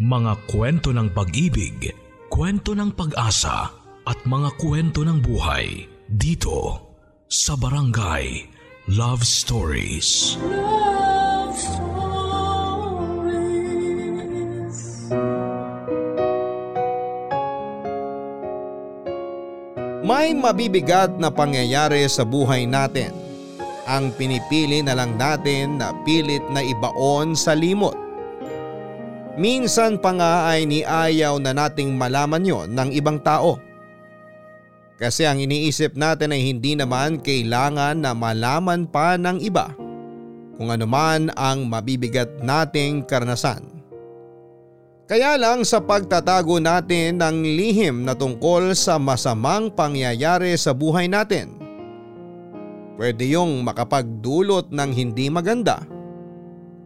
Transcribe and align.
Mga 0.00 0.48
kwento 0.48 0.96
ng 0.96 1.12
pag-ibig, 1.12 1.92
kwento 2.32 2.72
ng 2.72 2.88
pag-asa 2.96 3.68
at 4.08 4.16
mga 4.24 4.56
kwento 4.56 5.04
ng 5.04 5.20
buhay 5.20 5.84
dito 6.08 6.88
sa 7.28 7.52
Barangay 7.52 8.48
Love 8.96 9.20
Stories. 9.20 10.40
Love 10.40 11.52
Stories. 11.52 11.92
May 20.00 20.32
mabibigat 20.32 21.20
na 21.20 21.28
pangyayari 21.28 22.08
sa 22.08 22.24
buhay 22.24 22.64
natin. 22.64 23.12
Ang 23.84 24.16
pinipili 24.16 24.80
na 24.80 24.96
lang 24.96 25.20
natin 25.20 25.76
na 25.76 25.92
pilit 26.08 26.48
na 26.48 26.64
ibaon 26.64 27.36
sa 27.36 27.52
limot 27.52 28.09
Minsan 29.38 30.02
pa 30.02 30.10
nga 30.16 30.32
ay 30.50 30.66
niayaw 30.66 31.38
na 31.38 31.54
nating 31.54 31.94
malaman 31.94 32.42
yon 32.42 32.74
ng 32.74 32.90
ibang 32.90 33.22
tao. 33.22 33.60
Kasi 35.00 35.24
ang 35.24 35.40
iniisip 35.40 35.96
natin 35.96 36.34
ay 36.34 36.44
hindi 36.44 36.76
naman 36.76 37.22
kailangan 37.22 38.04
na 38.04 38.12
malaman 38.12 38.84
pa 38.90 39.16
ng 39.16 39.40
iba 39.40 39.72
kung 40.60 40.68
ano 40.68 40.84
man 40.84 41.32
ang 41.40 41.64
mabibigat 41.64 42.44
nating 42.44 43.08
karanasan. 43.08 43.64
Kaya 45.08 45.40
lang 45.40 45.64
sa 45.64 45.80
pagtatago 45.80 46.60
natin 46.60 47.16
ng 47.16 47.42
lihim 47.42 48.04
na 48.04 48.12
tungkol 48.12 48.76
sa 48.76 49.00
masamang 49.00 49.72
pangyayari 49.72 50.52
sa 50.60 50.76
buhay 50.76 51.08
natin, 51.08 51.56
pwede 53.00 53.24
yung 53.26 53.64
makapagdulot 53.64 54.68
ng 54.68 54.90
hindi 54.92 55.32
maganda 55.32 55.82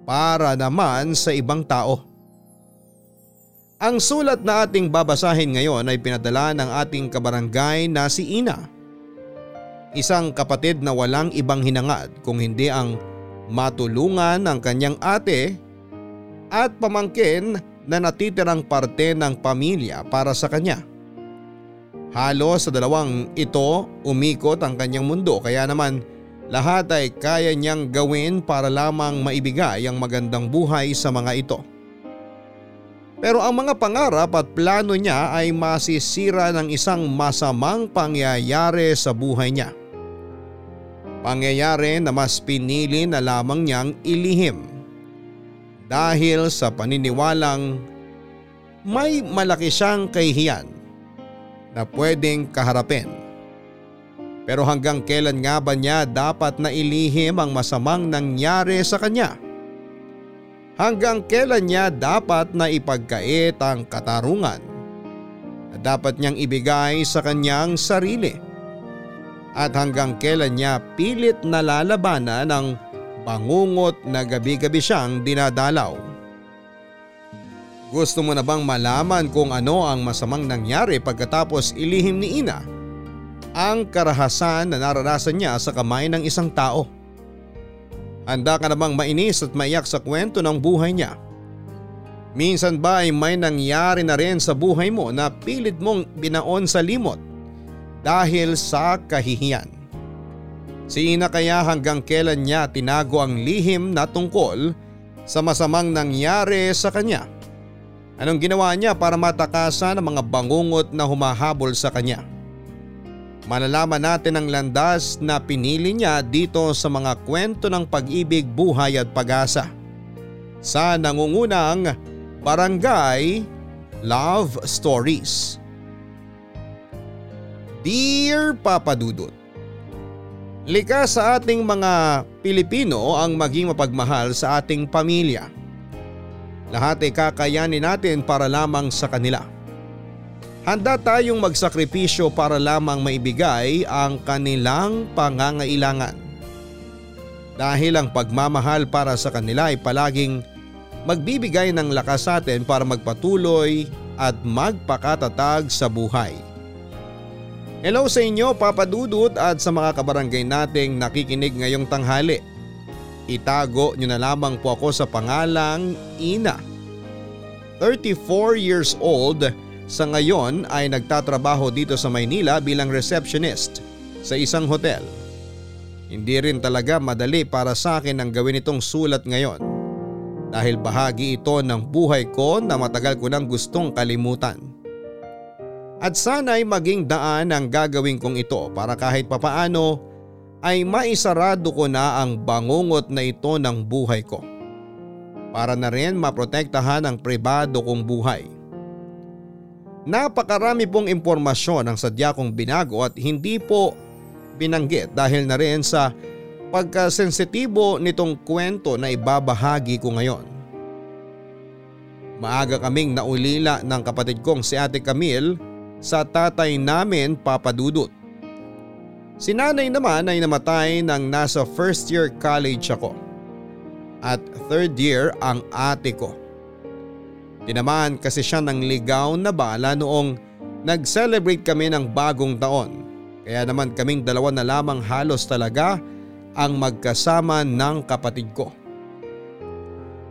para 0.07 0.55
naman 0.55 1.19
sa 1.19 1.35
ibang 1.35 1.67
tao. 1.67 2.14
Ang 3.85 4.01
sulat 4.01 4.41
na 4.41 4.65
ating 4.65 4.89
babasahin 4.89 5.61
ngayon 5.61 5.85
ay 5.93 6.01
pinadala 6.01 6.57
ng 6.57 6.73
ating 6.73 7.13
kabarangay 7.13 7.85
na 7.85 8.09
si 8.09 8.41
Ina. 8.41 8.65
Isang 9.93 10.33
kapatid 10.33 10.81
na 10.81 10.97
walang 10.97 11.29
ibang 11.37 11.61
hinangad 11.61 12.09
kung 12.25 12.41
hindi 12.41 12.73
ang 12.73 12.97
matulungan 13.53 14.41
ng 14.41 14.59
kanyang 14.65 14.97
ate 15.05 15.61
at 16.49 16.73
pamangkin 16.81 17.61
na 17.85 18.01
natitirang 18.01 18.65
parte 18.65 19.13
ng 19.13 19.37
pamilya 19.45 20.01
para 20.09 20.33
sa 20.33 20.49
kanya. 20.49 20.81
Halos 22.17 22.65
sa 22.65 22.73
dalawang 22.73 23.37
ito 23.37 23.85
umikot 24.01 24.65
ang 24.65 24.81
kanyang 24.81 25.05
mundo 25.05 25.45
kaya 25.45 25.69
naman 25.69 26.01
lahat 26.49 26.89
ay 26.89 27.13
kaya 27.13 27.53
niyang 27.53 27.93
gawin 27.93 28.41
para 28.41 28.73
lamang 28.73 29.21
maibigay 29.21 29.85
ang 29.85 30.01
magandang 30.01 30.49
buhay 30.49 30.97
sa 30.97 31.13
mga 31.13 31.37
ito. 31.37 31.74
Pero 33.23 33.39
ang 33.41 33.55
mga 33.63 33.79
pangarap 33.79 34.31
at 34.35 34.47
plano 34.53 34.99
niya 34.99 35.31
ay 35.31 35.55
masisira 35.55 36.51
ng 36.51 36.69
isang 36.73 37.07
masamang 37.07 37.87
pangyayari 37.87 38.91
sa 38.99 39.15
buhay 39.15 39.55
niya. 39.55 39.71
Pangyayari 41.25 42.05
na 42.05 42.13
mas 42.13 42.37
pinili 42.37 43.09
na 43.09 43.23
lamang 43.23 43.65
niyang 43.65 43.91
ilihim. 44.05 44.67
Dahil 45.89 46.53
sa 46.53 46.69
paniniwalang 46.69 47.81
may 48.85 49.25
malaki 49.25 49.73
siyang 49.73 50.13
kahihiyan 50.13 50.69
na 51.73 51.89
pwedeng 51.97 52.53
kaharapin. 52.53 53.09
Pero 54.45 54.61
hanggang 54.69 55.01
kailan 55.01 55.41
nga 55.41 55.57
ba 55.57 55.73
niya 55.73 56.05
dapat 56.05 56.61
na 56.61 56.69
ilihim 56.69 57.41
ang 57.41 57.57
masamang 57.57 58.13
nangyari 58.13 58.85
sa 58.85 59.01
kanya? 59.01 59.41
Hanggang 60.75 61.23
kailan 61.27 61.67
niya 61.67 61.91
dapat 61.91 62.51
na 62.55 62.67
ipagkait 62.67 63.59
ang 63.63 63.87
katarungan 63.87 64.59
na 65.75 65.77
dapat 65.79 66.19
niyang 66.19 66.39
ibigay 66.39 67.07
sa 67.07 67.23
kanyang 67.23 67.79
sarili 67.79 68.35
at 69.55 69.71
hanggang 69.79 70.19
kailan 70.19 70.59
niya 70.59 70.83
pilit 70.99 71.39
nalalabanan 71.47 72.51
ng 72.51 72.67
bangungot 73.23 74.03
na 74.05 74.27
gabi-gabi 74.27 74.83
siyang 74.83 75.23
dinadalaw. 75.23 75.97
Gusto 77.95 78.27
mo 78.27 78.35
na 78.35 78.43
bang 78.43 78.67
malaman 78.67 79.31
kung 79.31 79.55
ano 79.55 79.87
ang 79.87 80.03
masamang 80.03 80.51
nangyari 80.51 80.99
pagkatapos 80.99 81.79
ilihim 81.79 82.19
ni 82.19 82.43
Ina 82.43 82.59
ang 83.55 83.87
karahasan 83.87 84.75
na 84.75 84.83
naranasan 84.83 85.39
niya 85.39 85.55
sa 85.63 85.71
kamay 85.71 86.11
ng 86.11 86.27
isang 86.27 86.51
tao? 86.51 86.91
Handa 88.25 88.57
ka 88.57 88.73
namang 88.73 88.97
mainis 88.97 89.45
at 89.45 89.53
maiyak 89.53 89.85
sa 89.85 90.01
kwento 90.01 90.41
ng 90.41 90.57
buhay 90.57 90.97
niya. 90.97 91.21
Minsan 92.35 92.83
ba 92.83 93.05
ay 93.05 93.15
may 93.15 93.39
nangyari 93.39 94.03
na 94.03 94.19
rin 94.19 94.43
sa 94.43 94.57
buhay 94.57 94.91
mo 94.91 95.15
na 95.15 95.31
pilit 95.31 95.79
mong 95.79 96.09
binaon 96.19 96.67
sa 96.67 96.83
limot 96.83 97.21
dahil 98.03 98.59
sa 98.59 98.99
kahihiyan? 98.99 99.71
Si 100.91 101.15
Ina 101.15 101.31
kaya 101.31 101.63
hanggang 101.65 102.03
kailan 102.03 102.45
niya 102.45 102.69
tinago 102.69 103.23
ang 103.23 103.41
lihim 103.41 103.95
na 103.95 104.05
tungkol 104.05 104.75
sa 105.25 105.41
masamang 105.41 105.95
nangyari 105.95 106.75
sa 106.75 106.91
kanya? 106.91 107.25
Anong 108.19 108.43
ginawa 108.43 108.75
niya 108.75 108.99
para 108.99 109.15
matakasan 109.15 109.99
ang 109.99 110.07
mga 110.11 110.23
bangungot 110.27 110.89
na 110.91 111.07
humahabol 111.07 111.71
sa 111.73 111.89
kanya? 111.89 112.34
Malalaman 113.45 114.01
natin 114.01 114.41
ang 114.41 114.49
landas 114.49 115.21
na 115.21 115.37
pinili 115.37 115.93
niya 115.93 116.25
dito 116.25 116.73
sa 116.73 116.89
mga 116.89 117.13
kwento 117.29 117.69
ng 117.69 117.85
pag-ibig, 117.85 118.49
buhay 118.49 118.97
at 118.97 119.13
pag-asa. 119.13 119.69
Sa 120.65 120.97
nangungunang 120.97 121.93
Barangay 122.41 123.45
Love 124.01 124.65
Stories. 124.65 125.61
Dear 127.85 128.57
Papa 128.57 128.97
Dudut, 128.97 129.45
Likas 130.65 131.21
sa 131.21 131.37
ating 131.37 131.61
mga 131.61 132.25
Pilipino 132.41 133.21
ang 133.21 133.37
maging 133.37 133.69
mapagmahal 133.69 134.33
sa 134.33 134.57
ating 134.57 134.89
pamilya. 134.89 135.53
Lahat 136.73 136.97
ay 137.05 137.13
kakayanin 137.13 137.85
natin 137.85 138.25
para 138.25 138.49
lamang 138.49 138.89
sa 138.89 139.05
kanila. 139.05 139.54
Handa 140.65 140.97
tayong 140.97 141.45
magsakripisyo 141.45 142.33
para 142.33 142.57
lamang 142.57 143.05
maibigay 143.05 143.85
ang 143.85 144.17
kanilang 144.25 145.05
pangangailangan. 145.13 146.17
Dahil 147.61 148.01
ang 148.01 148.09
pagmamahal 148.09 148.89
para 148.89 149.13
sa 149.21 149.29
kanila 149.29 149.69
ay 149.69 149.77
palaging 149.77 150.41
magbibigay 151.05 151.69
ng 151.77 151.93
lakas 151.93 152.25
sa 152.25 152.41
atin 152.41 152.65
para 152.65 152.81
magpatuloy 152.81 153.85
at 154.17 154.33
magpakatatag 154.41 155.69
sa 155.69 155.85
buhay. 155.85 156.33
Hello 157.85 158.09
sa 158.09 158.25
inyo 158.25 158.57
Papa 158.57 158.89
Dudut 158.89 159.37
at 159.37 159.61
sa 159.61 159.69
mga 159.69 159.93
kabarangay 159.93 160.49
nating 160.49 160.97
nakikinig 160.97 161.53
ngayong 161.61 161.85
tanghali. 161.85 162.41
Itago 163.29 163.93
nyo 164.01 164.09
na 164.09 164.17
lamang 164.17 164.57
po 164.57 164.73
ako 164.73 164.97
sa 164.97 165.05
pangalang 165.05 165.93
Ina. 166.17 166.57
34 167.85 168.57
years 168.57 168.97
old 169.05 169.45
sa 169.85 170.09
ngayon 170.09 170.65
ay 170.73 170.89
nagtatrabaho 170.89 171.69
dito 171.69 171.97
sa 172.01 172.09
Maynila 172.09 172.61
bilang 172.61 172.89
receptionist 172.89 173.85
sa 174.25 174.33
isang 174.37 174.65
hotel. 174.65 175.05
Hindi 176.09 176.41
rin 176.41 176.59
talaga 176.61 176.97
madali 176.97 177.45
para 177.45 177.77
sa 177.77 178.01
akin 178.01 178.21
ang 178.21 178.31
gawin 178.33 178.61
itong 178.61 178.81
sulat 178.81 179.29
ngayon 179.29 179.61
dahil 180.55 180.79
bahagi 180.79 181.37
ito 181.37 181.59
ng 181.61 181.91
buhay 181.91 182.31
ko 182.31 182.63
na 182.63 182.79
matagal 182.79 183.19
ko 183.19 183.27
nang 183.27 183.51
gustong 183.51 183.91
kalimutan. 183.91 184.57
At 185.99 186.15
sana 186.15 186.61
ay 186.61 186.69
maging 186.69 187.11
daan 187.11 187.51
ang 187.51 187.67
gagawin 187.67 188.23
kong 188.23 188.39
ito 188.39 188.71
para 188.71 188.95
kahit 188.95 189.27
papaano 189.27 189.99
ay 190.65 190.87
maisarado 190.87 191.75
ko 191.75 191.91
na 191.91 192.23
ang 192.23 192.41
bangungot 192.41 193.11
na 193.11 193.27
ito 193.27 193.59
ng 193.59 193.85
buhay 193.85 194.23
ko. 194.25 194.41
Para 195.51 195.75
na 195.75 195.91
rin 195.93 196.17
maprotektahan 196.17 197.05
ang 197.05 197.17
pribado 197.19 197.83
kong 197.83 198.07
buhay. 198.07 198.47
Napakarami 200.05 200.85
pong 200.85 201.09
impormasyon 201.09 201.89
ang 201.89 201.97
sadya 201.97 202.37
kong 202.37 202.53
binago 202.53 203.01
at 203.01 203.17
hindi 203.17 203.57
po 203.57 203.97
binanggit 204.61 205.17
dahil 205.17 205.49
na 205.49 205.57
rin 205.57 205.81
sa 205.81 206.13
pagkasensitibo 206.69 207.97
nitong 207.97 208.45
kwento 208.45 209.01
na 209.01 209.09
ibabahagi 209.09 209.97
ko 209.97 210.13
ngayon. 210.13 210.45
Maaga 212.37 212.77
kaming 212.77 213.17
naulila 213.17 213.81
ng 213.81 214.03
kapatid 214.05 214.45
kong 214.45 214.61
si 214.61 214.77
Ate 214.77 215.01
Camille 215.01 215.57
sa 216.05 216.21
tatay 216.21 216.77
namin 216.77 217.41
papadudot. 217.41 218.13
Si 219.41 219.57
nanay 219.57 219.89
naman 219.89 220.29
ay 220.29 220.39
namatay 220.39 221.01
nang 221.01 221.33
nasa 221.33 221.65
first 221.65 222.13
year 222.13 222.29
college 222.43 222.93
ako 222.93 223.17
at 224.21 224.39
third 224.69 224.95
year 225.01 225.33
ang 225.41 225.65
ate 225.73 226.13
ko. 226.13 226.44
Tinamaan 227.65 228.21
kasi 228.21 228.45
siya 228.45 228.61
ng 228.61 228.85
ligaw 228.85 229.41
na 229.41 229.49
bala 229.49 229.97
noong 229.97 230.37
nag-celebrate 230.85 231.65
kami 231.65 231.89
ng 231.89 232.13
bagong 232.13 232.61
taon. 232.61 233.09
Kaya 233.45 233.65
naman 233.65 233.97
kaming 233.97 234.21
dalawa 234.21 234.53
na 234.53 234.65
lamang 234.65 235.01
halos 235.01 235.49
talaga 235.49 235.97
ang 236.53 236.77
magkasama 236.77 237.65
ng 237.65 238.05
kapatid 238.05 238.53
ko. 238.53 238.69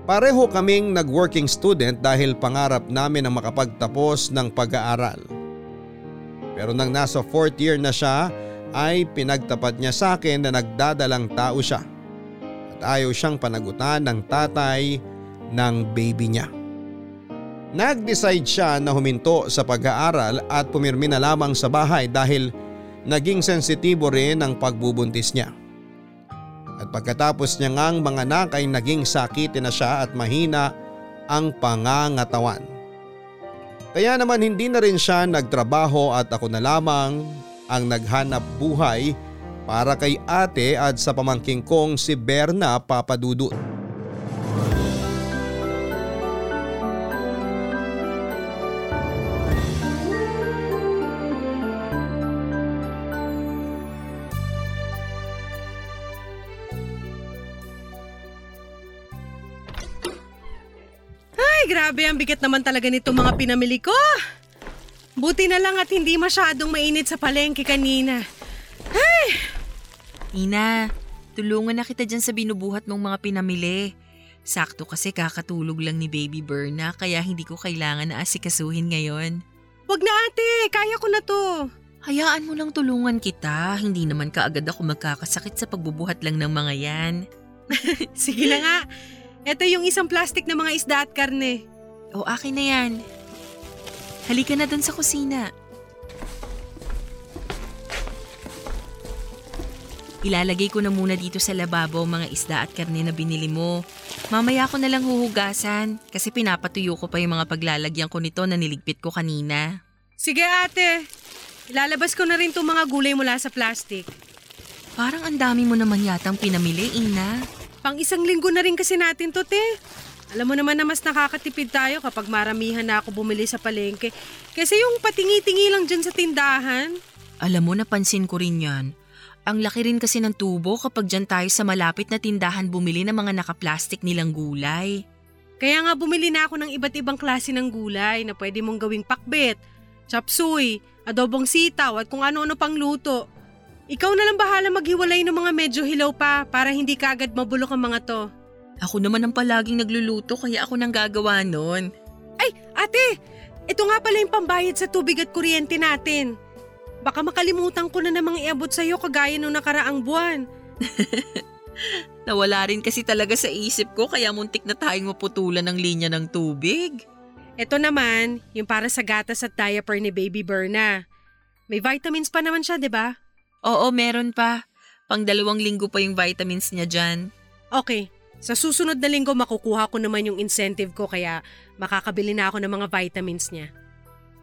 Pareho 0.04 0.46
kaming 0.52 0.94
nag-working 0.94 1.48
student 1.50 1.98
dahil 2.04 2.36
pangarap 2.38 2.86
namin 2.92 3.26
ang 3.26 3.40
makapagtapos 3.40 4.30
ng 4.36 4.52
pag-aaral. 4.52 5.18
Pero 6.54 6.76
nang 6.76 6.94
nasa 6.94 7.26
fourth 7.26 7.58
year 7.58 7.82
na 7.82 7.90
siya 7.90 8.30
ay 8.76 9.10
pinagtapat 9.10 9.80
niya 9.82 9.94
sa 9.96 10.08
akin 10.20 10.46
na 10.46 10.54
nagdadalang 10.54 11.32
tao 11.34 11.58
siya 11.64 11.82
at 12.78 13.00
ayaw 13.00 13.10
siyang 13.10 13.40
panagutan 13.40 14.06
ng 14.06 14.20
tatay 14.28 15.00
ng 15.54 15.76
baby 15.98 16.30
niya. 16.30 16.63
Nag-decide 17.74 18.46
siya 18.46 18.78
na 18.78 18.94
huminto 18.94 19.50
sa 19.50 19.66
pag-aaral 19.66 20.46
at 20.46 20.70
pumirmi 20.70 21.10
na 21.10 21.18
lamang 21.18 21.58
sa 21.58 21.66
bahay 21.66 22.06
dahil 22.06 22.54
naging 23.02 23.42
sensitibo 23.42 24.14
rin 24.14 24.46
ang 24.46 24.62
pagbubuntis 24.62 25.34
niya. 25.34 25.50
At 26.78 26.94
pagkatapos 26.94 27.58
niya 27.58 27.74
ngang 27.74 28.06
mga 28.06 28.30
anak 28.30 28.50
ay 28.54 28.70
naging 28.70 29.10
sakitin 29.10 29.66
na 29.66 29.74
siya 29.74 30.06
at 30.06 30.14
mahina 30.14 30.70
ang 31.26 31.50
pangangatawan. 31.58 32.62
Kaya 33.94 34.22
naman 34.22 34.46
hindi 34.46 34.70
na 34.70 34.78
rin 34.78 35.02
siya 35.02 35.26
nagtrabaho 35.26 36.14
at 36.14 36.30
ako 36.30 36.54
na 36.54 36.62
lamang 36.62 37.26
ang 37.66 37.84
naghanap 37.90 38.46
buhay 38.62 39.18
para 39.66 39.98
kay 39.98 40.22
ate 40.30 40.78
at 40.78 41.02
sa 41.02 41.10
pamangking 41.10 41.66
kong 41.66 41.98
si 41.98 42.14
Berna 42.14 42.78
Papadudut. 42.78 43.73
Grabe 61.84 62.08
ang 62.08 62.16
bigat 62.16 62.40
naman 62.40 62.64
talaga 62.64 62.88
nito 62.88 63.12
mga 63.12 63.36
pinamili 63.36 63.76
ko. 63.76 63.92
Buti 65.20 65.52
na 65.52 65.60
lang 65.60 65.76
at 65.76 65.92
hindi 65.92 66.16
masyadong 66.16 66.72
mainit 66.72 67.12
sa 67.12 67.20
palengke 67.20 67.68
kanina. 67.68 68.24
Ay! 68.88 69.26
Ina, 70.32 70.88
tulungan 71.36 71.76
na 71.76 71.84
kita 71.84 72.08
dyan 72.08 72.24
sa 72.24 72.32
binubuhat 72.32 72.88
ng 72.88 72.96
mga 72.96 73.20
pinamili. 73.20 74.00
Sakto 74.48 74.88
kasi 74.88 75.12
kakatulog 75.12 75.84
lang 75.84 76.00
ni 76.00 76.08
Baby 76.08 76.40
Berna 76.40 76.96
kaya 76.96 77.20
hindi 77.20 77.44
ko 77.44 77.60
kailangan 77.60 78.16
na 78.16 78.24
asikasuhin 78.24 78.88
ngayon. 78.88 79.44
Wag 79.84 80.00
na 80.00 80.14
ate, 80.32 80.72
kaya 80.72 80.96
ko 80.96 81.08
na 81.12 81.20
to. 81.20 81.68
Hayaan 82.08 82.48
mo 82.48 82.56
lang 82.56 82.72
tulungan 82.72 83.20
kita, 83.20 83.76
hindi 83.76 84.08
naman 84.08 84.32
kaagad 84.32 84.64
ako 84.72 84.88
magkakasakit 84.88 85.60
sa 85.60 85.68
pagbubuhat 85.68 86.24
lang 86.24 86.40
ng 86.40 86.48
mga 86.48 86.74
yan. 86.80 87.14
Sige 88.16 88.48
na 88.48 88.64
nga, 88.64 88.78
ito 89.44 89.68
yung 89.68 89.84
isang 89.84 90.08
plastic 90.08 90.48
na 90.48 90.56
mga 90.56 90.72
isda 90.72 90.98
at 91.04 91.12
karne. 91.12 91.73
O 92.14 92.22
akin 92.24 92.54
na 92.54 92.64
yan. 92.64 92.92
Halika 94.30 94.54
na 94.54 94.70
dun 94.70 94.86
sa 94.86 94.94
kusina. 94.94 95.50
Ilalagay 100.24 100.72
ko 100.72 100.80
na 100.80 100.88
muna 100.88 101.20
dito 101.20 101.36
sa 101.36 101.52
lababo 101.52 102.08
ang 102.08 102.16
mga 102.16 102.28
isda 102.32 102.58
at 102.64 102.72
karne 102.72 103.04
na 103.04 103.12
binili 103.12 103.52
mo. 103.52 103.84
Mamaya 104.32 104.72
ko 104.72 104.80
na 104.80 104.88
lang 104.88 105.04
huhugasan 105.04 106.00
kasi 106.08 106.32
pinapatuyo 106.32 106.96
ko 106.96 107.12
pa 107.12 107.20
yung 107.20 107.36
mga 107.36 107.50
paglalagyan 107.52 108.08
ko 108.08 108.24
nito 108.24 108.48
na 108.48 108.56
niligpit 108.56 109.04
ko 109.04 109.12
kanina. 109.12 109.84
Sige 110.16 110.48
ate, 110.48 111.04
ilalabas 111.68 112.16
ko 112.16 112.24
na 112.24 112.40
rin 112.40 112.56
itong 112.56 112.72
mga 112.72 112.88
gulay 112.88 113.12
mula 113.12 113.36
sa 113.36 113.52
plastic. 113.52 114.08
Parang 114.96 115.28
ang 115.28 115.36
dami 115.36 115.68
mo 115.68 115.76
naman 115.76 116.06
yatang 116.06 116.40
pinamili, 116.40 116.94
Ina. 116.96 117.44
Pang 117.84 118.00
isang 118.00 118.24
linggo 118.24 118.48
na 118.48 118.64
rin 118.64 118.80
kasi 118.80 118.96
natin 118.96 119.36
to, 119.36 119.44
te. 119.44 119.60
Alam 120.34 120.50
mo 120.50 120.56
naman 120.58 120.82
na 120.82 120.86
mas 120.86 120.98
nakakatipid 121.06 121.70
tayo 121.70 122.02
kapag 122.02 122.26
maramihan 122.26 122.82
na 122.82 123.06
ako 123.06 123.14
bumili 123.22 123.46
sa 123.46 123.62
palengke. 123.62 124.10
Kasi 124.58 124.74
yung 124.74 124.98
patingi-tingi 124.98 125.70
lang 125.70 125.86
dyan 125.86 126.02
sa 126.02 126.10
tindahan. 126.10 126.98
Alam 127.38 127.62
mo, 127.62 127.74
napansin 127.78 128.26
ko 128.26 128.42
rin 128.42 128.58
yan. 128.58 128.86
Ang 129.46 129.62
laki 129.62 129.86
rin 129.86 130.02
kasi 130.02 130.24
ng 130.24 130.34
tubo 130.34 130.80
kapag 130.82 131.06
dyan 131.06 131.30
tayo 131.30 131.46
sa 131.54 131.62
malapit 131.62 132.10
na 132.10 132.18
tindahan 132.18 132.66
bumili 132.66 133.06
ng 133.06 133.14
mga 133.14 133.44
nakaplastik 133.44 134.02
nilang 134.02 134.34
gulay. 134.34 135.06
Kaya 135.62 135.86
nga 135.86 135.94
bumili 135.94 136.34
na 136.34 136.50
ako 136.50 136.66
ng 136.66 136.72
iba't 136.82 136.96
ibang 136.98 137.20
klase 137.20 137.54
ng 137.54 137.70
gulay 137.70 138.26
na 138.26 138.34
pwede 138.34 138.64
mong 138.66 138.80
gawing 138.82 139.06
pakbet, 139.06 139.60
chapsuy, 140.10 140.82
adobong 141.06 141.46
sitaw 141.46 142.02
at 142.02 142.10
kung 142.10 142.26
ano-ano 142.26 142.58
pang 142.58 142.74
luto. 142.74 143.30
Ikaw 143.86 144.12
na 144.16 144.24
lang 144.32 144.40
bahala 144.40 144.72
maghiwalay 144.72 145.22
ng 145.28 145.36
mga 145.36 145.52
medyo 145.52 145.82
hilaw 145.84 146.16
pa 146.16 146.48
para 146.48 146.72
hindi 146.72 146.96
kaagad 146.96 147.36
mabulok 147.36 147.76
ang 147.76 147.84
mga 147.84 148.00
to. 148.08 148.43
Ako 148.84 149.00
naman 149.00 149.24
ang 149.24 149.32
palaging 149.32 149.80
nagluluto 149.80 150.36
kaya 150.36 150.68
ako 150.68 150.76
nang 150.76 150.92
gagawa 150.92 151.40
nun. 151.48 151.96
Ay, 152.36 152.52
ate! 152.76 153.16
Ito 153.64 153.88
nga 153.88 154.04
pala 154.04 154.20
yung 154.20 154.34
pambayad 154.34 154.76
sa 154.76 154.92
tubig 154.92 155.16
at 155.24 155.32
kuryente 155.32 155.80
natin. 155.80 156.36
Baka 157.00 157.24
makalimutan 157.24 157.88
ko 157.88 158.04
na 158.04 158.12
namang 158.12 158.36
iabot 158.44 158.68
sa'yo 158.68 159.00
kagaya 159.00 159.40
nung 159.40 159.56
nakaraang 159.56 160.04
buwan. 160.04 160.44
Nawala 162.28 162.68
rin 162.68 162.84
kasi 162.84 163.08
talaga 163.08 163.36
sa 163.40 163.48
isip 163.48 163.96
ko 163.96 164.12
kaya 164.12 164.32
muntik 164.36 164.68
na 164.68 164.76
tayong 164.76 165.16
maputulan 165.16 165.64
ng 165.64 165.80
linya 165.80 166.12
ng 166.12 166.28
tubig. 166.32 167.08
Ito 167.56 167.80
naman, 167.80 168.44
yung 168.52 168.68
para 168.68 168.88
sa 168.92 169.04
gatas 169.04 169.44
at 169.48 169.56
diaper 169.56 170.00
ni 170.00 170.12
Baby 170.12 170.44
Berna. 170.44 171.08
May 171.72 171.80
vitamins 171.80 172.28
pa 172.28 172.44
naman 172.44 172.66
siya, 172.66 172.80
di 172.80 172.92
ba? 172.92 173.16
Oo, 173.64 173.92
meron 173.96 174.36
pa. 174.36 174.68
Pang 175.08 175.24
dalawang 175.24 175.60
linggo 175.60 175.88
pa 175.88 176.04
yung 176.04 176.16
vitamins 176.16 176.72
niya 176.72 176.88
dyan. 176.88 177.32
Okay, 177.70 178.08
sa 178.44 178.60
susunod 178.60 179.00
na 179.00 179.08
linggo 179.08 179.32
makukuha 179.32 179.88
ko 179.88 180.04
naman 180.04 180.28
yung 180.28 180.36
incentive 180.44 180.92
ko 180.92 181.08
kaya 181.08 181.40
makakabili 181.80 182.36
na 182.36 182.52
ako 182.52 182.60
ng 182.60 182.72
mga 182.76 182.88
vitamins 182.92 183.48
niya. 183.56 183.72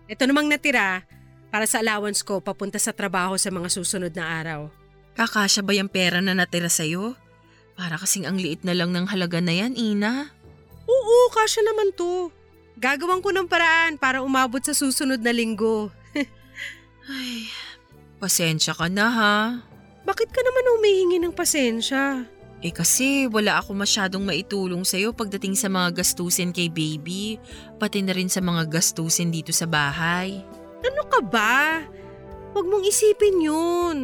Ito 0.09 0.25
namang 0.25 0.49
natira, 0.49 1.05
para 1.53 1.69
sa 1.69 1.85
allowance 1.85 2.25
ko 2.25 2.41
papunta 2.41 2.81
sa 2.81 2.97
trabaho 2.97 3.37
sa 3.37 3.53
mga 3.53 3.69
susunod 3.69 4.17
na 4.17 4.41
araw. 4.41 4.73
Kakasya 5.19 5.61
ba 5.61 5.77
yung 5.77 5.93
pera 5.93 6.25
na 6.25 6.33
natira 6.33 6.73
sa'yo? 6.73 7.13
Para 7.77 8.01
kasing 8.01 8.25
ang 8.25 8.41
liit 8.41 8.65
na 8.65 8.73
lang 8.73 8.95
ng 8.95 9.05
halaga 9.11 9.43
na 9.45 9.53
yan, 9.53 9.77
Ina. 9.77 10.33
Oo, 10.89 11.17
kasya 11.37 11.61
naman 11.67 11.93
to. 11.93 12.33
Gagawan 12.81 13.21
ko 13.21 13.35
ng 13.35 13.51
paraan 13.51 14.01
para 14.01 14.25
umabot 14.25 14.65
sa 14.65 14.73
susunod 14.73 15.21
na 15.21 15.35
linggo. 15.35 15.93
Ay, 17.13 17.53
pasensya 18.17 18.73
ka 18.73 18.89
na 18.89 19.07
ha. 19.13 19.37
Bakit 20.09 20.33
ka 20.33 20.41
naman 20.41 20.65
humihingi 20.79 21.19
ng 21.21 21.37
pasensya? 21.37 22.25
Eh 22.61 22.73
kasi 22.77 23.25
wala 23.25 23.57
ako 23.57 23.73
masyadong 23.73 24.21
maitulong 24.21 24.85
sa'yo 24.85 25.17
pagdating 25.17 25.57
sa 25.57 25.73
mga 25.73 25.97
gastusin 25.97 26.53
kay 26.53 26.69
baby, 26.69 27.41
pati 27.81 28.05
na 28.05 28.13
rin 28.13 28.29
sa 28.29 28.45
mga 28.45 28.69
gastusin 28.69 29.33
dito 29.33 29.49
sa 29.49 29.65
bahay. 29.65 30.45
Ano 30.85 31.03
ka 31.09 31.25
ba? 31.25 31.81
Huwag 32.53 32.67
mong 32.69 32.85
isipin 32.85 33.41
yun. 33.41 33.97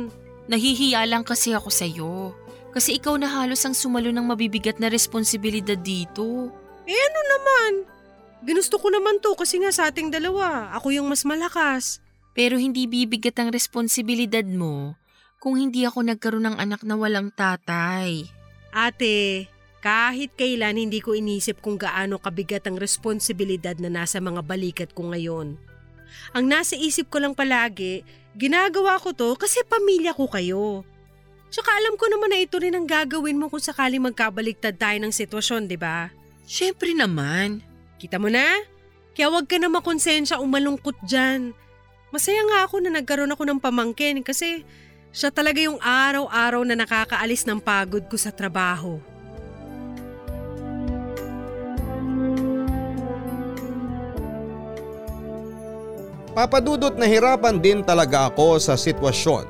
Nahihiya 0.49 1.04
lang 1.04 1.21
kasi 1.21 1.52
ako 1.52 1.69
sa'yo. 1.69 2.33
Kasi 2.73 2.97
ikaw 2.97 3.21
na 3.21 3.28
halos 3.28 3.61
ang 3.69 3.76
sumalo 3.76 4.09
ng 4.09 4.25
mabibigat 4.25 4.80
na 4.80 4.88
responsibilidad 4.88 5.76
dito. 5.76 6.49
Eh 6.88 6.97
ano 6.97 7.21
naman? 7.37 7.73
Ginusto 8.45 8.80
ko 8.80 8.88
naman 8.88 9.21
to 9.21 9.37
kasi 9.37 9.61
nga 9.61 9.73
sa 9.73 9.92
ating 9.92 10.09
dalawa, 10.09 10.73
ako 10.76 10.97
yung 10.97 11.12
mas 11.12 11.28
malakas. 11.28 12.00
Pero 12.37 12.57
hindi 12.57 12.88
bibigat 12.88 13.37
ang 13.37 13.52
responsibilidad 13.52 14.45
mo 14.45 14.97
kung 15.40 15.57
hindi 15.57 15.85
ako 15.88 16.04
nagkaroon 16.04 16.52
ng 16.52 16.57
anak 16.61 16.80
na 16.85 16.95
walang 17.00 17.33
tatay. 17.33 18.36
Ate, 18.76 19.49
kahit 19.80 20.37
kailan 20.37 20.76
hindi 20.76 21.00
ko 21.00 21.16
inisip 21.16 21.64
kung 21.64 21.80
gaano 21.80 22.21
kabigat 22.21 22.68
ang 22.68 22.76
responsibilidad 22.76 23.73
na 23.80 23.88
nasa 23.88 24.21
mga 24.21 24.45
balikat 24.45 24.92
ko 24.92 25.16
ngayon. 25.16 25.56
Ang 26.37 26.45
nasa 26.45 26.76
isip 26.76 27.09
ko 27.09 27.25
lang 27.25 27.33
palagi, 27.33 28.04
ginagawa 28.37 29.00
ko 29.00 29.16
to 29.16 29.33
kasi 29.40 29.64
pamilya 29.64 30.12
ko 30.12 30.28
kayo. 30.28 30.85
Tsaka 31.49 31.73
alam 31.73 31.97
ko 31.97 32.04
naman 32.12 32.37
na 32.37 32.45
ito 32.45 32.61
rin 32.61 32.76
ang 32.76 32.85
gagawin 32.85 33.40
mo 33.40 33.49
kung 33.49 33.64
sakaling 33.64 34.04
magkabaliktad 34.04 34.76
tayo 34.76 35.00
ng 35.00 35.14
sitwasyon, 35.14 35.73
di 35.73 35.80
ba? 35.80 36.12
Siyempre 36.45 36.92
naman. 36.92 37.64
Kita 37.97 38.21
mo 38.21 38.28
na? 38.28 38.45
Kaya 39.16 39.33
wag 39.33 39.49
ka 39.49 39.56
na 39.56 39.73
makonsensya 39.73 40.37
o 40.37 40.45
malungkot 40.45 41.00
dyan. 41.09 41.56
Masaya 42.12 42.45
nga 42.45 42.68
ako 42.68 42.85
na 42.85 42.92
nagkaroon 42.92 43.33
ako 43.33 43.49
ng 43.49 43.62
pamangkin 43.62 44.21
kasi 44.21 44.68
siya 45.16 45.32
talaga 45.32 45.64
yung 45.64 45.80
araw-araw 45.80 46.61
na 46.68 46.76
nakakaalis 46.76 47.49
ng 47.49 47.56
pagod 47.56 48.04
ko 48.04 48.20
sa 48.20 48.28
trabaho. 48.28 49.00
Papadudot 56.37 56.92
na 57.00 57.08
hirapan 57.08 57.56
din 57.56 57.80
talaga 57.80 58.28
ako 58.28 58.61
sa 58.61 58.76
sitwasyon 58.76 59.49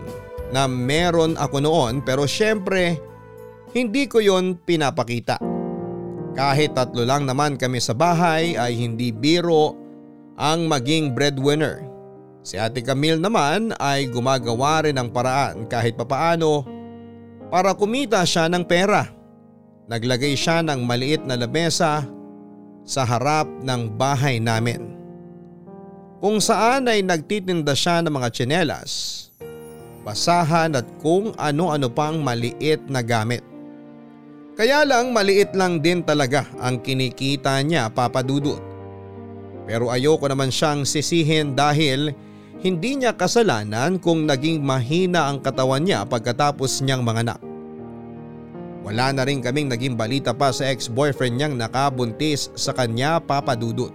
na 0.54 0.70
meron 0.70 1.34
ako 1.34 1.58
noon 1.58 1.98
pero 1.98 2.30
syempre 2.30 3.02
hindi 3.74 4.06
ko 4.06 4.22
yon 4.22 4.54
pinapakita. 4.62 5.42
Kahit 6.38 6.78
tatlo 6.78 7.02
lang 7.02 7.26
naman 7.26 7.58
kami 7.58 7.82
sa 7.82 7.90
bahay 7.90 8.54
ay 8.54 8.78
hindi 8.78 9.10
biro 9.10 9.74
ang 10.38 10.70
maging 10.70 11.10
breadwinner. 11.10 11.95
Si 12.46 12.54
Ate 12.54 12.78
Camille 12.78 13.18
naman 13.18 13.74
ay 13.74 14.06
gumagawa 14.06 14.86
rin 14.86 14.94
ng 14.94 15.10
paraan 15.10 15.66
kahit 15.66 15.98
papaano 15.98 16.62
para 17.50 17.74
kumita 17.74 18.22
siya 18.22 18.46
ng 18.46 18.62
pera. 18.62 19.10
Naglagay 19.90 20.38
siya 20.38 20.62
ng 20.62 20.78
maliit 20.86 21.26
na 21.26 21.34
lamesa 21.34 22.06
sa 22.86 23.02
harap 23.02 23.50
ng 23.66 23.90
bahay 23.98 24.38
namin. 24.38 24.94
Kung 26.22 26.38
saan 26.38 26.86
ay 26.86 27.02
nagtitinda 27.02 27.74
siya 27.74 27.98
ng 28.06 28.14
mga 28.14 28.30
tsinelas, 28.30 28.90
basahan 30.06 30.78
at 30.78 30.86
kung 31.02 31.34
ano-ano 31.34 31.90
pang 31.90 32.22
maliit 32.22 32.86
na 32.86 33.02
gamit. 33.02 33.42
Kaya 34.54 34.86
lang 34.86 35.10
maliit 35.10 35.50
lang 35.50 35.82
din 35.82 35.98
talaga 35.98 36.46
ang 36.62 36.78
kinikita 36.78 37.58
niya 37.66 37.90
papadudot. 37.90 38.62
Pero 39.66 39.90
ayoko 39.90 40.30
naman 40.30 40.54
siyang 40.54 40.86
sisihin 40.86 41.58
dahil 41.58 42.14
hindi 42.66 42.98
niya 42.98 43.14
kasalanan 43.14 44.02
kung 44.02 44.26
naging 44.26 44.58
mahina 44.58 45.30
ang 45.30 45.38
katawan 45.38 45.86
niya 45.86 46.02
pagkatapos 46.02 46.82
niyang 46.82 47.06
manganak. 47.06 47.38
Wala 48.82 49.14
na 49.14 49.22
rin 49.22 49.38
kaming 49.38 49.70
naging 49.70 49.94
balita 49.94 50.34
pa 50.34 50.50
sa 50.50 50.66
ex-boyfriend 50.66 51.38
niyang 51.38 51.54
nakabuntis 51.54 52.50
sa 52.58 52.74
kanya 52.74 53.22
papadudot. 53.22 53.94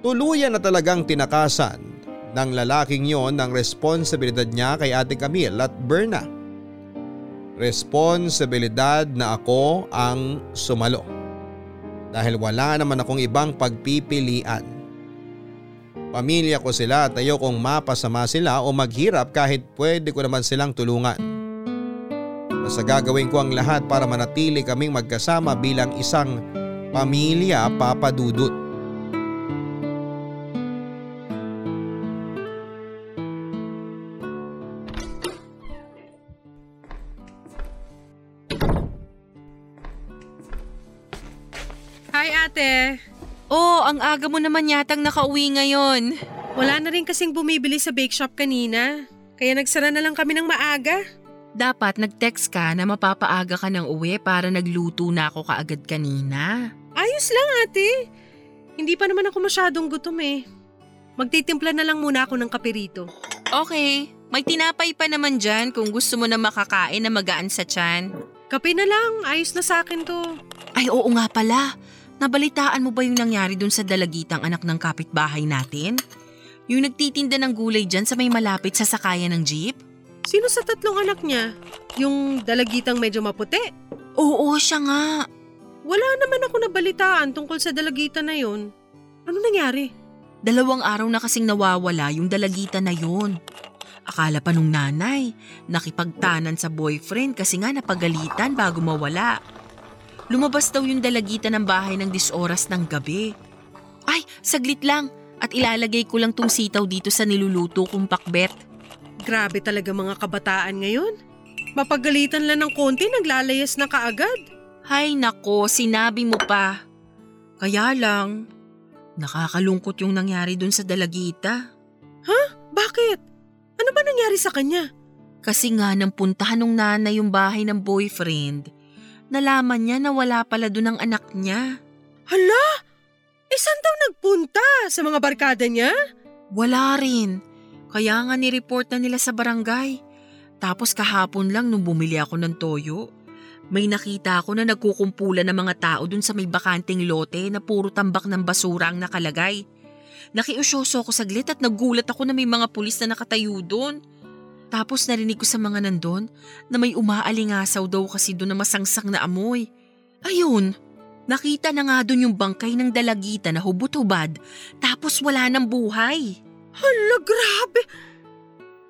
Tuluyan 0.00 0.56
na 0.56 0.60
talagang 0.64 1.04
tinakasan 1.04 1.84
ng 2.32 2.50
lalaking 2.56 3.04
yon 3.04 3.36
ng 3.36 3.52
responsibilidad 3.52 4.48
niya 4.48 4.80
kay 4.80 4.96
Ate 4.96 5.12
Camille 5.12 5.60
at 5.60 5.72
Berna. 5.84 6.24
Responsibilidad 7.60 9.04
na 9.12 9.36
ako 9.36 9.92
ang 9.92 10.40
sumalo. 10.56 11.04
Dahil 12.16 12.40
wala 12.40 12.80
naman 12.80 13.04
akong 13.04 13.20
ibang 13.20 13.52
pagpipilian. 13.52 14.79
Pamilya 16.10 16.58
ko 16.58 16.74
sila 16.74 17.06
at 17.06 17.14
ayokong 17.14 17.54
mapasama 17.62 18.26
sila 18.26 18.66
o 18.66 18.74
maghirap 18.74 19.30
kahit 19.30 19.62
pwede 19.78 20.10
ko 20.10 20.26
naman 20.26 20.42
silang 20.42 20.74
tulungan. 20.74 21.14
Basta 22.50 22.82
gagawin 22.82 23.30
ko 23.30 23.38
ang 23.38 23.54
lahat 23.54 23.86
para 23.86 24.10
manatili 24.10 24.66
kaming 24.66 24.90
magkasama 24.90 25.54
bilang 25.54 25.94
isang 25.94 26.42
pamilya 26.90 27.70
papadudot. 27.78 28.50
Hi 42.10 42.28
ate! 42.34 43.09
Oh, 43.50 43.82
ang 43.82 43.98
aga 43.98 44.30
mo 44.30 44.38
naman 44.38 44.70
yatang 44.70 45.02
nakauwi 45.02 45.58
ngayon. 45.58 46.14
Wala 46.54 46.78
na 46.78 46.94
rin 46.94 47.02
kasing 47.02 47.34
bumibili 47.34 47.82
sa 47.82 47.90
bake 47.90 48.14
shop 48.14 48.38
kanina. 48.38 49.10
Kaya 49.34 49.58
nagsara 49.58 49.90
na 49.90 49.98
lang 49.98 50.14
kami 50.14 50.38
ng 50.38 50.46
maaga. 50.46 51.02
Dapat 51.50 51.98
nag-text 51.98 52.54
ka 52.54 52.78
na 52.78 52.86
mapapaaga 52.86 53.58
ka 53.58 53.66
ng 53.66 53.90
uwi 53.90 54.22
para 54.22 54.54
nagluto 54.54 55.10
na 55.10 55.26
ako 55.26 55.50
kaagad 55.50 55.82
kanina. 55.82 56.70
Ayos 56.94 57.26
lang 57.34 57.50
ate. 57.66 57.90
Hindi 58.78 58.94
pa 58.94 59.10
naman 59.10 59.26
ako 59.26 59.42
masyadong 59.42 59.90
gutom 59.90 60.22
eh. 60.22 60.46
Magtitimpla 61.18 61.74
na 61.74 61.82
lang 61.82 61.98
muna 61.98 62.30
ako 62.30 62.38
ng 62.38 62.50
kape 62.54 62.70
rito. 62.70 63.10
Okay, 63.50 64.14
may 64.30 64.46
tinapay 64.46 64.94
pa 64.94 65.10
naman 65.10 65.42
dyan 65.42 65.74
kung 65.74 65.90
gusto 65.90 66.14
mo 66.14 66.30
na 66.30 66.38
makakain 66.38 67.02
na 67.02 67.10
magaan 67.10 67.50
sa 67.50 67.66
tiyan. 67.66 68.14
Kape 68.46 68.78
na 68.78 68.86
lang, 68.86 69.26
ayos 69.26 69.50
na 69.58 69.62
sa 69.66 69.82
akin 69.82 70.06
to. 70.06 70.22
Ay 70.78 70.86
oo 70.86 71.06
nga 71.18 71.26
pala, 71.26 71.74
nabalitaan 72.20 72.84
mo 72.84 72.92
ba 72.92 73.00
yung 73.00 73.16
nangyari 73.16 73.56
dun 73.56 73.72
sa 73.72 73.80
dalagitang 73.80 74.44
anak 74.44 74.60
ng 74.62 74.76
kapitbahay 74.76 75.48
natin? 75.48 75.96
Yung 76.68 76.84
nagtitinda 76.84 77.40
ng 77.40 77.56
gulay 77.56 77.88
dyan 77.88 78.04
sa 78.06 78.14
may 78.14 78.28
malapit 78.28 78.76
sa 78.76 78.86
sakayan 78.86 79.32
ng 79.34 79.42
jeep? 79.42 79.74
Sino 80.28 80.46
sa 80.46 80.62
tatlong 80.62 81.02
anak 81.02 81.24
niya? 81.24 81.56
Yung 81.98 82.44
dalagitang 82.44 83.00
medyo 83.00 83.24
maputi? 83.24 83.58
Oo, 84.14 84.54
siya 84.60 84.78
nga. 84.84 85.26
Wala 85.82 86.06
naman 86.20 86.44
ako 86.46 86.56
nabalitaan 86.68 87.32
tungkol 87.34 87.58
sa 87.58 87.72
dalagitan 87.72 88.28
na 88.28 88.36
yon. 88.36 88.70
Ano 89.24 89.36
nangyari? 89.40 89.90
Dalawang 90.44 90.84
araw 90.84 91.08
na 91.08 91.18
kasing 91.18 91.48
nawawala 91.48 92.12
yung 92.14 92.28
dalagitan 92.28 92.86
na 92.86 92.94
yun. 92.94 93.40
Akala 94.06 94.38
pa 94.38 94.54
nung 94.54 94.70
nanay, 94.70 95.32
nakipagtanan 95.66 96.56
sa 96.56 96.70
boyfriend 96.70 97.34
kasi 97.34 97.60
nga 97.60 97.72
napagalitan 97.72 98.54
bago 98.54 98.78
mawala. 98.78 99.40
Lumabas 100.30 100.70
daw 100.70 100.86
yung 100.86 101.02
dalagitan 101.02 101.58
ng 101.58 101.66
bahay 101.66 101.98
ng 101.98 102.06
disoras 102.06 102.70
ng 102.70 102.86
gabi. 102.86 103.34
Ay, 104.06 104.22
saglit 104.40 104.80
lang 104.86 105.10
at 105.42 105.50
ilalagay 105.50 106.06
ko 106.06 106.22
lang 106.22 106.30
tong 106.30 106.46
sitaw 106.46 106.86
dito 106.86 107.10
sa 107.10 107.26
niluluto 107.26 107.82
kong 107.82 108.06
pakbet. 108.06 108.54
Grabe 109.26 109.58
talaga 109.58 109.90
mga 109.90 110.14
kabataan 110.22 110.86
ngayon. 110.86 111.14
Mapagalitan 111.74 112.46
lang 112.46 112.62
ng 112.62 112.72
konti, 112.78 113.10
naglalayas 113.10 113.74
na 113.74 113.90
kaagad. 113.90 114.38
Hay 114.86 115.18
nako, 115.18 115.66
sinabi 115.66 116.22
mo 116.26 116.38
pa. 116.38 116.82
Kaya 117.58 117.92
lang, 117.98 118.46
nakakalungkot 119.18 119.98
yung 120.00 120.14
nangyari 120.14 120.54
dun 120.54 120.70
sa 120.70 120.86
dalagita. 120.86 121.74
Bakit? 122.70 123.18
Ano 123.82 123.90
ba 123.90 124.00
nangyari 124.06 124.38
sa 124.38 124.54
kanya? 124.54 124.94
Kasi 125.42 125.74
nga 125.74 125.90
nang 125.92 126.14
puntahan 126.14 126.62
ng 126.62 126.74
nanay 126.74 127.18
yung 127.18 127.34
bahay 127.34 127.66
ng 127.66 127.82
boyfriend, 127.82 128.70
nalaman 129.30 129.80
niya 129.80 129.96
na 130.02 130.10
wala 130.10 130.42
pala 130.44 130.68
dun 130.68 130.94
ang 130.94 130.98
anak 130.98 131.32
niya. 131.32 131.78
Hala! 132.28 132.64
Eh 133.50 133.58
saan 133.58 133.80
daw 133.82 133.94
nagpunta? 134.06 134.66
Sa 134.90 135.02
mga 135.02 135.18
barkada 135.18 135.66
niya? 135.66 135.90
Wala 136.54 136.94
rin. 136.98 137.42
Kaya 137.90 138.22
nga 138.26 138.34
ni-report 138.38 138.90
na 138.94 139.02
nila 139.02 139.18
sa 139.18 139.34
barangay. 139.34 139.98
Tapos 140.62 140.94
kahapon 140.94 141.50
lang 141.50 141.66
nung 141.66 141.82
bumili 141.82 142.20
ako 142.20 142.38
ng 142.38 142.54
toyo, 142.60 143.10
may 143.70 143.86
nakita 143.86 144.42
ako 144.42 144.58
na 144.58 144.66
nagkukumpulan 144.66 145.46
ng 145.46 145.56
mga 145.56 145.74
tao 145.78 146.02
dun 146.06 146.22
sa 146.22 146.34
may 146.34 146.46
bakanting 146.46 147.06
lote 147.06 147.50
na 147.50 147.62
puro 147.62 147.90
tambak 147.90 148.26
ng 148.26 148.42
basura 148.42 148.90
ang 148.90 148.98
nakalagay. 148.98 149.62
Nakiusyoso 150.30 151.02
ako 151.02 151.10
saglit 151.10 151.50
at 151.50 151.58
nagulat 151.58 152.06
ako 152.06 152.26
na 152.26 152.34
may 152.34 152.46
mga 152.46 152.70
pulis 152.70 152.98
na 153.02 153.14
nakatayo 153.14 153.62
doon. 153.62 153.98
Tapos 154.70 155.04
narinig 155.10 155.42
ko 155.42 155.46
sa 155.46 155.58
mga 155.58 155.82
nandun 155.82 156.30
na 156.70 156.78
may 156.78 156.94
umaalingasaw 156.94 157.90
daw 157.90 158.06
kasi 158.06 158.32
doon 158.38 158.54
na 158.54 158.58
masangsang 158.58 159.10
na 159.10 159.26
amoy. 159.26 159.66
Ayun, 160.22 160.78
nakita 161.26 161.74
na 161.74 161.82
nga 161.82 162.06
doon 162.06 162.30
yung 162.30 162.36
bangkay 162.38 162.78
ng 162.78 162.94
dalagita 162.94 163.50
na 163.50 163.58
hubot-hubad 163.58 164.38
tapos 164.78 165.18
wala 165.20 165.50
ng 165.50 165.66
buhay. 165.66 166.38
Hala, 166.70 167.16
grabe! 167.26 167.82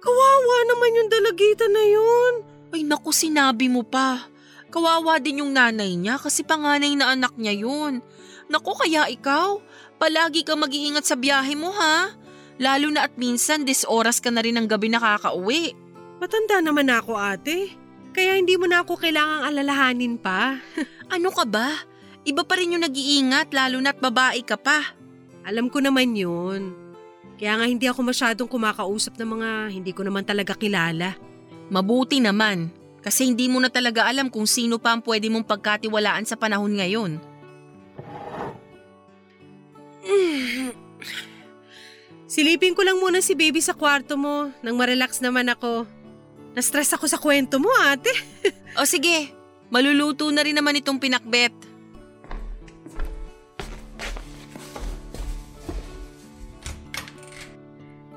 Kawawa 0.00 0.56
naman 0.68 0.96
yung 1.00 1.10
dalagita 1.12 1.64
na 1.68 1.84
yun. 1.84 2.32
Ay 2.72 2.84
naku, 2.84 3.12
sinabi 3.12 3.68
mo 3.68 3.84
pa. 3.84 4.28
Kawawa 4.70 5.18
din 5.20 5.42
yung 5.44 5.52
nanay 5.52 5.96
niya 5.96 6.16
kasi 6.16 6.40
panganay 6.46 6.94
na 6.94 7.12
anak 7.12 7.34
niya 7.36 7.56
yun. 7.56 8.04
Naku, 8.48 8.72
kaya 8.80 9.10
ikaw, 9.12 9.60
palagi 10.00 10.46
kang 10.46 10.62
mag-iingat 10.62 11.04
sa 11.04 11.18
biyahe 11.18 11.52
mo 11.58 11.72
ha. 11.74 12.14
Lalo 12.60 12.92
na 12.92 13.08
at 13.08 13.16
minsan, 13.16 13.64
dis 13.64 13.88
oras 13.88 14.20
ka 14.20 14.28
na 14.28 14.44
rin 14.44 14.60
ng 14.60 14.68
gabi 14.68 14.92
nakakauwi. 14.92 15.72
Matanda 16.20 16.60
naman 16.60 16.92
ako 16.92 17.16
ate. 17.16 17.72
Kaya 18.12 18.36
hindi 18.36 18.60
mo 18.60 18.68
na 18.68 18.84
ako 18.84 19.00
kailangang 19.00 19.48
alalahanin 19.48 20.20
pa. 20.20 20.60
Ano 21.10 21.34
ka 21.34 21.42
ba? 21.42 21.74
Iba 22.22 22.46
pa 22.46 22.54
rin 22.54 22.78
yung 22.78 22.86
nag-iingat 22.86 23.50
lalo 23.50 23.82
na 23.82 23.90
at 23.90 23.98
babae 23.98 24.46
ka 24.46 24.54
pa. 24.54 24.94
Alam 25.42 25.66
ko 25.66 25.82
naman 25.82 26.14
yun. 26.14 26.70
Kaya 27.34 27.58
nga 27.58 27.66
hindi 27.66 27.90
ako 27.90 28.06
masyadong 28.06 28.46
kumakausap 28.46 29.18
ng 29.18 29.26
mga 29.26 29.50
hindi 29.74 29.90
ko 29.90 30.06
naman 30.06 30.22
talaga 30.22 30.54
kilala. 30.54 31.18
Mabuti 31.66 32.22
naman. 32.22 32.70
Kasi 33.02 33.26
hindi 33.26 33.50
mo 33.50 33.58
na 33.58 33.74
talaga 33.74 34.06
alam 34.06 34.30
kung 34.30 34.46
sino 34.46 34.78
pa 34.78 34.94
ang 34.94 35.02
pwede 35.02 35.26
mong 35.32 35.50
pagkatiwalaan 35.50 36.22
sa 36.22 36.38
panahon 36.38 36.78
ngayon. 36.78 37.18
Silipin 42.30 42.78
ko 42.78 42.86
lang 42.86 43.02
muna 43.02 43.18
si 43.18 43.34
baby 43.34 43.58
sa 43.58 43.74
kwarto 43.74 44.14
mo 44.14 44.54
nang 44.62 44.78
marelax 44.78 45.18
naman 45.18 45.50
ako. 45.50 45.82
Na-stress 46.54 46.94
ako 46.94 47.10
sa 47.10 47.18
kwento 47.18 47.58
mo 47.58 47.66
ate. 47.90 48.14
O 48.78 48.86
sige, 48.86 49.34
maluluto 49.66 50.30
na 50.30 50.46
rin 50.46 50.54
naman 50.54 50.78
itong 50.78 51.02
pinakbet. 51.02 51.50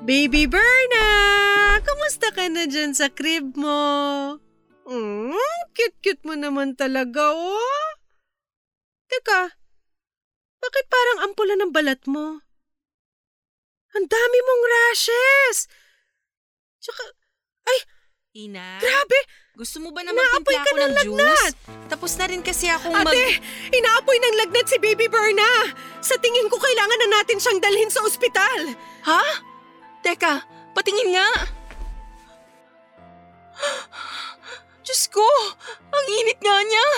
Baby 0.06 0.46
Berna! 0.46 1.06
Kamusta 1.82 2.30
ka 2.30 2.46
na 2.46 2.70
dyan 2.70 2.94
sa 2.94 3.10
crib 3.10 3.58
mo? 3.58 3.82
Mm, 4.86 5.34
cute-cute 5.74 6.22
mo 6.22 6.38
naman 6.38 6.78
talaga, 6.78 7.34
oh. 7.34 7.90
Teka, 9.10 9.58
bakit 10.62 10.84
parang 10.86 11.18
ampula 11.26 11.58
ng 11.58 11.74
balat 11.74 11.98
mo? 12.06 12.43
Ang 13.94 14.06
dami 14.10 14.38
mong 14.42 14.64
rashes! 14.66 15.56
Tsaka, 16.82 17.02
Ina, 18.34 18.82
grabe! 18.82 19.18
gusto 19.54 19.78
mo 19.78 19.94
ba 19.94 20.02
na 20.02 20.10
magtimpla 20.10 20.58
ako 20.58 20.74
ng 20.74 20.82
ng 20.82 20.94
lagnat! 20.98 21.54
juice? 21.54 21.86
Tapos 21.86 22.12
na 22.18 22.26
rin 22.26 22.42
kasi 22.42 22.66
akong 22.66 22.90
mag... 22.90 23.06
Ate, 23.06 23.38
inaapoy 23.70 24.18
ng 24.18 24.34
lagnat 24.42 24.66
si 24.66 24.76
Baby 24.82 25.06
Berna! 25.06 25.70
Sa 26.02 26.18
tingin 26.18 26.50
ko 26.50 26.58
kailangan 26.58 26.98
na 26.98 27.08
natin 27.22 27.38
siyang 27.38 27.62
dalhin 27.62 27.86
sa 27.94 28.02
ospital! 28.02 28.74
Ha? 29.06 29.22
Teka, 30.02 30.42
patingin 30.74 31.14
nga. 31.14 31.30
Diyos 34.82 35.06
ko, 35.14 35.22
ang 35.94 36.06
init 36.18 36.42
nga 36.42 36.58
niya. 36.58 36.88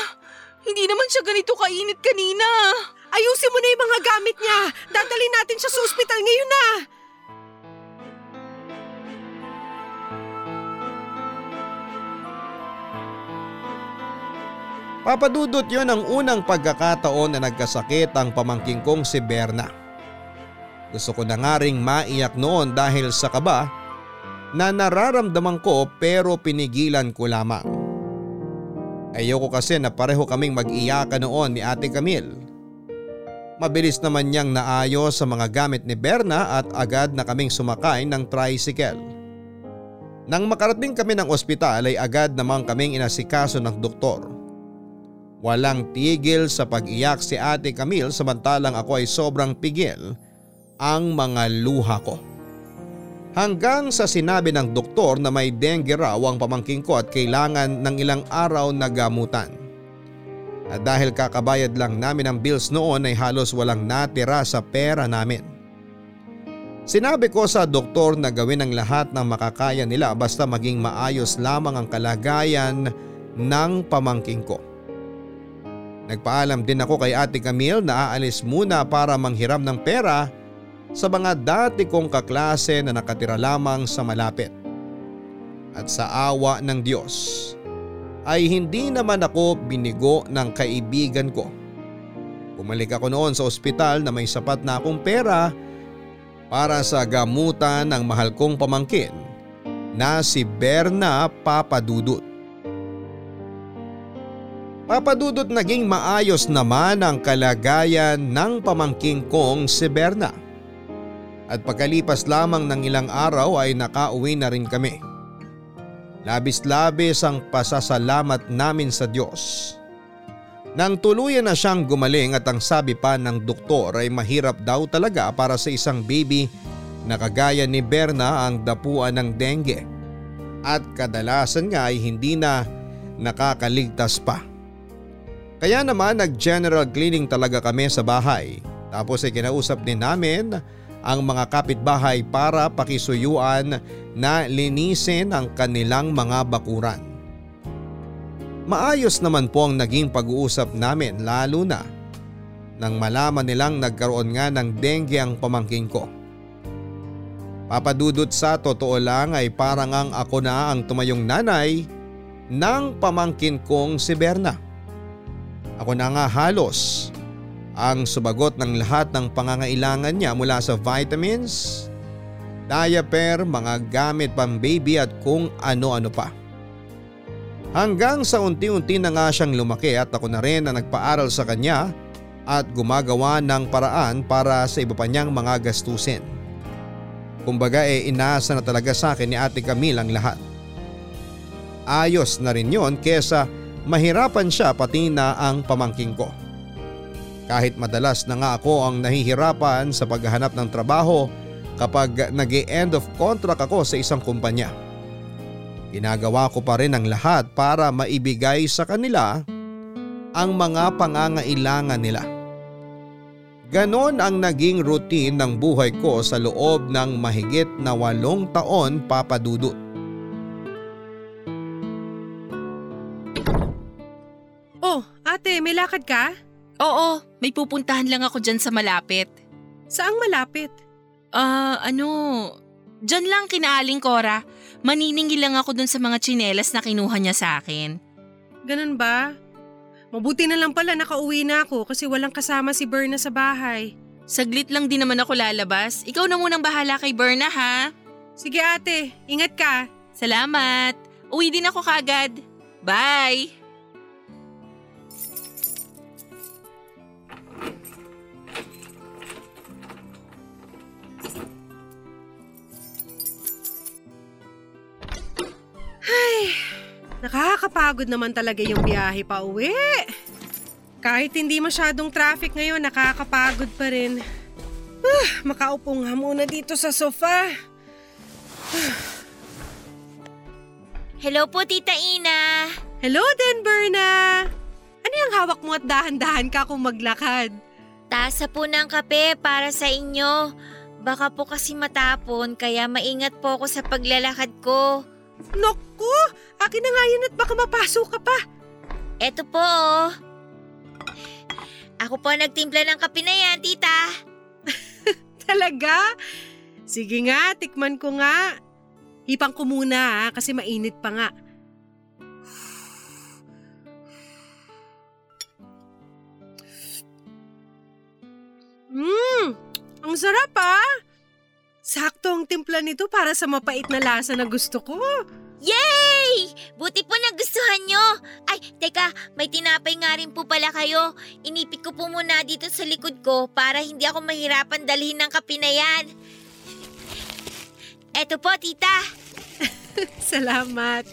Hindi 0.65 0.88
naman 0.88 1.07
siya 1.12 1.21
ganito 1.21 1.53
kainit 1.53 2.00
kanina. 2.00 2.49
Ayusin 3.16 3.49
mo 3.49 3.58
na 3.64 3.68
yung 3.73 3.85
mga 3.88 4.00
gamit 4.04 4.37
niya. 4.37 4.61
Dadalhin 4.92 5.35
natin 5.40 5.56
siya 5.56 5.73
sa 5.73 5.80
ospital 5.88 6.18
ngayon 6.20 6.50
na. 6.52 6.66
Papadudot 15.06 15.64
yon 15.70 15.87
ang 15.87 16.02
unang 16.02 16.42
pagkakataon 16.42 17.38
na 17.38 17.40
nagkasakit 17.46 18.11
ang 18.18 18.35
pamangking 18.35 18.82
kong 18.82 19.06
si 19.06 19.23
Berna. 19.23 19.70
Gusto 20.90 21.14
ko 21.14 21.23
na 21.23 21.38
nga 21.38 21.62
ring 21.62 21.78
maiyak 21.78 22.35
noon 22.35 22.75
dahil 22.75 23.14
sa 23.14 23.30
kaba 23.30 23.70
na 24.50 24.75
nararamdaman 24.75 25.62
ko 25.62 25.87
pero 26.02 26.35
pinigilan 26.37 27.14
ko 27.14 27.30
lamang. 27.30 27.64
Ayoko 29.14 29.49
kasi 29.49 29.78
na 29.78 29.94
pareho 29.94 30.26
kaming 30.26 30.52
mag-iyakan 30.52 31.23
noon 31.23 31.54
ni 31.54 31.62
Ate 31.62 31.87
Camille. 31.88 32.55
Mabilis 33.56 33.96
naman 34.04 34.28
niyang 34.28 34.52
naayos 34.52 35.16
sa 35.16 35.25
mga 35.25 35.48
gamit 35.48 35.88
ni 35.88 35.96
Berna 35.96 36.60
at 36.60 36.68
agad 36.76 37.16
na 37.16 37.25
kaming 37.25 37.48
sumakay 37.48 38.04
ng 38.04 38.28
tricycle. 38.28 39.00
Nang 40.28 40.44
makarating 40.44 40.92
kami 40.92 41.16
ng 41.16 41.32
ospital 41.32 41.88
ay 41.88 41.96
agad 41.96 42.36
namang 42.36 42.68
kaming 42.68 43.00
inasikaso 43.00 43.56
ng 43.56 43.80
doktor. 43.80 44.28
Walang 45.40 45.96
tigil 45.96 46.52
sa 46.52 46.68
pag-iyak 46.68 47.25
si 47.25 47.40
Ate 47.40 47.72
Camille 47.72 48.12
samantalang 48.12 48.76
ako 48.76 49.00
ay 49.00 49.08
sobrang 49.08 49.56
pigil 49.56 50.12
ang 50.76 51.16
mga 51.16 51.48
luha 51.64 51.96
ko. 52.04 52.20
Hanggang 53.32 53.88
sa 53.88 54.04
sinabi 54.04 54.52
ng 54.52 54.76
doktor 54.76 55.16
na 55.16 55.32
may 55.32 55.48
dengue 55.48 55.96
raw 55.96 56.16
ang 56.20 56.36
pamangking 56.36 56.84
ko 56.84 57.00
at 57.00 57.08
kailangan 57.08 57.80
ng 57.80 57.96
ilang 58.00 58.20
araw 58.28 58.68
na 58.68 58.92
gamutan. 58.92 59.65
At 60.66 60.82
dahil 60.82 61.14
kakabayad 61.14 61.78
lang 61.78 62.02
namin 62.02 62.26
ng 62.26 62.38
bills 62.42 62.75
noon 62.75 63.06
ay 63.06 63.14
halos 63.14 63.54
walang 63.54 63.87
natira 63.87 64.42
sa 64.42 64.58
pera 64.58 65.06
namin. 65.06 65.42
Sinabi 66.87 67.30
ko 67.30 67.46
sa 67.50 67.66
doktor 67.66 68.14
na 68.14 68.30
gawin 68.30 68.62
ang 68.62 68.70
lahat 68.70 69.11
ng 69.11 69.26
makakaya 69.26 69.82
nila 69.82 70.14
basta 70.14 70.46
maging 70.46 70.78
maayos 70.78 71.35
lamang 71.38 71.75
ang 71.75 71.87
kalagayan 71.90 72.90
ng 73.35 73.73
pamangking 73.90 74.42
ko. 74.46 74.62
Nagpaalam 76.06 76.62
din 76.62 76.78
ako 76.78 77.02
kay 77.02 77.11
Ate 77.11 77.42
Camille 77.42 77.82
na 77.82 78.11
aalis 78.14 78.46
muna 78.46 78.87
para 78.87 79.18
manghiram 79.18 79.58
ng 79.58 79.82
pera 79.82 80.30
sa 80.94 81.11
mga 81.11 81.35
dati 81.42 81.82
kong 81.82 82.06
kaklase 82.06 82.78
na 82.87 82.94
nakatira 82.94 83.35
lamang 83.35 83.90
sa 83.90 84.06
malapit. 84.06 84.54
At 85.75 85.90
sa 85.90 86.06
awa 86.30 86.62
ng 86.62 86.80
Diyos 86.87 87.55
ay 88.26 88.50
hindi 88.50 88.90
naman 88.90 89.23
ako 89.23 89.54
binigo 89.71 90.26
ng 90.26 90.50
kaibigan 90.50 91.30
ko. 91.30 91.47
Bumalik 92.59 92.99
ako 92.99 93.06
noon 93.06 93.33
sa 93.38 93.47
ospital 93.47 94.02
na 94.02 94.11
may 94.11 94.26
sapat 94.26 94.66
na 94.66 94.83
akong 94.83 94.99
pera 94.99 95.54
para 96.50 96.83
sa 96.83 97.06
gamutan 97.06 97.87
ng 97.87 98.02
mahal 98.02 98.35
kong 98.35 98.59
pamangkin 98.59 99.14
na 99.95 100.18
si 100.26 100.42
Berna 100.42 101.30
Papadudut. 101.30 102.26
Papadudot 104.87 105.47
naging 105.50 105.87
maayos 105.87 106.47
naman 106.47 107.02
ang 107.02 107.18
kalagayan 107.18 108.18
ng 108.18 108.62
pamangking 108.62 109.26
kong 109.26 109.66
si 109.66 109.87
Berna. 109.90 110.30
At 111.47 111.62
pagkalipas 111.62 112.26
lamang 112.26 112.66
ng 112.66 112.87
ilang 112.87 113.06
araw 113.11 113.62
ay 113.62 113.75
nakauwi 113.75 114.35
na 114.35 114.50
rin 114.50 114.66
kami. 114.66 114.99
Labis-labis 116.26 117.23
ang 117.23 117.38
pasasalamat 117.54 118.50
namin 118.50 118.90
sa 118.90 119.06
Diyos. 119.06 119.73
Nang 120.75 120.99
tuluyan 120.99 121.47
na 121.47 121.54
siyang 121.54 121.87
gumaling 121.87 122.35
at 122.35 122.42
ang 122.50 122.59
sabi 122.59 122.99
pa 122.99 123.14
ng 123.14 123.47
doktor 123.47 123.95
ay 123.95 124.11
mahirap 124.11 124.59
daw 124.66 124.90
talaga 124.90 125.30
para 125.30 125.54
sa 125.54 125.71
isang 125.71 126.02
baby 126.02 126.50
na 127.06 127.14
kagaya 127.14 127.62
ni 127.64 127.78
Berna 127.78 128.45
ang 128.45 128.66
dapuan 128.66 129.14
ng 129.14 129.39
dengue. 129.39 129.86
At 130.67 130.82
kadalasan 130.99 131.71
nga 131.71 131.95
ay 131.95 132.02
hindi 132.02 132.34
na 132.34 132.67
nakakaligtas 133.23 134.19
pa. 134.19 134.43
Kaya 135.62 135.86
naman 135.86 136.19
nag-general 136.19 136.91
cleaning 136.91 137.30
talaga 137.30 137.62
kami 137.62 137.86
sa 137.86 138.02
bahay. 138.02 138.58
Tapos 138.91 139.23
ay 139.23 139.30
kinausap 139.30 139.86
din 139.86 140.02
namin 140.02 140.58
ang 141.06 141.23
mga 141.23 141.47
kapitbahay 141.49 142.26
para 142.26 142.67
pakisuyuan 142.67 143.78
na 144.17 144.49
linisin 144.49 145.37
ang 145.37 145.52
kanilang 145.52 146.17
mga 146.17 146.49
bakuran. 146.49 147.00
Maayos 148.67 149.21
naman 149.21 149.52
po 149.52 149.69
ang 149.69 149.76
naging 149.76 150.09
pag-uusap 150.11 150.73
namin 150.73 151.23
lalo 151.23 151.63
na 151.63 151.85
nang 152.81 152.97
malaman 152.97 153.45
nilang 153.45 153.79
nagkaroon 153.79 154.33
nga 154.35 154.49
ng 154.50 154.81
dengue 154.81 155.21
ang 155.21 155.37
pamangking 155.37 155.87
ko. 155.87 156.09
Papadudot 157.67 158.31
sa 158.31 158.57
totoo 158.57 158.97
lang 158.97 159.35
ay 159.35 159.52
parang 159.52 159.91
ang 159.91 160.11
ako 160.15 160.39
na 160.43 160.71
ang 160.73 160.87
tumayong 160.87 161.23
nanay 161.23 161.85
ng 162.47 162.83
pamangkin 163.02 163.59
kong 163.63 163.99
si 163.99 164.15
Berna. 164.15 164.55
Ako 165.76 165.93
na 165.93 166.09
nga 166.09 166.25
halos 166.31 167.11
ang 167.76 168.09
subagot 168.09 168.57
ng 168.57 168.81
lahat 168.81 169.13
ng 169.13 169.29
pangangailangan 169.35 170.15
niya 170.17 170.33
mula 170.33 170.63
sa 170.63 170.79
vitamins, 170.79 171.87
diaper, 172.67 173.47
mga 173.47 173.75
gamit 173.91 174.35
pang 174.35 174.59
baby 174.59 174.99
at 174.99 175.11
kung 175.23 175.50
ano-ano 175.63 176.11
pa. 176.11 176.31
Hanggang 177.76 178.25
sa 178.25 178.41
unti-unti 178.41 178.97
na 178.97 179.13
nga 179.13 179.29
siyang 179.29 179.52
lumaki 179.55 179.99
at 179.99 180.09
ako 180.09 180.31
na 180.31 180.41
rin 180.41 180.65
na 180.65 180.73
nagpaaral 180.73 181.29
sa 181.29 181.45
kanya 181.45 181.93
at 182.47 182.65
gumagawa 182.73 183.43
ng 183.43 183.69
paraan 183.69 184.23
para 184.23 184.65
sa 184.71 184.81
iba 184.81 184.95
pa 184.95 185.05
niyang 185.05 185.35
mga 185.35 185.61
gastusin. 185.61 186.23
Kumbaga 187.43 187.87
eh, 187.87 188.11
inaasa 188.11 188.59
na 188.59 188.63
talaga 188.63 188.91
sa 188.91 189.15
akin 189.15 189.29
ni 189.31 189.37
Ate 189.39 189.63
Camille 189.63 189.99
ang 189.99 190.11
lahat. 190.11 190.39
Ayos 191.87 192.43
na 192.43 192.50
rin 192.50 192.67
yon 192.73 192.99
kesa 192.99 193.47
mahirapan 193.87 194.50
siya 194.50 194.75
pati 194.75 195.07
na 195.07 195.39
ang 195.39 195.63
pamangking 195.63 196.19
ko. 196.19 196.26
Kahit 197.47 197.79
madalas 197.79 198.26
na 198.26 198.35
nga 198.35 198.50
ako 198.59 198.91
ang 198.91 198.97
nahihirapan 199.07 199.95
sa 199.95 200.02
paghahanap 200.02 200.50
ng 200.59 200.69
trabaho 200.75 201.31
kapag 201.76 202.32
nag 202.32 202.52
end 202.69 202.97
of 202.97 203.04
contract 203.21 203.60
ako 203.60 203.84
sa 203.84 204.00
isang 204.00 204.21
kumpanya. 204.21 204.73
Ginagawa 205.93 206.52
ko 206.52 206.60
pa 206.60 206.76
rin 206.76 206.93
ang 206.93 207.08
lahat 207.08 207.49
para 207.56 207.89
maibigay 207.89 208.69
sa 208.69 208.84
kanila 208.84 209.41
ang 210.36 210.50
mga 210.52 210.93
pangangailangan 211.00 212.00
nila. 212.00 212.23
Ganon 213.67 214.23
ang 214.23 214.39
naging 214.39 214.84
routine 214.84 215.34
ng 215.41 215.58
buhay 215.58 215.91
ko 215.99 216.23
sa 216.23 216.39
loob 216.39 216.86
ng 216.86 217.19
mahigit 217.19 217.67
na 217.82 217.97
walong 217.97 218.47
taon 218.54 219.02
papadudot. 219.10 219.75
Oh, 224.78 225.02
ate, 225.26 225.58
may 225.58 225.75
lakad 225.75 226.06
ka? 226.06 226.30
Oo, 226.78 227.19
may 227.43 227.50
pupuntahan 227.50 228.06
lang 228.06 228.23
ako 228.23 228.39
dyan 228.39 228.62
sa 228.62 228.71
malapit. 228.71 229.26
Saang 229.91 230.15
malapit? 230.23 230.85
Ah, 231.34 231.39
uh, 231.41 231.76
ano, 231.86 232.08
dyan 233.02 233.26
lang 233.26 233.45
kinaaling 233.50 234.02
Cora. 234.02 234.43
Maniningil 234.86 235.43
lang 235.43 235.58
ako 235.58 235.75
dun 235.75 235.91
sa 235.91 235.99
mga 235.99 236.23
tsinelas 236.23 236.71
na 236.71 236.84
kinuha 236.84 237.17
niya 237.19 237.34
sa 237.34 237.49
akin. 237.58 237.99
Ganun 238.67 238.95
ba? 238.95 239.34
Mabuti 240.15 240.47
na 240.47 240.54
lang 240.54 240.71
pala 240.71 240.95
nakauwi 240.95 241.43
na 241.43 241.67
ako 241.67 241.86
kasi 241.86 242.06
walang 242.06 242.30
kasama 242.30 242.71
si 242.71 242.86
Berna 242.86 243.19
sa 243.19 243.30
bahay. 243.30 243.99
Saglit 244.26 244.71
lang 244.71 244.91
din 244.91 245.02
naman 245.02 245.19
ako 245.23 245.39
lalabas. 245.39 246.02
Ikaw 246.06 246.26
na 246.26 246.39
munang 246.39 246.62
bahala 246.62 246.99
kay 246.99 247.15
Berna 247.15 247.47
ha. 247.50 247.95
Sige 248.34 248.58
ate, 248.58 249.15
ingat 249.30 249.54
ka. 249.54 249.75
Salamat. 250.15 250.99
Uwi 251.30 251.50
din 251.50 251.67
ako 251.67 251.82
kagad. 251.82 252.39
Bye! 252.82 253.55
Ay, 266.06 266.54
nakakapagod 267.19 268.06
naman 268.06 268.30
talaga 268.30 268.62
yung 268.62 268.80
biyahe 268.82 269.26
pa 269.26 269.42
uwi. 269.42 269.75
Kahit 271.02 271.34
hindi 271.34 271.58
masyadong 271.58 272.10
traffic 272.10 272.54
ngayon, 272.54 272.82
nakakapagod 272.82 273.71
pa 273.75 273.86
rin. 273.90 274.23
Uh, 275.02 275.28
makaupo 275.47 275.92
nga 276.02 276.14
muna 276.19 276.42
dito 276.47 276.75
sa 276.75 276.90
sofa. 276.90 277.50
Hello 281.23 281.47
po, 281.47 281.62
Tita 281.62 281.95
Ina. 281.95 282.71
Hello 282.99 283.23
din, 283.38 283.62
Berna. 283.62 284.42
Ano 285.06 285.14
yung 285.14 285.34
hawak 285.38 285.60
mo 285.62 285.78
at 285.78 285.84
dahan-dahan 285.86 286.50
ka 286.50 286.66
kung 286.66 286.82
maglakad? 286.82 287.54
Tasa 288.10 288.50
po 288.50 288.66
ng 288.66 288.90
kape 288.90 289.38
para 289.38 289.71
sa 289.71 289.86
inyo. 289.86 290.50
Baka 291.06 291.30
po 291.30 291.47
kasi 291.47 291.78
matapon 291.78 292.58
kaya 292.58 292.90
maingat 292.90 293.38
po 293.38 293.54
ako 293.54 293.71
sa 293.71 293.86
paglalakad 293.86 294.50
ko. 294.58 295.06
Naku! 295.56 296.14
Akin 296.60 296.82
na 296.82 296.90
nga 296.90 297.04
yun 297.12 297.26
at 297.28 297.34
baka 297.36 297.54
mapasok 297.54 298.06
ka 298.16 298.20
pa. 298.20 298.38
Eto 299.20 299.44
po 299.49 299.60
oh. 299.60 300.10
Ako 301.96 302.20
po 302.20 302.28
nagtimpla 302.28 302.84
ng 302.84 303.00
kape 303.00 303.25
na 303.25 303.32
yan, 303.32 303.64
tita. 303.64 304.12
Talaga? 305.49 306.12
Sige 306.84 307.25
nga, 307.25 307.56
tikman 307.56 307.96
ko 307.96 308.20
nga. 308.20 308.60
Hipang 309.25 309.56
ko 309.56 309.64
muna 309.64 309.96
ha, 309.96 310.28
kasi 310.30 310.52
mainit 310.52 311.00
pa 311.00 311.08
nga. 311.10 311.28
Mmm, 318.92 319.56
ang 320.04 320.14
sarap 320.14 320.52
ah! 320.54 321.05
Sakto 321.97 322.28
ang 322.28 322.45
timpla 322.45 322.85
nito 322.85 323.09
para 323.09 323.32
sa 323.32 323.49
mapait 323.49 323.89
na 323.89 323.97
lasa 323.97 324.37
na 324.37 324.45
gusto 324.45 324.85
ko. 324.85 325.00
Yay! 325.65 326.52
Buti 326.76 327.00
po 327.09 327.17
nagustuhan 327.17 327.89
nyo. 327.89 328.04
Ay, 328.45 328.61
teka, 328.76 329.17
may 329.32 329.49
tinapay 329.49 329.97
nga 329.97 330.13
rin 330.21 330.28
po 330.28 330.45
pala 330.45 330.69
kayo. 330.76 331.17
Inipit 331.41 331.80
ko 331.80 331.97
po 331.97 332.13
muna 332.13 332.45
dito 332.45 332.69
sa 332.69 332.85
likod 332.85 333.25
ko 333.25 333.49
para 333.49 333.80
hindi 333.80 334.04
ako 334.04 334.21
mahirapan 334.21 334.85
dalhin 334.85 335.17
ng 335.17 335.32
kape 335.32 335.56
na 335.56 335.73
yan. 335.73 336.04
Eto 338.13 338.37
po, 338.37 338.52
tita. 338.61 338.93
Salamat. 340.21 341.09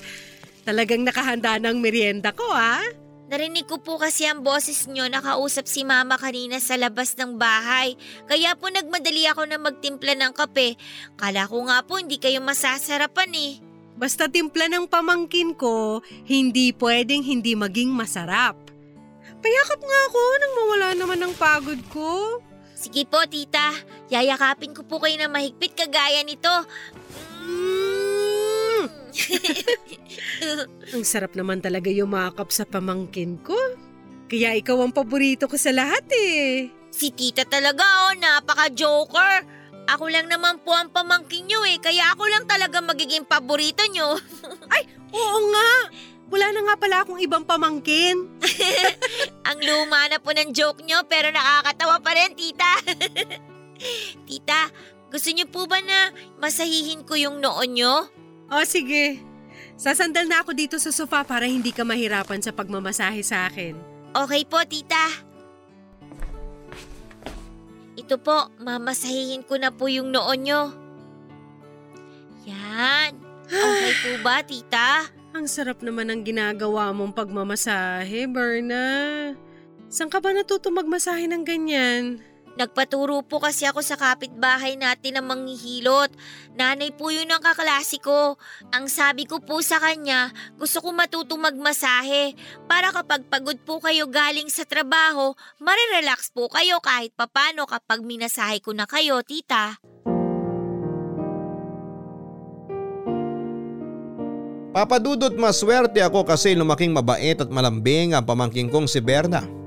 Talagang 0.67 1.07
nakahanda 1.07 1.63
ng 1.63 1.79
merienda 1.79 2.35
ko 2.35 2.43
ah. 2.51 2.83
Narinig 3.33 3.65
ko 3.65 3.81
po 3.81 3.97
kasi 3.97 4.29
ang 4.29 4.45
boses 4.45 4.85
nyo 4.85 5.09
nakausap 5.09 5.65
si 5.65 5.81
mama 5.81 6.21
kanina 6.21 6.61
sa 6.61 6.77
labas 6.77 7.17
ng 7.17 7.33
bahay. 7.33 7.97
Kaya 8.29 8.53
po 8.53 8.69
nagmadali 8.69 9.25
ako 9.25 9.49
na 9.49 9.57
magtimpla 9.57 10.13
ng 10.13 10.37
kape. 10.37 10.77
Kala 11.17 11.49
ko 11.49 11.65
nga 11.65 11.81
po 11.81 11.97
hindi 11.97 12.21
kayo 12.21 12.45
masasarapan 12.45 13.33
eh. 13.33 13.57
Basta 13.97 14.29
timpla 14.29 14.69
ng 14.69 14.85
pamangkin 14.85 15.57
ko, 15.57 16.05
hindi 16.29 16.77
pwedeng 16.77 17.25
hindi 17.25 17.57
maging 17.57 17.89
masarap. 17.89 18.53
Payakap 19.41 19.81
nga 19.81 19.99
ako 20.13 20.21
nang 20.37 20.53
mawala 20.53 20.87
naman 20.93 21.19
ng 21.25 21.33
pagod 21.33 21.81
ko. 21.89 22.37
Sige 22.77 23.09
po, 23.09 23.17
tita. 23.25 23.73
Yayakapin 24.13 24.77
ko 24.77 24.85
po 24.85 25.01
kayo 25.01 25.17
na 25.17 25.25
mahigpit 25.25 25.73
kagaya 25.73 26.21
nito. 26.21 26.53
Mm. 27.49 27.82
Ang 30.93 31.03
sarap 31.05 31.37
naman 31.37 31.61
talaga 31.61 31.89
yumakap 31.93 32.49
sa 32.49 32.65
pamangkin 32.65 33.39
ko. 33.41 33.57
Kaya 34.27 34.57
ikaw 34.57 34.81
ang 34.81 34.93
paborito 34.95 35.45
ko 35.45 35.55
sa 35.59 35.69
lahat 35.69 36.05
eh. 36.09 36.73
Si 36.89 37.13
tita 37.13 37.45
talaga 37.45 37.85
oh, 38.09 38.13
napaka-joker. 38.17 39.45
Ako 39.93 40.07
lang 40.07 40.31
naman 40.31 40.63
po 40.63 40.71
ang 40.71 40.89
pamangkin 40.89 41.45
nyo 41.45 41.61
eh, 41.67 41.77
kaya 41.77 42.15
ako 42.15 42.23
lang 42.31 42.45
talaga 42.47 42.79
magiging 42.79 43.27
paborito 43.27 43.83
nyo. 43.91 44.15
Oo 45.17 45.39
nga. 45.53 45.69
Wala 46.33 46.49
na 46.49 46.61
nga 46.65 46.75
pala 46.79 46.97
akong 47.05 47.21
ibang 47.21 47.45
pamangkin. 47.45 48.25
ang 49.49 49.59
luma 49.61 50.09
na 50.09 50.17
po 50.17 50.33
ng 50.33 50.49
joke 50.55 50.81
nyo 50.81 51.05
pero 51.05 51.29
nakakatawa 51.29 52.01
pa 52.01 52.15
rin, 52.15 52.33
tita. 52.33 52.71
tita, 54.25 54.71
gusto 55.13 55.29
nyo 55.29 55.45
po 55.51 55.69
ba 55.69 55.77
na 55.83 56.09
masahihin 56.41 57.05
ko 57.05 57.13
yung 57.13 57.37
noon 57.37 57.77
nyo? 57.77 58.09
O 58.53 58.61
sige. 58.61 59.17
Sasandal 59.73 60.29
na 60.29 60.45
ako 60.45 60.53
dito 60.53 60.77
sa 60.77 60.93
sofa 60.93 61.25
para 61.25 61.49
hindi 61.49 61.73
ka 61.73 61.81
mahirapan 61.81 62.37
sa 62.37 62.53
pagmamasahe 62.53 63.25
sa 63.25 63.49
akin. 63.49 63.73
Okay 64.13 64.45
po, 64.45 64.61
tita. 64.69 65.09
Ito 67.97 68.21
po, 68.21 68.53
mamasahihin 68.61 69.41
ko 69.41 69.57
na 69.57 69.73
po 69.73 69.89
yung 69.89 70.13
noon 70.13 70.39
nyo. 70.45 70.61
Yan. 72.45 73.17
Okay 73.49 73.93
po 74.05 74.11
ba, 74.21 74.45
tita? 74.45 75.09
Ang 75.33 75.49
sarap 75.49 75.81
naman 75.81 76.13
ng 76.13 76.21
ginagawa 76.21 76.93
mong 76.93 77.17
pagmamasahe, 77.17 78.29
Berna. 78.29 78.85
Saan 79.89 80.13
ka 80.13 80.21
ba 80.21 80.29
natuto 80.29 80.69
magmasahe 80.69 81.25
ng 81.25 81.41
ganyan? 81.41 82.21
Nagpaturo 82.53 83.25
po 83.25 83.41
kasi 83.41 83.65
ako 83.65 83.81
sa 83.81 83.97
kapitbahay 83.97 84.77
natin 84.77 85.17
ng 85.17 85.25
manghihilot. 85.25 86.13
Nanay 86.53 86.93
po 86.93 87.09
yun 87.09 87.25
ang 87.33 87.41
kaklase 87.41 87.97
ko. 87.97 88.37
Ang 88.69 88.85
sabi 88.85 89.25
ko 89.25 89.41
po 89.41 89.65
sa 89.65 89.81
kanya, 89.81 90.29
gusto 90.61 90.77
ko 90.85 90.93
matutong 90.93 91.41
magmasahe. 91.41 92.37
Para 92.69 92.93
kapag 92.93 93.25
pagod 93.25 93.57
po 93.65 93.81
kayo 93.81 94.05
galing 94.05 94.53
sa 94.53 94.69
trabaho, 94.69 95.33
marirelax 95.57 96.29
po 96.29 96.45
kayo 96.53 96.77
kahit 96.77 97.09
papano 97.17 97.65
kapag 97.65 98.05
minasahe 98.05 98.61
ko 98.61 98.69
na 98.69 98.85
kayo, 98.85 99.25
tita. 99.25 99.81
Papadudot 104.73 105.37
maswerte 105.37 106.01
ako 106.01 106.25
kasi 106.25 106.57
lumaking 106.57 106.97
mabait 106.97 107.37
at 107.37 107.45
malambing 107.49 108.17
ang 108.17 108.25
pamangking 108.25 108.73
kong 108.73 108.89
si 108.89 108.97
Berna. 108.97 109.62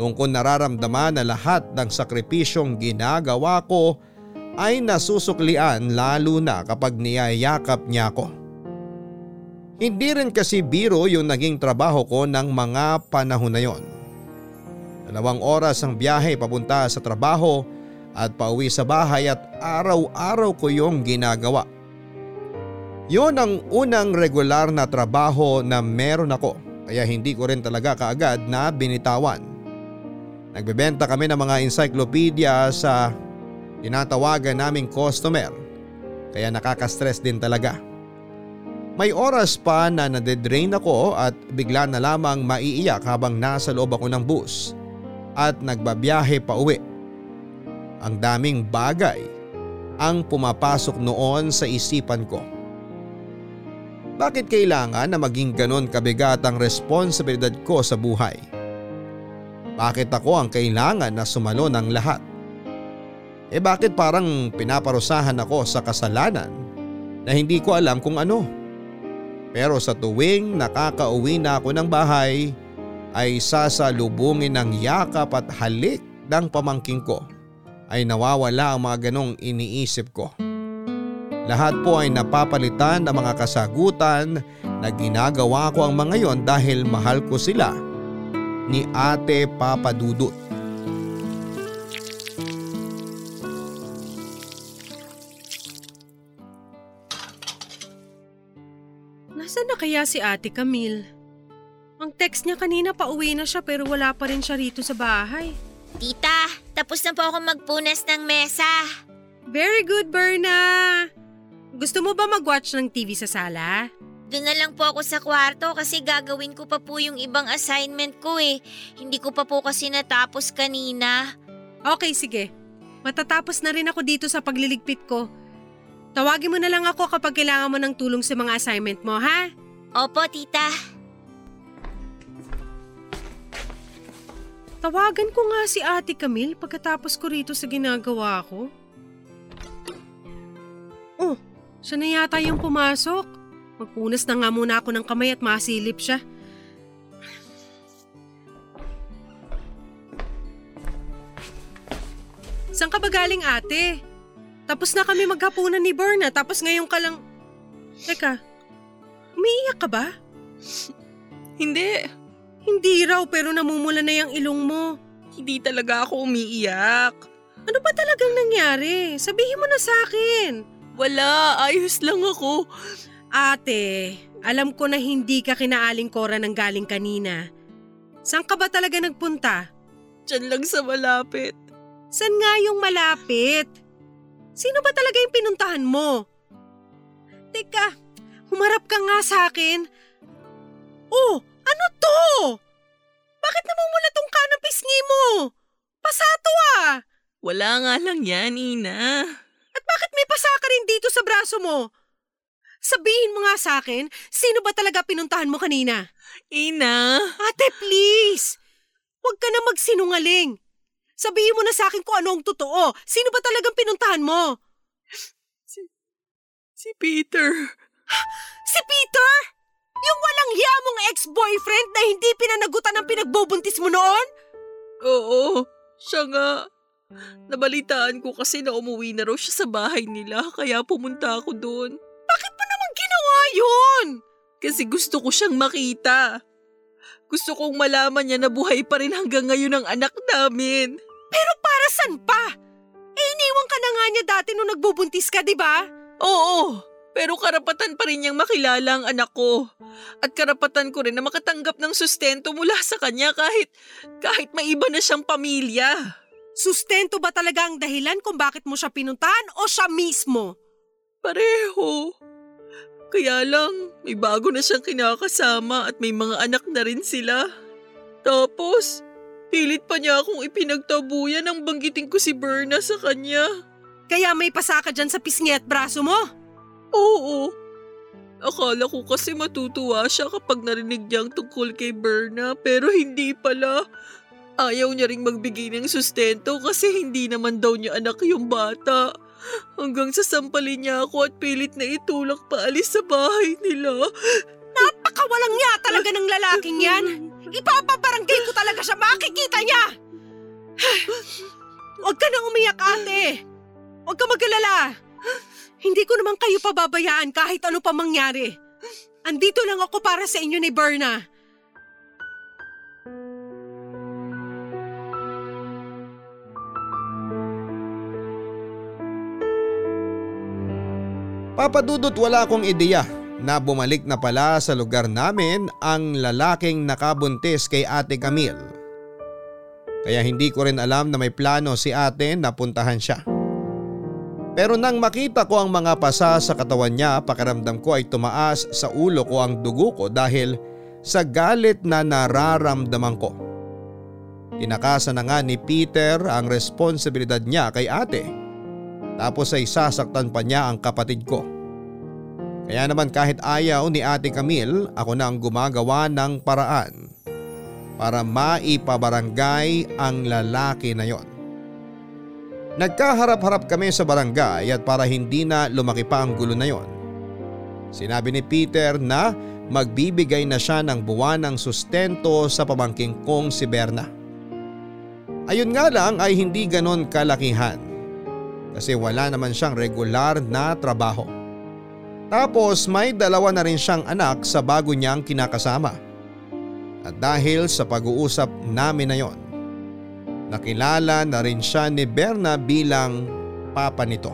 Doon 0.00 0.16
ko 0.16 0.24
nararamdaman 0.24 1.20
na 1.20 1.24
lahat 1.28 1.76
ng 1.76 1.92
sakripisyong 1.92 2.80
ginagawa 2.80 3.60
ko 3.68 4.00
ay 4.56 4.80
nasusuklian 4.80 5.92
lalo 5.92 6.40
na 6.40 6.64
kapag 6.64 6.96
niyayakap 6.96 7.84
niya 7.84 8.08
ako. 8.08 8.32
Hindi 9.76 10.08
rin 10.16 10.32
kasi 10.32 10.64
biro 10.64 11.04
yung 11.04 11.28
naging 11.28 11.60
trabaho 11.60 12.08
ko 12.08 12.24
ng 12.24 12.48
mga 12.48 13.12
panahon 13.12 13.52
na 13.52 13.60
yon. 13.60 13.84
Dalawang 15.04 15.44
oras 15.44 15.84
ang 15.84 16.00
biyahe 16.00 16.32
papunta 16.40 16.88
sa 16.88 17.04
trabaho 17.04 17.60
at 18.16 18.32
pauwi 18.40 18.72
sa 18.72 18.88
bahay 18.88 19.28
at 19.28 19.52
araw-araw 19.60 20.56
ko 20.56 20.72
yung 20.72 21.04
ginagawa. 21.04 21.68
Yon 23.12 23.36
ang 23.36 23.60
unang 23.68 24.16
regular 24.16 24.72
na 24.72 24.88
trabaho 24.88 25.60
na 25.60 25.84
meron 25.84 26.32
ako 26.32 26.56
kaya 26.88 27.04
hindi 27.04 27.36
ko 27.36 27.52
rin 27.52 27.60
talaga 27.60 27.92
kaagad 28.00 28.48
na 28.48 28.72
binitawan. 28.72 29.49
Nagbebenta 30.50 31.06
kami 31.06 31.30
ng 31.30 31.38
mga 31.38 31.56
encyclopedia 31.62 32.54
sa 32.74 33.14
tinatawagan 33.80 34.58
naming 34.58 34.90
customer 34.90 35.54
kaya 36.34 36.50
nakaka-stress 36.50 37.22
din 37.22 37.38
talaga. 37.38 37.78
May 38.98 39.14
oras 39.14 39.54
pa 39.54 39.86
na 39.88 40.10
nadedrain 40.10 40.74
ako 40.74 41.14
at 41.14 41.32
bigla 41.54 41.86
na 41.86 42.02
lamang 42.02 42.42
maiiyak 42.42 43.06
habang 43.06 43.38
nasa 43.38 43.70
loob 43.70 43.94
ako 43.94 44.10
ng 44.10 44.22
bus 44.26 44.74
at 45.38 45.56
nagbabiyahe 45.62 46.42
pa 46.42 46.58
uwi. 46.58 46.82
Ang 48.02 48.18
daming 48.18 48.66
bagay 48.66 49.22
ang 50.00 50.26
pumapasok 50.26 50.96
noon 50.98 51.52
sa 51.54 51.68
isipan 51.68 52.26
ko. 52.26 52.42
Bakit 54.20 54.52
kailangan 54.52 55.08
na 55.08 55.16
maging 55.16 55.56
ganon 55.56 55.88
kabigat 55.88 56.44
ang 56.44 56.60
responsibilidad 56.60 57.52
ko 57.64 57.80
sa 57.80 57.96
buhay? 57.96 58.59
Bakit 59.78 60.08
ako 60.10 60.30
ang 60.40 60.48
kailangan 60.50 61.12
na 61.14 61.22
sumalo 61.22 61.70
ng 61.70 61.88
lahat? 61.94 62.20
Eh 63.50 63.58
bakit 63.58 63.98
parang 63.98 64.50
pinaparusahan 64.54 65.34
ako 65.42 65.66
sa 65.66 65.82
kasalanan 65.82 66.54
na 67.26 67.34
hindi 67.34 67.58
ko 67.58 67.74
alam 67.74 67.98
kung 67.98 68.14
ano? 68.14 68.46
Pero 69.50 69.82
sa 69.82 69.90
tuwing 69.98 70.54
nakakauwi 70.54 71.42
na 71.42 71.58
ako 71.58 71.74
ng 71.74 71.88
bahay 71.90 72.54
ay 73.10 73.42
sasalubungin 73.42 74.54
ng 74.54 74.78
yakap 74.78 75.34
at 75.34 75.50
halik 75.58 75.98
ng 76.30 76.46
pamangking 76.46 77.02
ko 77.02 77.26
ay 77.90 78.06
nawawala 78.06 78.78
ang 78.78 78.86
mga 78.86 79.10
ganong 79.10 79.34
iniisip 79.42 80.14
ko. 80.14 80.30
Lahat 81.50 81.74
po 81.82 81.98
ay 81.98 82.14
napapalitan 82.14 83.02
ng 83.02 83.14
mga 83.18 83.34
kasagutan 83.34 84.38
na 84.62 84.88
ginagawa 84.94 85.74
ko 85.74 85.90
ang 85.90 85.98
mga 85.98 86.22
yon 86.22 86.38
dahil 86.46 86.86
mahal 86.86 87.18
ko 87.26 87.34
sila 87.34 87.89
ni 88.70 88.86
Ate 88.94 89.50
Papa 89.50 89.90
Dudut. 89.90 90.30
Nasaan 99.34 99.66
na 99.66 99.74
kaya 99.74 100.06
si 100.06 100.22
Ate 100.22 100.54
Camille? 100.54 101.02
Ang 101.98 102.14
text 102.14 102.46
niya 102.46 102.54
kanina 102.54 102.94
pa 102.94 103.10
uwi 103.10 103.34
na 103.34 103.42
siya 103.42 103.60
pero 103.60 103.82
wala 103.84 104.14
pa 104.14 104.30
rin 104.30 104.40
siya 104.40 104.54
rito 104.54 104.80
sa 104.86 104.94
bahay. 104.94 105.50
Tita, 105.98 106.46
tapos 106.72 107.02
na 107.02 107.12
po 107.12 107.26
ako 107.26 107.42
magpunas 107.42 108.06
ng 108.06 108.22
mesa. 108.22 108.70
Very 109.50 109.82
good, 109.82 110.14
Berna! 110.14 111.10
Gusto 111.74 111.98
mo 112.06 112.14
ba 112.14 112.30
mag-watch 112.30 112.78
ng 112.78 112.86
TV 112.86 113.18
sa 113.18 113.26
sala? 113.26 113.90
Doon 114.30 114.46
na 114.46 114.54
lang 114.54 114.78
po 114.78 114.86
ako 114.86 115.02
sa 115.02 115.18
kwarto 115.18 115.74
kasi 115.74 116.06
gagawin 116.06 116.54
ko 116.54 116.62
pa 116.62 116.78
po 116.78 117.02
yung 117.02 117.18
ibang 117.18 117.50
assignment 117.50 118.14
ko 118.22 118.38
eh. 118.38 118.62
Hindi 118.94 119.18
ko 119.18 119.34
pa 119.34 119.42
po 119.42 119.58
kasi 119.58 119.90
natapos 119.90 120.54
kanina. 120.54 121.34
Okay, 121.82 122.14
sige. 122.14 122.54
Matatapos 123.02 123.58
na 123.66 123.74
rin 123.74 123.90
ako 123.90 124.06
dito 124.06 124.26
sa 124.30 124.38
pagliligpit 124.38 125.02
ko. 125.10 125.26
Tawagin 126.14 126.54
mo 126.54 126.58
na 126.62 126.70
lang 126.70 126.86
ako 126.86 127.10
kapag 127.10 127.42
kailangan 127.42 127.74
mo 127.74 127.78
ng 127.82 127.94
tulong 127.98 128.22
sa 128.22 128.38
mga 128.38 128.54
assignment 128.54 129.02
mo, 129.02 129.18
ha? 129.18 129.50
Opo, 129.98 130.22
tita. 130.30 130.70
Tawagan 134.78 135.28
ko 135.34 135.40
nga 135.50 135.60
si 135.66 135.82
Ate 135.82 136.14
Camille 136.14 136.54
pagkatapos 136.54 137.18
ko 137.18 137.26
rito 137.26 137.50
sa 137.50 137.66
ginagawa 137.66 138.46
ko. 138.46 138.70
Oh, 141.18 141.36
siya 141.82 141.96
na 141.98 142.08
yata 142.08 142.38
yung 142.38 142.62
pumasok. 142.62 143.39
Magpunas 143.80 144.28
na 144.28 144.36
nga 144.36 144.52
muna 144.52 144.76
ako 144.76 144.92
ng 144.92 145.04
kamay 145.08 145.32
at 145.32 145.40
masilip 145.40 145.96
siya. 145.96 146.20
Saan 152.76 152.92
ka 152.92 153.00
ba 153.00 153.08
galing 153.08 153.40
ate? 153.40 154.04
Tapos 154.68 154.92
na 154.92 155.00
kami 155.00 155.24
maghapunan 155.24 155.80
ni 155.80 155.96
Berna 155.96 156.28
tapos 156.28 156.60
ngayon 156.60 156.84
ka 156.84 157.00
lang… 157.00 157.16
Teka, 158.04 158.36
umiiyak 159.32 159.80
ka 159.80 159.88
ba? 159.88 160.12
Hindi. 161.56 162.04
Hindi 162.60 163.08
raw 163.08 163.24
pero 163.24 163.48
namumula 163.52 164.04
na 164.04 164.12
yung 164.12 164.32
ilong 164.36 164.60
mo. 164.68 164.84
Hindi 165.32 165.56
talaga 165.56 166.04
ako 166.04 166.28
umiiyak. 166.28 167.16
Ano 167.64 167.78
ba 167.80 167.92
talagang 167.96 168.32
nangyari? 168.36 169.16
Sabihin 169.16 169.56
mo 169.56 169.64
na 169.68 169.80
sa 169.80 169.92
akin. 170.04 170.64
Wala, 171.00 171.56
ayos 171.64 172.04
lang 172.04 172.20
ako. 172.20 172.68
Ate, 173.30 174.18
alam 174.42 174.74
ko 174.74 174.90
na 174.90 174.98
hindi 174.98 175.38
ka 175.38 175.54
kinaaling 175.54 176.10
Cora 176.10 176.42
ng 176.42 176.50
galing 176.50 176.82
kanina. 176.82 177.46
Saan 178.26 178.42
ka 178.42 178.58
ba 178.58 178.66
talaga 178.66 178.98
nagpunta? 178.98 179.70
Diyan 180.26 180.50
lang 180.50 180.64
sa 180.66 180.82
malapit. 180.82 181.54
San 182.10 182.34
nga 182.42 182.52
yung 182.58 182.82
malapit? 182.82 183.70
Sino 184.50 184.82
ba 184.82 184.90
talaga 184.90 185.14
yung 185.22 185.34
pinuntahan 185.34 185.86
mo? 185.86 186.26
Teka, 187.54 187.94
humarap 188.50 188.90
ka 188.90 188.98
nga 188.98 189.18
sa 189.22 189.38
akin. 189.46 189.86
Oh, 191.10 191.38
ano 191.42 191.84
to? 192.02 192.18
Bakit 193.38 193.64
namumula 193.64 194.08
tong 194.10 194.30
kanang 194.30 194.62
pisngi 194.66 195.00
mo? 195.06 195.24
Pasato 196.02 196.50
ah! 196.82 196.90
Wala 197.40 197.70
nga 197.78 197.94
lang 198.02 198.26
yan, 198.26 198.58
Ina. 198.58 199.22
At 199.70 199.82
bakit 199.86 200.10
may 200.18 200.26
pasa 200.26 200.50
ka 200.58 200.66
rin 200.66 200.84
dito 200.90 201.08
sa 201.08 201.22
braso 201.22 201.56
mo? 201.62 201.94
Sabihin 202.80 203.36
mo 203.36 203.44
nga 203.44 203.54
sa 203.60 203.72
akin, 203.84 204.08
sino 204.32 204.64
ba 204.64 204.72
talaga 204.72 205.04
pinuntahan 205.04 205.52
mo 205.52 205.60
kanina? 205.60 206.08
Ina. 206.48 207.20
Ate, 207.20 207.68
please! 207.76 208.56
Huwag 209.20 209.36
ka 209.36 209.48
na 209.52 209.60
magsinungaling. 209.68 210.56
Sabihin 211.12 211.52
mo 211.52 211.60
na 211.60 211.76
sa 211.76 211.92
akin 211.92 212.00
kung 212.00 212.24
ano 212.24 212.40
ang 212.40 212.42
totoo. 212.42 212.96
Sino 213.04 213.28
ba 213.28 213.44
talagang 213.44 213.76
pinuntahan 213.76 214.24
mo? 214.24 214.56
Si, 215.68 215.84
si 216.72 216.90
Peter. 216.96 217.52
Si 218.70 218.78
Peter? 218.86 219.32
Yung 219.98 220.18
walang 220.22 220.50
hiya 220.54 220.74
mong 220.78 221.00
ex-boyfriend 221.10 221.88
na 221.90 222.02
hindi 222.06 222.30
pinanagutan 222.38 222.94
ng 223.02 223.06
pinagbubuntis 223.10 223.82
mo 223.82 223.90
noon? 223.90 224.26
Oo, 225.02 225.66
siya 225.98 226.22
nga. 226.30 226.70
Nabalitaan 227.50 228.22
ko 228.22 228.30
kasi 228.30 228.62
na 228.62 228.70
umuwi 228.70 229.10
na 229.10 229.26
raw 229.26 229.34
siya 229.34 229.52
sa 229.62 229.66
bahay 229.66 230.06
nila 230.06 230.46
kaya 230.54 230.86
pumunta 230.86 231.42
ako 231.42 231.50
doon. 231.58 231.98
Yun? 233.54 234.06
Kasi 234.60 234.84
gusto 234.86 235.18
ko 235.24 235.32
siyang 235.32 235.56
makita. 235.56 236.44
Gusto 237.30 237.54
kong 237.54 237.78
malaman 237.78 238.26
niya 238.26 238.38
na 238.42 238.50
buhay 238.50 238.82
pa 238.82 238.98
rin 238.98 239.14
hanggang 239.14 239.46
ngayon 239.46 239.80
ang 239.80 239.86
anak 239.86 240.12
namin. 240.34 240.98
Pero 241.30 241.52
para 241.62 241.86
saan 241.94 242.14
pa? 242.26 242.44
Eh 243.14 243.26
iniwan 243.38 243.68
ka 243.70 243.78
na 243.78 243.90
nga 243.90 244.04
niya 244.10 244.24
dati 244.26 244.50
nung 244.52 244.70
nagbubuntis 244.70 245.30
ka, 245.30 245.40
di 245.46 245.54
ba? 245.54 245.86
Oo, 246.20 246.82
pero 247.14 247.38
karapatan 247.38 247.94
pa 247.94 248.06
rin 248.10 248.26
niyang 248.26 248.38
makilala 248.38 248.90
ang 248.98 249.04
anak 249.06 249.30
ko. 249.30 249.70
At 250.18 250.34
karapatan 250.34 250.90
ko 250.90 251.06
rin 251.06 251.14
na 251.14 251.22
makatanggap 251.22 251.78
ng 251.78 251.94
sustento 251.94 252.50
mula 252.50 252.74
sa 252.82 252.98
kanya 252.98 253.30
kahit, 253.30 253.70
kahit 254.18 254.50
may 254.50 254.74
iba 254.74 254.90
na 254.90 254.98
siyang 254.98 255.22
pamilya. 255.22 256.18
Sustento 256.54 257.22
ba 257.22 257.30
talaga 257.30 257.66
ang 257.66 257.78
dahilan 257.78 258.18
kung 258.20 258.34
bakit 258.34 258.66
mo 258.66 258.74
siya 258.74 258.90
pinuntahan 258.90 259.46
o 259.58 259.70
siya 259.70 259.86
mismo? 259.86 260.58
Pareho. 261.22 262.10
Kaya 263.10 263.42
lang, 263.42 263.90
may 264.06 264.14
bago 264.14 264.54
na 264.54 264.62
siyang 264.62 264.86
kinakasama 264.86 265.90
at 265.90 265.98
may 265.98 266.14
mga 266.14 266.46
anak 266.46 266.62
na 266.70 266.86
rin 266.86 267.02
sila. 267.02 267.50
Tapos, 268.22 269.02
pilit 269.50 269.82
pa 269.90 269.98
niya 269.98 270.22
akong 270.22 270.46
ipinagtabuyan 270.46 271.42
nang 271.42 271.66
banggitin 271.66 272.06
ko 272.06 272.22
si 272.22 272.30
Berna 272.30 272.78
sa 272.78 272.94
kanya. 273.02 273.44
Kaya 274.06 274.34
may 274.34 274.54
pasa 274.54 274.78
ka 274.78 274.94
dyan 274.94 275.10
sa 275.10 275.18
pisngi 275.18 275.50
at 275.50 275.66
braso 275.66 276.06
mo? 276.06 276.18
Oo. 276.94 277.50
Akala 278.40 278.88
ko 278.88 279.04
kasi 279.04 279.36
matutuwa 279.36 280.08
siya 280.08 280.30
kapag 280.32 280.64
narinig 280.64 281.10
niyang 281.10 281.28
tungkol 281.28 281.76
kay 281.76 281.92
Berna 281.92 282.56
pero 282.56 282.88
hindi 282.88 283.36
pala. 283.36 283.84
Ayaw 284.56 284.92
niya 284.92 285.08
ring 285.08 285.24
magbigay 285.24 285.72
ng 285.76 285.88
sustento 285.88 286.56
kasi 286.60 287.04
hindi 287.04 287.28
naman 287.28 287.60
daw 287.60 287.76
niya 287.76 288.00
anak 288.00 288.22
yung 288.24 288.48
bata. 288.48 289.12
Hanggang 289.80 290.12
sasampalin 290.12 290.84
niya 290.84 291.04
ako 291.08 291.28
at 291.28 291.34
pilit 291.40 291.74
na 291.76 291.86
itulak 291.88 292.40
paalis 292.52 292.92
sa 292.92 293.02
bahay 293.04 293.56
nila. 293.64 294.08
Napakawalang 294.70 295.54
niya 295.56 295.72
talaga 295.82 296.08
ng 296.12 296.28
lalaking 296.28 296.78
yan. 296.80 297.04
Ipapabarangay 297.50 298.38
ko 298.46 298.50
talaga 298.54 298.80
siya, 298.84 298.96
makikita 299.00 299.58
niya! 299.64 299.84
Huwag 302.00 302.16
ka 302.16 302.26
nang 302.32 302.48
umiyak, 302.48 302.80
ate. 302.80 303.44
Huwag 304.06 304.16
ka 304.16 304.24
magalala. 304.24 304.96
Hindi 305.80 306.02
ko 306.04 306.16
naman 306.16 306.36
kayo 306.40 306.60
pababayaan 306.60 307.32
kahit 307.32 307.60
ano 307.68 307.80
pa 307.84 307.92
mangyari. 307.92 308.52
Andito 309.24 309.60
lang 309.68 309.80
ako 309.84 310.00
para 310.00 310.24
sa 310.24 310.40
inyo 310.40 310.56
ni 310.60 310.72
Berna. 310.72 311.20
Papadudot 321.60 322.16
wala 322.16 322.48
akong 322.48 322.64
ideya 322.64 323.04
na 323.36 323.60
bumalik 323.60 324.08
na 324.08 324.16
pala 324.16 324.56
sa 324.64 324.72
lugar 324.72 325.04
namin 325.04 325.68
ang 325.84 326.16
lalaking 326.16 326.88
nakabuntis 326.88 327.68
kay 327.68 327.84
ate 327.84 328.16
Camille. 328.16 328.56
Kaya 330.00 330.24
hindi 330.24 330.48
ko 330.48 330.64
rin 330.64 330.80
alam 330.80 331.12
na 331.12 331.20
may 331.20 331.28
plano 331.28 331.76
si 331.76 331.92
ate 331.92 332.32
na 332.32 332.56
puntahan 332.56 332.96
siya. 332.96 333.20
Pero 334.56 334.80
nang 334.80 335.04
makita 335.04 335.44
ko 335.44 335.60
ang 335.60 335.68
mga 335.68 336.00
pasa 336.00 336.40
sa 336.40 336.56
katawan 336.56 336.96
niya, 336.96 337.20
pakiramdam 337.28 337.84
ko 337.84 337.92
ay 337.92 338.08
tumaas 338.08 338.64
sa 338.72 338.88
ulo 338.88 339.28
ko 339.28 339.44
ang 339.44 339.60
dugo 339.60 339.92
ko 339.92 340.08
dahil 340.08 340.56
sa 341.04 341.20
galit 341.20 341.84
na 341.84 342.00
nararamdaman 342.00 343.20
ko. 343.20 343.36
Tinakasan 344.56 345.20
na 345.20 345.28
nga 345.28 345.44
ni 345.44 345.60
Peter 345.60 346.24
ang 346.24 346.48
responsibilidad 346.48 347.44
niya 347.44 347.68
kay 347.68 347.84
ate. 347.84 348.39
Tapos 349.20 349.52
ay 349.52 349.68
sasaktan 349.68 350.32
pa 350.32 350.40
niya 350.40 350.72
ang 350.72 350.80
kapatid 350.80 351.28
ko. 351.28 351.44
Kaya 352.64 352.88
naman 352.88 353.12
kahit 353.12 353.36
ayaw 353.44 353.92
ni 353.92 354.00
ate 354.00 354.32
Camille, 354.32 354.88
ako 354.96 355.12
na 355.12 355.28
ang 355.28 355.36
gumagawa 355.36 356.08
ng 356.08 356.40
paraan 356.40 357.12
para 358.00 358.24
maipabarangay 358.24 359.92
ang 360.00 360.24
lalaki 360.24 360.96
na 360.96 361.04
yon. 361.04 361.28
Nagkaharap-harap 362.80 363.68
kami 363.68 363.92
sa 363.92 364.08
barangay 364.08 364.72
at 364.72 364.88
para 364.88 365.04
hindi 365.04 365.44
na 365.44 365.68
lumaki 365.68 366.00
pa 366.00 366.24
ang 366.24 366.32
gulo 366.32 366.56
na 366.56 366.64
yon. 366.64 366.88
Sinabi 367.92 368.32
ni 368.32 368.40
Peter 368.40 368.96
na 368.96 369.36
magbibigay 369.68 370.48
na 370.48 370.56
siya 370.56 370.80
ng 370.80 371.04
buwan 371.04 371.44
ng 371.44 371.60
sustento 371.60 372.48
sa 372.48 372.64
pamangking 372.64 373.20
kong 373.28 373.52
si 373.52 373.68
Berna. 373.68 374.08
Ayun 375.50 375.76
nga 375.76 375.92
lang 375.92 376.22
ay 376.22 376.38
hindi 376.38 376.64
ganon 376.70 377.10
kalakihan 377.10 377.89
kasi 378.80 378.96
wala 378.96 379.28
naman 379.28 379.52
siyang 379.52 379.76
regular 379.76 380.40
na 380.40 380.72
trabaho. 380.72 381.28
Tapos 382.32 382.88
may 382.88 383.12
dalawa 383.12 383.52
na 383.52 383.60
rin 383.60 383.76
siyang 383.76 384.08
anak 384.08 384.40
sa 384.40 384.64
bago 384.64 384.96
niyang 384.96 385.20
kinakasama. 385.20 385.92
At 387.04 387.20
dahil 387.20 387.68
sa 387.68 387.84
pag-uusap 387.84 388.48
namin 388.64 389.12
na 389.12 389.20
yon, 389.20 389.36
nakilala 390.48 391.28
na 391.28 391.44
rin 391.44 391.60
siya 391.60 391.92
ni 391.92 392.08
Berna 392.08 392.56
bilang 392.56 393.28
papa 393.76 394.08
nito. 394.08 394.32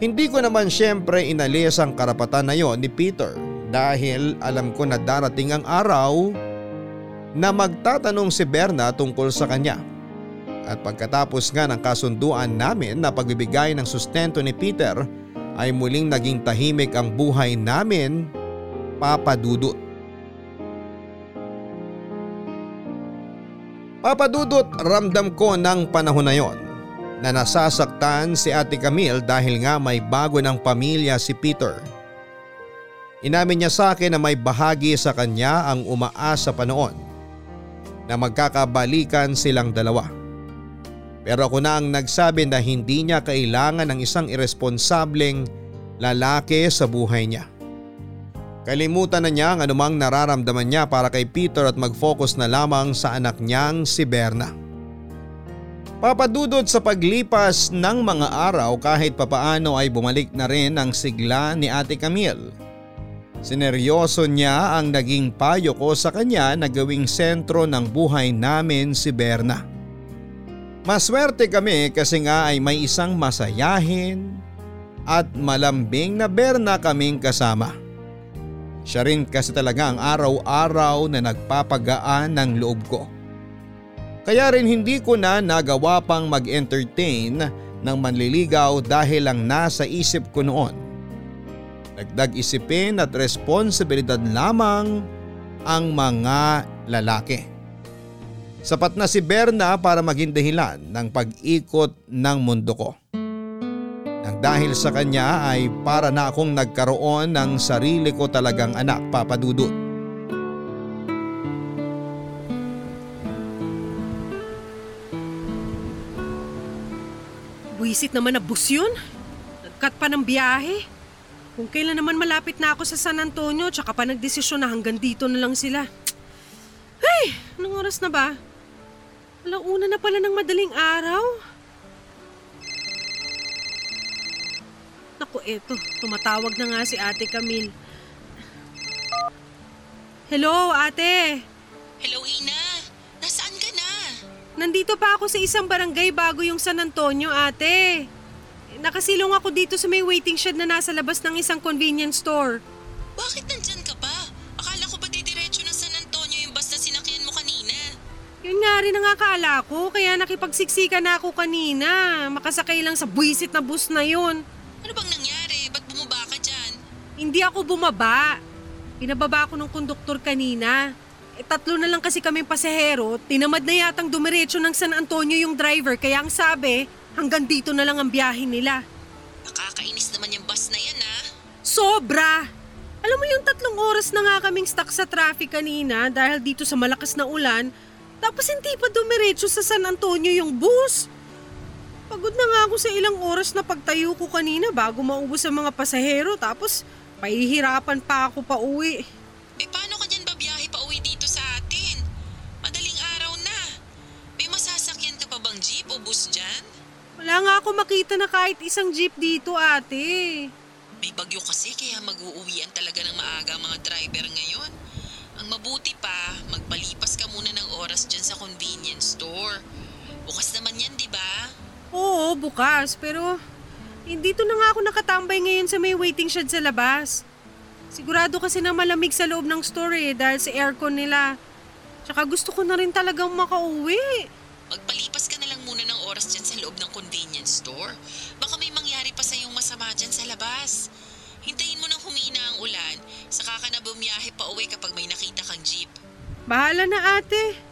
Hindi 0.00 0.32
ko 0.32 0.40
naman 0.40 0.72
siyempre 0.72 1.28
inalis 1.28 1.76
ang 1.76 1.92
karapatan 1.92 2.48
na 2.48 2.56
yon 2.56 2.80
ni 2.80 2.88
Peter 2.88 3.36
dahil 3.68 4.32
alam 4.40 4.72
ko 4.72 4.88
na 4.88 4.96
darating 4.96 5.52
ang 5.52 5.64
araw 5.68 6.32
na 7.36 7.52
magtatanong 7.52 8.32
si 8.32 8.48
Berna 8.48 8.88
tungkol 8.96 9.28
sa 9.28 9.44
kanya. 9.44 9.76
At 10.68 10.84
pagkatapos 10.84 11.48
nga 11.56 11.64
ng 11.64 11.80
kasunduan 11.80 12.60
namin 12.60 13.00
na 13.00 13.08
pagbibigay 13.08 13.72
ng 13.72 13.88
sustento 13.88 14.44
ni 14.44 14.52
Peter 14.52 15.00
ay 15.56 15.72
muling 15.72 16.12
naging 16.12 16.44
tahimik 16.44 16.92
ang 16.92 17.16
buhay 17.16 17.56
namin 17.56 18.28
papadudot. 19.00 19.72
Papadudot 24.04 24.68
ramdam 24.84 25.32
ko 25.32 25.56
ng 25.56 25.88
panahon 25.88 26.28
na 26.28 26.36
yon 26.36 26.56
na 27.18 27.34
nasasaktan 27.34 28.36
si 28.36 28.52
Ate 28.54 28.78
Camille 28.78 29.24
dahil 29.24 29.64
nga 29.64 29.80
may 29.80 29.98
bago 29.98 30.38
ng 30.38 30.60
pamilya 30.60 31.18
si 31.18 31.34
Peter. 31.34 31.80
Inamin 33.24 33.64
niya 33.66 33.72
sa 33.72 33.96
akin 33.96 34.14
na 34.14 34.20
may 34.20 34.38
bahagi 34.38 34.94
sa 34.94 35.10
kanya 35.10 35.66
ang 35.66 35.82
umaasa 35.82 36.54
pa 36.54 36.62
noon 36.62 36.94
na 38.06 38.14
magkakabalikan 38.14 39.34
silang 39.34 39.74
dalawa. 39.74 40.17
Pero 41.28 41.44
ako 41.44 41.60
na 41.60 41.76
ang 41.76 41.92
nagsabi 41.92 42.48
na 42.48 42.56
hindi 42.56 43.04
niya 43.04 43.20
kailangan 43.20 43.84
ng 43.92 44.00
isang 44.00 44.32
irresponsableng 44.32 45.44
lalaki 46.00 46.64
sa 46.72 46.88
buhay 46.88 47.28
niya. 47.28 47.44
Kalimutan 48.64 49.28
na 49.28 49.28
niya 49.28 49.52
ang 49.52 49.60
anumang 49.68 50.00
nararamdaman 50.00 50.64
niya 50.64 50.88
para 50.88 51.12
kay 51.12 51.28
Peter 51.28 51.68
at 51.68 51.76
mag-focus 51.76 52.40
na 52.40 52.48
lamang 52.48 52.96
sa 52.96 53.12
anak 53.12 53.36
niyang 53.44 53.84
si 53.84 54.08
Berna. 54.08 54.56
Papadudot 56.00 56.64
sa 56.64 56.80
paglipas 56.80 57.76
ng 57.76 57.98
mga 58.00 58.28
araw 58.32 58.80
kahit 58.80 59.12
papaano 59.12 59.76
ay 59.76 59.92
bumalik 59.92 60.32
na 60.32 60.48
rin 60.48 60.80
ang 60.80 60.96
sigla 60.96 61.52
ni 61.52 61.68
Ate 61.68 62.00
Camille. 62.00 62.56
Sineryoso 63.44 64.24
niya 64.24 64.80
ang 64.80 64.96
naging 64.96 65.36
payo 65.36 65.76
ko 65.76 65.92
sa 65.92 66.08
kanya 66.08 66.56
na 66.56 66.72
gawing 66.72 67.04
sentro 67.04 67.68
ng 67.68 67.84
buhay 67.92 68.32
namin 68.32 68.96
si 68.96 69.12
Berna. 69.12 69.77
Maswerte 70.88 71.52
kami 71.52 71.92
kasi 71.92 72.24
nga 72.24 72.48
ay 72.48 72.64
may 72.64 72.80
isang 72.80 73.12
masayahin 73.12 74.40
at 75.04 75.28
malambing 75.36 76.16
na 76.16 76.24
Berna 76.24 76.80
kaming 76.80 77.20
kasama. 77.20 77.76
Siya 78.88 79.04
rin 79.04 79.28
kasi 79.28 79.52
talaga 79.52 79.92
ang 79.92 80.00
araw-araw 80.00 81.12
na 81.12 81.20
nagpapagaan 81.20 82.32
ng 82.32 82.56
loob 82.56 82.80
ko. 82.88 83.04
Kaya 84.24 84.48
rin 84.56 84.64
hindi 84.64 84.96
ko 85.04 85.12
na 85.20 85.44
nagawa 85.44 86.00
pang 86.00 86.24
mag-entertain 86.24 87.36
ng 87.84 87.96
manliligaw 88.00 88.80
dahil 88.80 89.28
lang 89.28 89.44
nasa 89.44 89.84
isip 89.84 90.32
ko 90.32 90.40
noon. 90.40 90.72
Dagdag 92.00 92.32
isipin 92.32 92.96
at 92.96 93.12
responsibilidad 93.12 94.24
lamang 94.32 95.04
ang 95.68 95.84
mga 95.92 96.64
lalaki. 96.88 97.57
Sapat 98.58 98.98
na 98.98 99.06
si 99.06 99.22
Berna 99.22 99.78
para 99.78 100.02
maging 100.02 100.34
dahilan 100.34 100.82
ng 100.82 101.06
pag-ikot 101.14 101.94
ng 102.10 102.38
mundo 102.42 102.74
ko. 102.74 102.90
Nang 104.26 104.42
dahil 104.42 104.74
sa 104.74 104.90
kanya 104.90 105.46
ay 105.46 105.70
para 105.86 106.10
na 106.10 106.28
akong 106.28 106.52
nagkaroon 106.52 107.32
ng 107.38 107.54
sarili 107.56 108.10
ko 108.10 108.26
talagang 108.26 108.74
anak 108.74 108.98
papadudot. 109.14 109.70
Buisit 117.78 118.10
naman 118.10 118.34
na 118.34 118.42
bus 118.42 118.74
yun. 118.74 118.90
Nagkat 119.62 119.94
pa 120.02 120.10
ng 120.10 120.26
biyahe. 120.26 120.82
Kung 121.54 121.70
kailan 121.70 121.94
naman 121.94 122.18
malapit 122.18 122.58
na 122.58 122.74
ako 122.74 122.82
sa 122.82 122.98
San 122.98 123.22
Antonio, 123.22 123.70
tsaka 123.70 123.94
pa 123.94 124.02
nagdesisyon 124.02 124.66
na 124.66 124.68
hanggang 124.70 124.98
dito 124.98 125.30
na 125.30 125.38
lang 125.38 125.54
sila. 125.54 125.86
Ay, 126.98 127.34
anong 127.54 127.86
oras 127.86 128.02
na 128.02 128.10
ba? 128.10 128.47
Alauna 129.46 129.86
na 129.86 129.98
pala 130.00 130.18
ng 130.18 130.34
madaling 130.34 130.72
araw. 130.74 131.22
Naku, 135.18 135.38
eto. 135.46 135.74
Tumatawag 136.02 136.54
na 136.58 136.66
nga 136.74 136.80
si 136.86 136.94
Ate 136.98 137.26
Camille. 137.26 137.70
Hello, 140.30 140.74
ate. 140.74 141.42
Hello, 141.98 142.20
Ina. 142.22 142.62
Nasaan 143.18 143.54
ka 143.58 143.70
na? 143.74 143.90
Nandito 144.58 144.94
pa 144.98 145.18
ako 145.18 145.30
sa 145.30 145.38
isang 145.38 145.66
barangay 145.66 146.10
bago 146.10 146.42
yung 146.42 146.60
San 146.60 146.78
Antonio, 146.82 147.30
ate. 147.30 148.06
Nakasilong 148.78 149.34
ako 149.34 149.50
dito 149.50 149.74
sa 149.74 149.90
may 149.90 150.06
waiting 150.06 150.38
shed 150.38 150.54
na 150.54 150.68
nasa 150.68 150.94
labas 150.94 151.18
ng 151.24 151.34
isang 151.38 151.58
convenience 151.58 152.22
store. 152.22 152.62
Bakit 153.18 153.44
nandyan 153.50 153.77
Yun 158.48 158.64
nga 158.64 158.80
rin 158.80 158.96
ang 158.96 159.06
akala 159.12 159.60
ko, 159.68 159.92
kaya 159.92 160.16
nakipagsiksika 160.16 161.04
na 161.04 161.20
ako 161.20 161.36
kanina. 161.36 162.24
Makasakay 162.32 162.80
lang 162.80 162.96
sa 162.96 163.04
buwisit 163.04 163.52
na 163.52 163.60
bus 163.60 163.92
na 163.92 164.00
yun. 164.00 164.40
Ano 164.80 164.92
bang 164.96 165.10
nangyari? 165.12 165.68
Ba't 165.68 165.84
bumaba 165.84 166.24
ka 166.32 166.40
dyan? 166.40 166.72
Hindi 167.20 167.44
ako 167.44 167.76
bumaba. 167.76 168.40
Pinababa 168.96 169.44
ako 169.44 169.60
ng 169.60 169.68
konduktor 169.68 170.16
kanina. 170.24 170.96
Eh, 171.36 171.44
tatlo 171.44 171.76
na 171.76 171.92
lang 171.92 172.00
kasi 172.00 172.24
kami 172.24 172.40
pasahero, 172.40 173.20
tinamad 173.28 173.62
na 173.62 173.86
yatang 173.86 174.08
dumiretso 174.08 174.56
ng 174.58 174.72
San 174.74 174.96
Antonio 174.96 175.36
yung 175.38 175.54
driver 175.54 175.94
kaya 175.94 176.24
ang 176.24 176.32
sabi, 176.32 176.88
hanggang 177.14 177.44
dito 177.44 177.76
na 177.76 177.84
lang 177.84 178.00
ang 178.00 178.08
biyahe 178.08 178.42
nila. 178.48 178.80
Nakakainis 179.44 180.08
naman 180.16 180.34
yung 180.34 180.42
bus 180.48 180.72
na 180.72 180.80
yan, 180.80 180.98
ah. 181.04 181.24
Sobra! 181.60 182.48
Alam 182.98 183.18
mo 183.22 183.26
yung 183.30 183.44
tatlong 183.46 183.78
oras 183.78 184.10
na 184.10 184.24
nga 184.24 184.50
kaming 184.50 184.66
stuck 184.66 184.90
sa 184.90 185.06
traffic 185.06 185.54
kanina 185.54 186.10
dahil 186.10 186.42
dito 186.42 186.66
sa 186.66 186.74
malakas 186.74 187.14
na 187.14 187.22
ulan, 187.22 187.70
tapos 188.18 188.44
hindi 188.50 188.72
pa 188.78 188.90
dumiretso 188.90 189.46
sa 189.46 189.62
San 189.62 189.82
Antonio 189.86 190.30
yung 190.30 190.54
bus. 190.54 191.06
Pagod 192.08 192.32
na 192.32 192.46
nga 192.48 192.60
ako 192.70 192.76
sa 192.80 192.90
ilang 192.90 193.20
oras 193.20 193.52
na 193.52 193.60
pagtayo 193.60 194.16
ko 194.16 194.26
kanina 194.32 194.72
bago 194.72 195.04
maubos 195.04 195.44
ang 195.44 195.60
mga 195.60 195.70
pasahero 195.76 196.34
tapos 196.40 196.82
pahihirapan 197.20 198.00
pa 198.00 198.32
ako 198.32 198.40
pa 198.40 198.56
uwi. 198.56 199.04
Eh, 199.58 199.68
paano 199.68 199.98
ka 199.98 200.06
dyan 200.06 200.24
babiyahe 200.24 200.66
pa 200.70 200.80
uwi 200.86 201.02
dito 201.04 201.28
sa 201.28 201.42
atin? 201.58 202.00
Madaling 202.64 202.98
araw 203.18 203.32
na. 203.42 203.58
May 204.40 204.48
masasakyan 204.48 205.18
ka 205.18 205.26
pa 205.28 205.36
bang 205.42 205.58
jeep 205.60 205.84
o 205.90 205.98
bus 206.00 206.30
dyan? 206.32 206.62
Wala 207.18 207.34
nga 207.42 207.52
ako 207.58 207.74
makita 207.74 208.14
na 208.14 208.30
kahit 208.30 208.62
isang 208.62 208.94
jeep 208.94 209.10
dito 209.18 209.58
ate. 209.58 210.46
May 211.02 211.12
bagyo 211.14 211.42
kasi 211.42 211.74
kaya 211.74 211.98
mag-uuwian 212.02 212.70
talaga 212.70 213.02
ng 213.02 213.18
maaga 213.18 213.58
mga 213.58 213.78
driver 213.82 214.26
ngayon. 214.30 214.70
Ang 215.42 215.46
mabuti 215.50 215.94
pa, 215.98 216.34
oras 217.88 218.04
dyan 218.04 218.20
sa 218.20 218.36
convenience 218.36 219.16
store. 219.16 219.64
Bukas 220.28 220.52
naman 220.52 220.76
yan, 220.76 220.92
di 221.00 221.08
ba? 221.08 221.48
Oo, 221.88 222.36
bukas 222.36 223.00
pero 223.00 223.40
dito 224.04 224.44
na 224.44 224.60
nga 224.60 224.68
ako 224.76 224.80
nakatambay 224.84 225.40
ngayon 225.40 225.72
sa 225.72 225.80
may 225.80 225.96
waiting 225.96 226.28
shed 226.28 226.52
sa 226.52 226.60
labas. 226.60 227.24
Sigurado 227.88 228.36
kasi 228.36 228.60
na 228.60 228.76
malamig 228.76 229.16
sa 229.16 229.24
loob 229.24 229.48
ng 229.48 229.64
store 229.64 229.96
eh 229.96 230.12
dahil 230.12 230.36
sa 230.36 230.52
aircon 230.52 231.00
nila. 231.00 231.40
Tsaka 232.04 232.28
gusto 232.28 232.52
ko 232.52 232.60
na 232.60 232.76
rin 232.76 232.92
talagang 232.92 233.32
makauwi. 233.32 234.28
Magpalipas 234.68 235.32
ka 235.32 235.40
na 235.40 235.48
lang 235.48 235.64
muna 235.64 235.80
ng 235.80 236.12
oras 236.12 236.28
dyan 236.28 236.44
sa 236.44 236.60
loob 236.60 236.76
ng 236.76 236.92
convenience 236.92 237.64
store. 237.64 237.96
Baka 238.36 238.60
may 238.60 238.68
mangyari 238.68 239.16
pa 239.16 239.24
sa 239.24 239.32
yung 239.32 239.56
masama 239.56 239.88
dyan 239.96 240.12
sa 240.12 240.28
labas. 240.28 240.92
Hintayin 241.40 241.80
mo 241.80 241.88
nang 241.88 242.04
humina 242.04 242.52
ang 242.52 242.68
ulan, 242.68 242.96
saka 243.32 243.56
ka 243.56 243.72
na 243.72 243.80
bumiyahe 243.80 244.28
pa 244.36 244.44
uwi 244.52 244.68
kapag 244.68 244.92
may 244.92 245.08
nakita 245.08 245.40
kang 245.40 245.64
jeep. 245.64 245.88
Bahala 246.44 246.84
na 246.84 247.16
ate. 247.16 247.67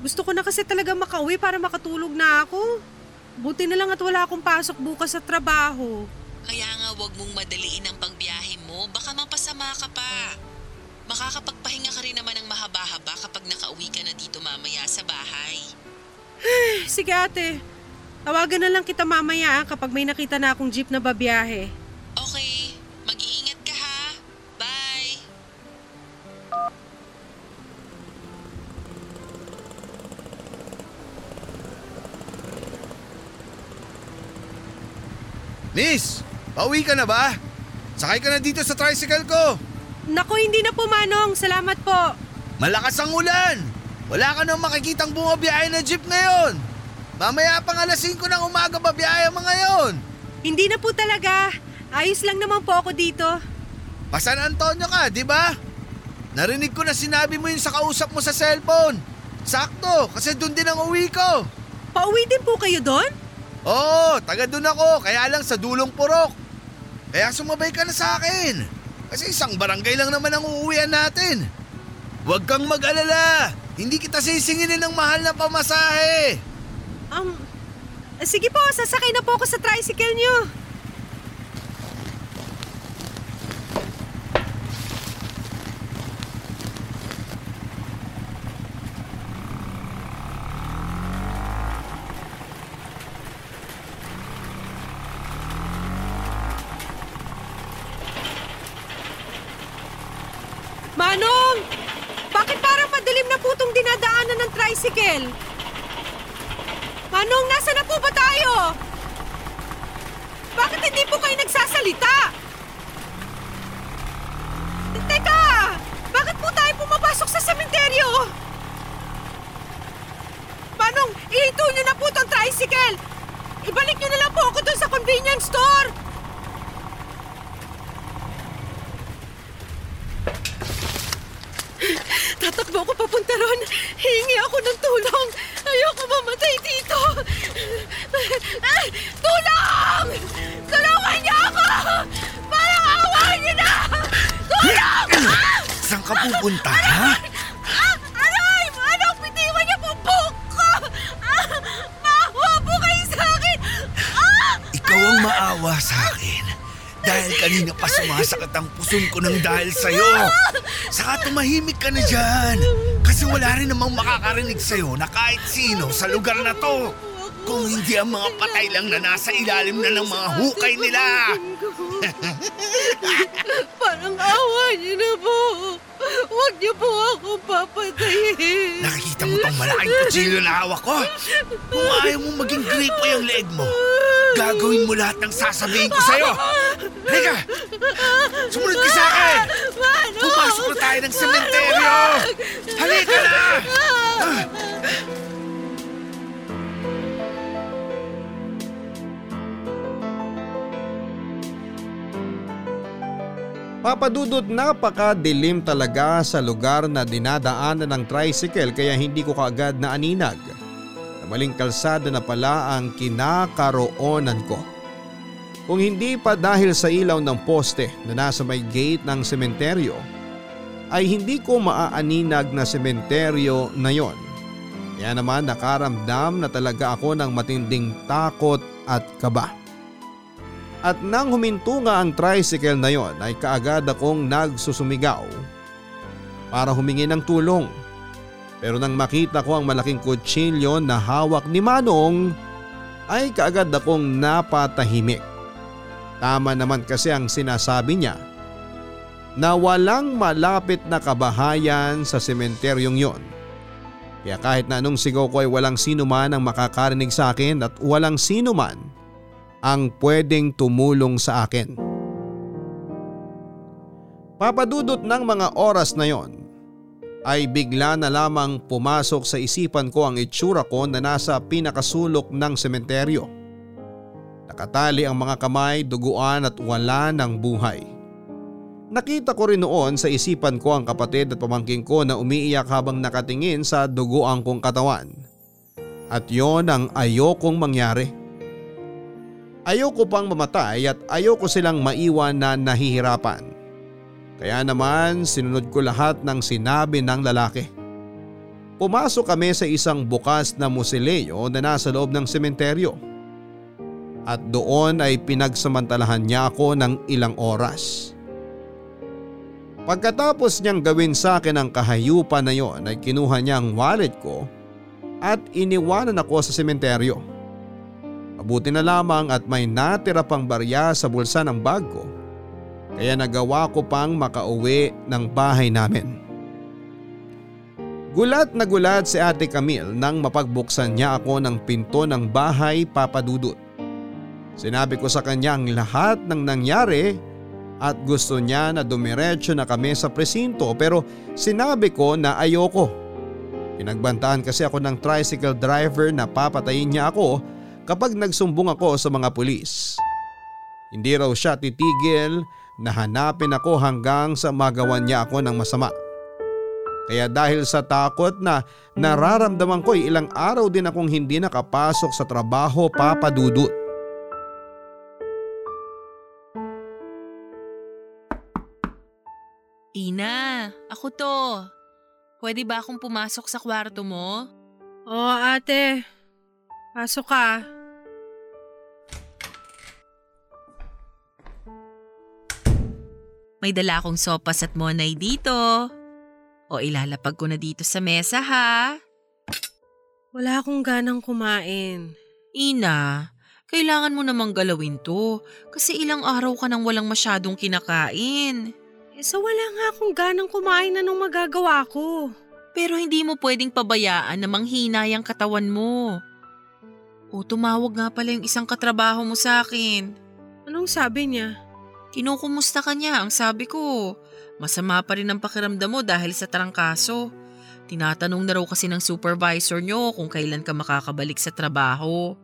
Gusto 0.00 0.20
ko 0.20 0.30
na 0.36 0.44
kasi 0.44 0.60
talaga 0.60 0.92
makauwi 0.92 1.40
para 1.40 1.56
makatulog 1.56 2.12
na 2.12 2.44
ako. 2.44 2.60
Buti 3.40 3.68
na 3.68 3.76
lang 3.76 3.92
at 3.92 4.00
wala 4.00 4.24
akong 4.24 4.44
pasok 4.44 4.76
bukas 4.80 5.12
sa 5.16 5.20
trabaho. 5.20 6.04
Kaya 6.46 6.68
nga 6.78 6.88
wag 6.94 7.12
mong 7.18 7.32
madaliin 7.34 7.84
ang 7.88 7.98
pagbiyahe 7.98 8.60
mo, 8.64 8.86
baka 8.92 9.12
mapasama 9.12 9.66
ka 9.76 9.88
pa. 9.90 10.38
Makakapagpahinga 11.06 11.90
ka 11.90 12.00
rin 12.02 12.16
naman 12.16 12.34
ng 12.38 12.46
mahaba-haba 12.46 13.14
kapag 13.18 13.44
nakauwi 13.50 13.90
ka 13.90 14.02
na 14.02 14.14
dito 14.14 14.38
mamaya 14.38 14.82
sa 14.86 15.02
bahay. 15.02 15.58
Sige 16.86 17.14
ate, 17.14 17.58
tawagan 18.22 18.62
na 18.62 18.70
lang 18.72 18.84
kita 18.84 19.02
mamaya 19.02 19.64
kapag 19.64 19.90
may 19.90 20.04
nakita 20.06 20.36
na 20.36 20.52
akong 20.52 20.70
jeep 20.70 20.90
na 20.90 21.02
babiyahe. 21.02 21.70
Okay, 22.16 22.74
mag-iingat 23.04 23.55
Miss, 35.76 36.24
pauwi 36.56 36.80
ka 36.80 36.96
na 36.96 37.04
ba? 37.04 37.36
Sakay 38.00 38.16
ka 38.16 38.32
na 38.32 38.40
dito 38.40 38.64
sa 38.64 38.72
tricycle 38.72 39.28
ko. 39.28 39.60
Naku, 40.08 40.40
hindi 40.40 40.64
na 40.64 40.72
po 40.72 40.88
Manong. 40.88 41.36
Salamat 41.36 41.76
po. 41.84 42.16
Malakas 42.56 42.96
ang 42.96 43.12
ulan. 43.12 43.60
Wala 44.08 44.32
ka 44.32 44.48
nang 44.48 44.64
makikitang 44.64 45.12
bumabiyahe 45.12 45.68
na 45.68 45.84
jeep 45.84 46.00
ngayon. 46.08 46.56
Mamaya 47.20 47.60
pang 47.60 47.76
alas 47.76 48.00
5 48.00 48.16
ng 48.16 48.42
umaga 48.48 48.80
babiyahe 48.80 49.28
mga 49.28 49.52
yon. 49.68 49.92
Hindi 50.40 50.64
na 50.72 50.80
po 50.80 50.96
talaga. 50.96 51.52
Ayos 51.92 52.24
lang 52.24 52.40
naman 52.40 52.64
po 52.64 52.72
ako 52.72 52.96
dito. 52.96 53.28
Pa 54.08 54.16
San 54.16 54.40
Antonio 54.40 54.88
ka, 54.88 55.12
di 55.12 55.28
ba? 55.28 55.52
Narinig 56.32 56.72
ko 56.72 56.88
na 56.88 56.96
sinabi 56.96 57.36
mo 57.36 57.52
yun 57.52 57.60
sa 57.60 57.72
kausap 57.76 58.16
mo 58.16 58.24
sa 58.24 58.32
cellphone. 58.32 58.96
Sakto, 59.44 60.08
kasi 60.08 60.32
doon 60.40 60.56
din 60.56 60.68
ang 60.68 60.88
uwi 60.88 61.12
ko. 61.12 61.44
Pauwi 61.92 62.24
din 62.28 62.40
po 62.44 62.56
kayo 62.56 62.80
doon? 62.80 63.25
Oo, 63.66 64.22
taga 64.22 64.46
doon 64.46 64.62
ako, 64.62 65.02
kaya 65.02 65.26
lang 65.26 65.42
sa 65.42 65.58
dulong 65.58 65.90
purok. 65.90 66.30
Kaya 67.10 67.34
sumabay 67.34 67.74
ka 67.74 67.82
na 67.82 67.90
sa 67.90 68.14
akin. 68.14 68.62
Kasi 69.10 69.34
isang 69.34 69.58
barangay 69.58 69.98
lang 69.98 70.14
naman 70.14 70.30
ang 70.30 70.46
uuwian 70.46 70.90
natin. 70.90 71.42
Huwag 72.22 72.46
kang 72.46 72.62
mag-alala. 72.66 73.50
Hindi 73.74 73.98
kita 73.98 74.22
sisinginin 74.22 74.82
ng 74.82 74.94
mahal 74.94 75.22
na 75.26 75.34
pamasahe. 75.34 76.38
Um, 77.10 77.34
sige 78.22 78.50
po, 78.54 78.62
sasakay 78.70 79.10
na 79.14 79.22
po 79.26 79.34
ako 79.34 79.46
sa 79.50 79.58
tricycle 79.58 80.14
niyo. 80.14 80.65
Dahil 159.66 159.74
sa'yo. 159.82 160.10
Saka 160.94 161.26
tumahimik 161.26 161.78
ka 161.82 161.90
na 161.90 161.98
dyan. 162.06 162.56
Kasi 163.02 163.26
wala 163.26 163.58
rin 163.58 163.66
namang 163.66 163.98
makakarinig 163.98 164.62
sa'yo 164.62 164.94
na 164.94 165.10
kahit 165.10 165.42
sino 165.42 165.90
sa 165.90 166.06
lugar 166.06 166.38
na 166.46 166.54
to. 166.54 166.94
Kung 167.46 167.66
hindi 167.66 167.94
ang 167.98 168.10
mga 168.10 168.30
patay 168.42 168.66
lang 168.70 168.90
na 168.90 168.98
nasa 168.98 169.30
ilalim 169.30 169.78
na 169.78 169.90
ng 169.90 170.06
mga 170.06 170.28
hukay 170.38 170.74
nila. 170.78 171.02
Parang 173.82 174.18
awa 174.18 174.64
niyo 174.78 174.94
na 174.98 175.10
po. 175.18 175.38
Huwag 176.06 176.54
niyo 176.62 176.72
po 176.78 176.86
ako 176.86 177.28
papatayin. 177.46 178.82
Nakikita 178.82 179.24
mo 179.26 179.34
tong 179.42 179.58
malaking 179.58 179.94
kutsilyo 180.06 180.38
na 180.42 180.52
hawak 180.62 180.82
ko? 180.82 180.98
Kung 181.70 181.86
ayaw 182.06 182.18
mo 182.22 182.30
maging 182.42 182.62
gripo 182.66 183.02
yung 183.14 183.24
leg 183.26 183.46
mo, 183.54 183.66
gagawin 184.34 184.86
mo 184.86 184.92
lahat 184.94 185.16
ng 185.22 185.32
sasabihin 185.34 185.90
ko 185.90 185.98
sa'yo. 186.02 186.30
Halika! 187.16 187.36
Sumunod 188.52 188.78
ka 188.78 188.90
sa 188.92 189.04
akin! 189.08 189.38
Mano! 189.80 190.18
Pumasok 190.20 190.64
na 190.68 190.76
tayo 190.96 191.12
ng 191.12 191.12
sementeryo! 191.12 191.96
Halika 192.80 193.18
na! 193.20 193.36
Papadudot 203.84 204.42
napakadilim 204.50 205.62
talaga 205.62 206.18
sa 206.26 206.42
lugar 206.42 206.90
na 206.90 207.06
dinadaanan 207.06 207.86
ng 207.86 208.02
tricycle 208.10 208.74
kaya 208.74 208.98
hindi 208.98 209.22
ko 209.22 209.30
kaagad 209.30 209.78
na 209.78 209.94
aninag. 209.94 210.40
Na 211.22 211.24
maling 211.30 211.54
kalsada 211.54 212.10
na 212.10 212.18
pala 212.18 212.74
ang 212.74 212.90
kinakaroonan 212.98 214.42
ko. 214.50 214.58
Kung 215.70 215.78
hindi 215.78 216.18
pa 216.18 216.34
dahil 216.34 216.74
sa 216.74 216.90
ilaw 216.90 217.22
ng 217.22 217.46
poste 217.46 217.86
na 218.10 218.26
nasa 218.26 218.42
may 218.42 218.58
gate 218.58 219.06
ng 219.06 219.22
sementeryo, 219.22 220.15
ay 220.90 221.06
hindi 221.06 221.42
ko 221.42 221.58
maaaninag 221.58 222.54
na 222.54 222.62
sementeryo 222.62 223.74
na 223.74 223.90
yon. 223.90 224.14
Kaya 224.96 225.12
naman 225.12 225.44
nakaramdam 225.44 226.40
na 226.40 226.48
talaga 226.48 226.96
ako 226.96 227.18
ng 227.18 227.30
matinding 227.34 227.92
takot 228.08 228.62
at 228.88 229.04
kaba. 229.20 229.52
At 230.86 231.02
nang 231.02 231.34
huminto 231.34 231.82
nga 231.82 231.98
ang 231.98 232.14
tricycle 232.14 232.78
na 232.78 232.94
yon 232.94 233.18
ay 233.18 233.34
kaagad 233.36 233.84
akong 233.90 234.30
nagsusumigaw 234.30 235.26
para 236.48 236.70
humingi 236.70 237.04
ng 237.10 237.22
tulong. 237.26 237.66
Pero 238.62 238.80
nang 238.80 238.96
makita 238.96 239.44
ko 239.44 239.60
ang 239.60 239.68
malaking 239.68 240.00
kutsilyo 240.00 240.80
na 240.80 240.96
hawak 240.96 241.44
ni 241.50 241.60
Manong 241.60 242.32
ay 243.10 243.34
kaagad 243.34 243.68
akong 243.74 244.16
napatahimik. 244.16 245.20
Tama 246.22 246.56
naman 246.56 246.80
kasi 246.86 247.12
ang 247.12 247.28
sinasabi 247.28 248.00
niya 248.00 248.16
na 249.36 249.52
walang 249.52 250.16
malapit 250.16 250.80
na 250.88 250.96
kabahayan 250.96 252.02
sa 252.08 252.16
sementeryong 252.16 252.96
yon. 252.96 253.22
Kaya 254.26 254.42
kahit 254.42 254.66
na 254.66 254.82
anong 254.82 254.98
sigaw 254.98 255.30
ko 255.30 255.44
ay 255.44 255.48
walang 255.48 255.78
sino 255.78 256.02
man 256.02 256.34
ang 256.34 256.42
makakarinig 256.42 257.14
sa 257.14 257.30
akin 257.30 257.62
at 257.62 257.78
walang 257.78 258.18
sino 258.18 258.50
man 258.50 258.80
ang 259.62 259.92
pwedeng 260.02 260.50
tumulong 260.56 261.20
sa 261.20 261.46
akin. 261.46 261.78
Papadudot 264.36 265.00
ng 265.00 265.22
mga 265.22 265.54
oras 265.54 265.94
na 265.94 266.10
yon 266.10 266.42
ay 267.22 267.46
bigla 267.46 267.94
na 267.94 268.10
lamang 268.10 268.58
pumasok 268.66 269.22
sa 269.22 269.38
isipan 269.38 269.94
ko 269.94 270.10
ang 270.10 270.18
itsura 270.18 270.66
ko 270.66 270.90
na 270.90 270.98
nasa 270.98 271.38
pinakasulok 271.38 272.30
ng 272.30 272.54
sementeryo. 272.58 273.26
Nakatali 274.46 275.06
ang 275.06 275.18
mga 275.18 275.38
kamay, 275.38 275.82
duguan 275.82 276.46
at 276.46 276.54
wala 276.62 277.10
ng 277.10 277.38
buhay. 277.42 277.95
Nakita 278.86 279.34
ko 279.34 279.50
rin 279.50 279.66
noon 279.66 279.98
sa 279.98 280.06
isipan 280.06 280.62
ko 280.62 280.78
ang 280.78 280.86
kapatid 280.86 281.34
at 281.34 281.42
pamangking 281.42 281.82
ko 281.82 282.06
na 282.06 282.14
umiiyak 282.14 282.70
habang 282.70 283.02
nakatingin 283.02 283.66
sa 283.66 283.90
duguang 283.90 284.46
kong 284.46 284.62
katawan. 284.62 285.10
At 286.06 286.30
yon 286.30 286.70
ang 286.70 286.94
ayokong 286.94 287.58
mangyari. 287.58 288.06
Ayoko 289.66 290.06
pang 290.06 290.30
mamatay 290.30 290.86
at 290.86 290.98
ayoko 291.10 291.50
silang 291.50 291.82
maiwan 291.82 292.38
na 292.38 292.54
nahihirapan. 292.54 293.50
Kaya 294.38 294.62
naman 294.62 295.26
sinunod 295.26 295.66
ko 295.74 295.82
lahat 295.82 296.22
ng 296.22 296.38
sinabi 296.38 297.02
ng 297.02 297.26
lalaki. 297.26 297.66
Pumasok 298.78 299.26
kami 299.26 299.50
sa 299.50 299.66
isang 299.66 300.06
bukas 300.06 300.54
na 300.54 300.70
musileo 300.70 301.50
na 301.50 301.58
nasa 301.58 301.90
loob 301.90 302.14
ng 302.14 302.22
sementeryo. 302.22 302.94
At 304.22 304.38
doon 304.54 305.02
ay 305.02 305.18
pinagsamantalahan 305.26 306.22
niya 306.22 306.54
ako 306.54 306.78
ng 306.78 307.10
ilang 307.10 307.34
oras. 307.34 308.14
Pagkatapos 309.86 310.58
niyang 310.66 310.82
gawin 310.82 311.14
sa 311.14 311.38
akin 311.38 311.54
ang 311.62 311.70
kahayupan 311.70 312.42
na 312.42 312.50
yon 312.50 312.90
ay 312.90 312.98
kinuha 312.98 313.38
niya 313.38 313.62
ang 313.62 313.78
wallet 313.78 314.10
ko 314.18 314.42
at 315.22 315.38
iniwanan 315.54 316.18
ako 316.18 316.42
sa 316.42 316.50
sementeryo. 316.50 317.22
Mabuti 318.34 318.74
na 318.74 318.82
lamang 318.82 319.30
at 319.30 319.46
may 319.46 319.62
natira 319.70 320.26
pang 320.26 320.42
barya 320.42 320.90
sa 320.90 321.06
bulsa 321.06 321.46
ng 321.46 321.62
bag 321.62 321.86
ko 321.86 322.02
kaya 322.98 323.14
nagawa 323.14 323.70
ko 323.70 323.84
pang 323.86 324.18
makauwi 324.18 324.90
ng 325.06 325.24
bahay 325.30 325.70
namin. 325.70 326.18
Gulat 328.16 328.56
na 328.56 328.64
gulat 328.66 329.06
si 329.06 329.20
ate 329.22 329.46
Camille 329.46 329.92
nang 329.92 330.18
mapagbuksan 330.18 330.98
niya 330.98 331.20
ako 331.20 331.38
ng 331.38 331.62
pinto 331.62 332.08
ng 332.08 332.26
bahay 332.32 332.88
papadudot. 332.88 333.54
Sinabi 334.56 334.98
ko 334.98 335.06
sa 335.06 335.22
kanya 335.22 335.54
ang 335.54 335.68
lahat 335.70 336.16
ng 336.24 336.40
nangyari 336.42 337.20
at 337.76 337.96
gusto 338.08 338.40
niya 338.40 338.72
na 338.72 338.82
dumiretso 338.82 339.52
na 339.52 339.68
kami 339.68 339.92
sa 339.92 340.08
presinto 340.08 340.72
pero 340.76 341.04
sinabi 341.36 341.92
ko 341.92 342.16
na 342.16 342.40
ayoko. 342.40 342.88
Pinagbantaan 343.76 344.40
kasi 344.40 344.64
ako 344.64 344.80
ng 344.80 344.96
tricycle 345.04 345.52
driver 345.52 346.08
na 346.08 346.24
papatayin 346.24 346.88
niya 346.88 347.12
ako 347.12 347.44
kapag 347.84 348.16
nagsumbong 348.16 348.72
ako 348.72 348.96
sa 348.96 349.12
mga 349.12 349.28
pulis. 349.36 350.00
Hindi 350.88 351.12
raw 351.20 351.28
siya 351.36 351.60
titigil 351.60 352.40
na 352.80 352.90
hanapin 352.92 353.52
ako 353.52 353.76
hanggang 353.76 354.32
sa 354.32 354.48
magawan 354.48 355.04
niya 355.04 355.28
ako 355.28 355.44
ng 355.44 355.56
masama. 355.56 355.92
Kaya 357.06 357.30
dahil 357.30 357.62
sa 357.62 357.86
takot 357.86 358.34
na 358.42 358.66
nararamdaman 358.98 359.84
ko 359.86 359.94
ilang 359.94 360.26
araw 360.34 360.66
din 360.66 360.90
akong 360.90 361.06
hindi 361.06 361.38
nakapasok 361.38 362.10
sa 362.10 362.26
trabaho 362.26 362.90
papadudot. 362.90 363.85
Ina, 369.96 370.68
ako 370.92 371.06
to. 371.08 371.36
Pwede 372.44 372.68
ba 372.68 372.84
akong 372.84 373.00
pumasok 373.00 373.48
sa 373.48 373.56
kwarto 373.56 374.04
mo? 374.04 374.44
Oo 375.08 375.32
ate, 375.40 376.04
pasok 376.92 377.24
ka. 377.24 377.64
May 383.64 383.72
dala 383.72 384.04
akong 384.04 384.20
sopas 384.20 384.60
at 384.60 384.76
monay 384.76 385.16
dito. 385.16 385.88
O 386.68 386.76
ilalapag 386.76 387.40
ko 387.40 387.48
na 387.48 387.56
dito 387.56 387.80
sa 387.80 388.04
mesa 388.04 388.44
ha. 388.44 389.00
Wala 390.36 390.60
akong 390.60 390.84
ganang 390.84 391.24
kumain. 391.24 392.12
Ina, 392.52 393.32
kailangan 393.72 394.12
mo 394.12 394.20
namang 394.20 394.52
galawin 394.52 395.00
to 395.00 395.40
kasi 395.72 395.96
ilang 396.04 396.20
araw 396.20 396.52
ka 396.52 396.68
nang 396.68 396.84
walang 396.84 397.08
masyadong 397.08 397.56
kinakain. 397.56 398.76
Eh 399.16 399.24
sa 399.24 399.40
wala 399.40 399.64
nga 399.72 399.86
akong 399.96 400.12
ganang 400.12 400.50
kumain 400.52 400.92
na 400.92 401.00
nung 401.00 401.16
magagawa 401.16 401.88
ko. 401.88 402.28
Pero 402.76 403.00
hindi 403.00 403.24
mo 403.24 403.40
pwedeng 403.40 403.72
pabayaan 403.72 404.36
na 404.36 404.44
manghina 404.44 405.08
yung 405.08 405.24
katawan 405.24 405.64
mo. 405.72 406.20
O 407.32 407.40
tumawag 407.40 407.96
nga 407.96 408.12
pala 408.12 408.36
yung 408.36 408.44
isang 408.44 408.68
katrabaho 408.68 409.24
mo 409.24 409.32
sa 409.32 409.64
akin. 409.64 410.12
Anong 410.68 410.84
sabi 410.84 411.32
niya? 411.32 411.56
Kinukumusta 412.12 412.84
ka 412.84 412.92
niya, 412.92 413.24
ang 413.24 413.32
sabi 413.32 413.64
ko. 413.64 414.12
Masama 414.60 415.00
pa 415.00 415.16
rin 415.16 415.32
ang 415.32 415.40
pakiramdam 415.40 415.88
mo 415.88 416.00
dahil 416.04 416.36
sa 416.36 416.44
trangkaso. 416.44 417.32
Tinatanong 417.88 418.44
na 418.44 418.60
raw 418.60 418.64
kasi 418.68 418.84
ng 418.84 419.00
supervisor 419.00 419.80
nyo 419.80 420.12
kung 420.12 420.28
kailan 420.28 420.60
ka 420.60 420.76
makakabalik 420.76 421.40
sa 421.40 421.48
trabaho. 421.48 422.36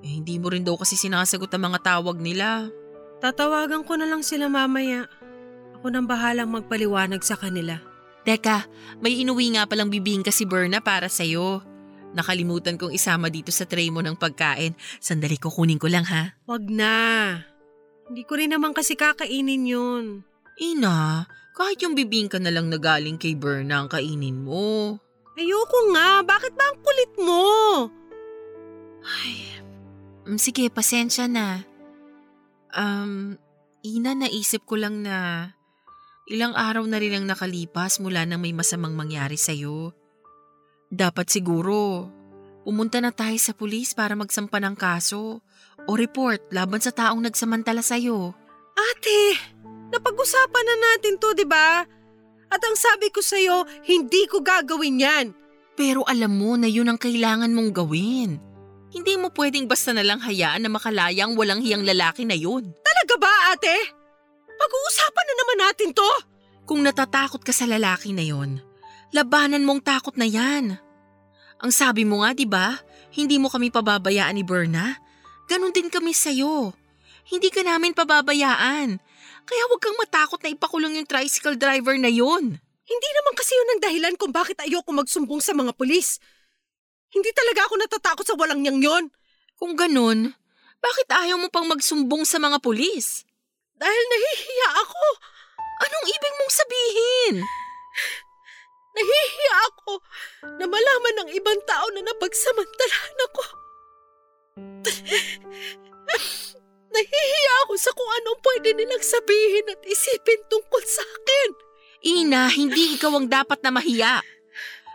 Eh 0.00 0.16
hindi 0.16 0.40
mo 0.40 0.48
rin 0.48 0.64
daw 0.64 0.80
kasi 0.80 0.96
sinasagot 0.96 1.52
ang 1.52 1.68
mga 1.68 1.84
tawag 1.84 2.16
nila. 2.16 2.72
Tatawagan 3.20 3.84
ko 3.84 4.00
na 4.00 4.08
lang 4.08 4.24
sila 4.24 4.48
mamaya. 4.48 5.04
Ako 5.80 5.88
nang 5.88 6.04
bahalang 6.04 6.52
magpaliwanag 6.52 7.24
sa 7.24 7.40
kanila. 7.40 7.80
Teka, 8.28 8.68
may 9.00 9.16
inuwi 9.24 9.56
nga 9.56 9.64
palang 9.64 9.88
bibingka 9.88 10.28
si 10.28 10.44
Berna 10.44 10.84
para 10.84 11.08
sa'yo. 11.08 11.64
Nakalimutan 12.12 12.76
kong 12.76 12.92
isama 12.92 13.32
dito 13.32 13.48
sa 13.48 13.64
tray 13.64 13.88
mo 13.88 14.04
ng 14.04 14.12
pagkain. 14.12 14.76
Sandali 15.00 15.40
ko 15.40 15.48
kunin 15.48 15.80
ko 15.80 15.88
lang 15.88 16.04
ha. 16.04 16.36
Wag 16.44 16.68
na. 16.68 16.92
Hindi 18.12 18.28
ko 18.28 18.36
rin 18.36 18.52
naman 18.52 18.76
kasi 18.76 18.92
kakainin 18.92 19.64
yun. 19.64 20.04
Ina, 20.60 21.24
kahit 21.56 21.80
yung 21.80 21.96
bibingka 21.96 22.36
na 22.36 22.52
lang 22.52 22.68
na 22.68 22.76
galing 22.76 23.16
kay 23.16 23.32
Berna 23.32 23.80
ang 23.80 23.88
kainin 23.88 24.36
mo. 24.36 25.00
Ayoko 25.40 25.96
nga. 25.96 26.20
Bakit 26.20 26.52
ba 26.60 26.64
ang 26.68 26.78
kulit 26.84 27.12
mo? 27.16 27.44
Ay, 29.00 29.48
mm, 30.28 30.36
sige, 30.36 30.68
pasensya 30.68 31.24
na. 31.24 31.64
Um, 32.76 33.40
Ina, 33.80 34.12
naisip 34.12 34.68
ko 34.68 34.76
lang 34.76 35.00
na 35.00 35.48
ilang 36.30 36.54
araw 36.54 36.86
na 36.86 37.02
rin 37.02 37.18
ang 37.18 37.26
nakalipas 37.26 37.98
mula 37.98 38.22
nang 38.22 38.38
may 38.38 38.54
masamang 38.54 38.94
mangyari 38.94 39.34
sa'yo. 39.34 39.90
Dapat 40.86 41.26
siguro, 41.26 42.06
pumunta 42.62 43.02
na 43.02 43.10
tayo 43.10 43.34
sa 43.42 43.50
pulis 43.50 43.90
para 43.98 44.14
magsampa 44.14 44.62
ng 44.62 44.78
kaso 44.78 45.42
o 45.84 45.90
report 45.98 46.54
laban 46.54 46.78
sa 46.78 46.94
taong 46.94 47.18
nagsamantala 47.18 47.82
sa'yo. 47.82 48.30
Ate, 48.78 49.42
napag-usapan 49.90 50.64
na 50.70 50.76
natin 50.78 51.18
to, 51.18 51.34
di 51.34 51.42
ba? 51.42 51.82
At 52.50 52.62
ang 52.62 52.78
sabi 52.78 53.10
ko 53.10 53.18
sa'yo, 53.18 53.66
hindi 53.90 54.30
ko 54.30 54.38
gagawin 54.38 55.02
yan. 55.02 55.26
Pero 55.74 56.06
alam 56.06 56.30
mo 56.30 56.54
na 56.54 56.70
yun 56.70 56.86
ang 56.86 56.98
kailangan 56.98 57.50
mong 57.50 57.70
gawin. 57.74 58.38
Hindi 58.90 59.14
mo 59.18 59.30
pwedeng 59.34 59.70
basta 59.70 59.94
na 59.94 60.02
lang 60.02 60.18
hayaan 60.22 60.66
na 60.66 60.70
makalayang 60.70 61.38
walang 61.38 61.62
hiyang 61.62 61.86
lalaki 61.86 62.26
na 62.26 62.34
yun. 62.34 62.70
Talaga 62.82 63.14
ba, 63.18 63.34
ate? 63.54 63.99
Pag-uusapan 64.60 65.24
na 65.24 65.34
naman 65.40 65.58
natin 65.64 65.90
to. 65.96 66.10
Kung 66.68 66.84
natatakot 66.84 67.40
ka 67.40 67.48
sa 67.48 67.64
lalaki 67.64 68.12
na 68.12 68.20
yon, 68.20 68.60
labanan 69.16 69.64
mong 69.64 69.80
takot 69.80 70.12
na 70.20 70.28
yan. 70.28 70.76
Ang 71.64 71.72
sabi 71.72 72.04
mo 72.04 72.20
nga, 72.20 72.36
di 72.36 72.44
ba? 72.44 72.76
Hindi 73.10 73.40
mo 73.40 73.48
kami 73.48 73.72
pababayaan 73.72 74.36
ni 74.36 74.44
Berna. 74.44 75.00
Ganon 75.48 75.72
din 75.72 75.88
kami 75.88 76.12
sa'yo. 76.12 76.76
Hindi 77.26 77.48
ka 77.48 77.64
namin 77.64 77.96
pababayaan. 77.96 79.00
Kaya 79.48 79.62
huwag 79.66 79.80
kang 79.80 79.96
matakot 79.98 80.40
na 80.44 80.52
ipakulong 80.52 81.00
yung 81.00 81.08
tricycle 81.08 81.56
driver 81.56 81.96
na 81.96 82.12
yon. 82.12 82.60
Hindi 82.60 83.08
naman 83.16 83.34
kasi 83.34 83.56
yun 83.56 83.70
ang 83.76 83.80
dahilan 83.82 84.14
kung 84.20 84.30
bakit 84.30 84.60
ayoko 84.60 84.92
magsumbong 84.92 85.40
sa 85.40 85.56
mga 85.56 85.72
pulis. 85.72 86.20
Hindi 87.10 87.32
talaga 87.32 87.66
ako 87.66 87.74
natatakot 87.80 88.24
sa 88.28 88.36
walang 88.36 88.60
niyang 88.62 88.80
yon. 88.82 89.04
Kung 89.56 89.74
ganon, 89.74 90.36
bakit 90.80 91.08
ayaw 91.12 91.36
mo 91.36 91.48
pang 91.48 91.66
magsumbong 91.66 92.22
sa 92.24 92.38
mga 92.38 92.62
pulis? 92.62 93.26
Dahil 93.80 94.04
nahihiya 94.12 94.68
ako. 94.84 95.04
Anong 95.80 96.06
ibig 96.12 96.34
mong 96.36 96.52
sabihin? 96.52 97.34
Nahihiya 98.92 99.54
ako 99.72 99.92
na 100.60 100.64
malaman 100.68 101.14
ng 101.24 101.30
ibang 101.32 101.60
tao 101.64 101.88
na 101.96 102.04
napagsamantalahan 102.04 103.18
ako. 103.32 103.42
Nahihiya 106.90 107.52
ako 107.64 107.72
sa 107.80 107.94
kung 107.96 108.10
anong 108.20 108.40
pwede 108.44 108.76
nilang 108.76 109.00
sabihin 109.00 109.72
at 109.72 109.80
isipin 109.88 110.42
tungkol 110.52 110.82
sa 110.84 111.00
akin. 111.00 111.50
Ina, 112.00 112.52
hindi 112.52 113.00
ikaw 113.00 113.16
ang 113.16 113.30
dapat 113.30 113.64
na 113.64 113.72
mahiya. 113.72 114.20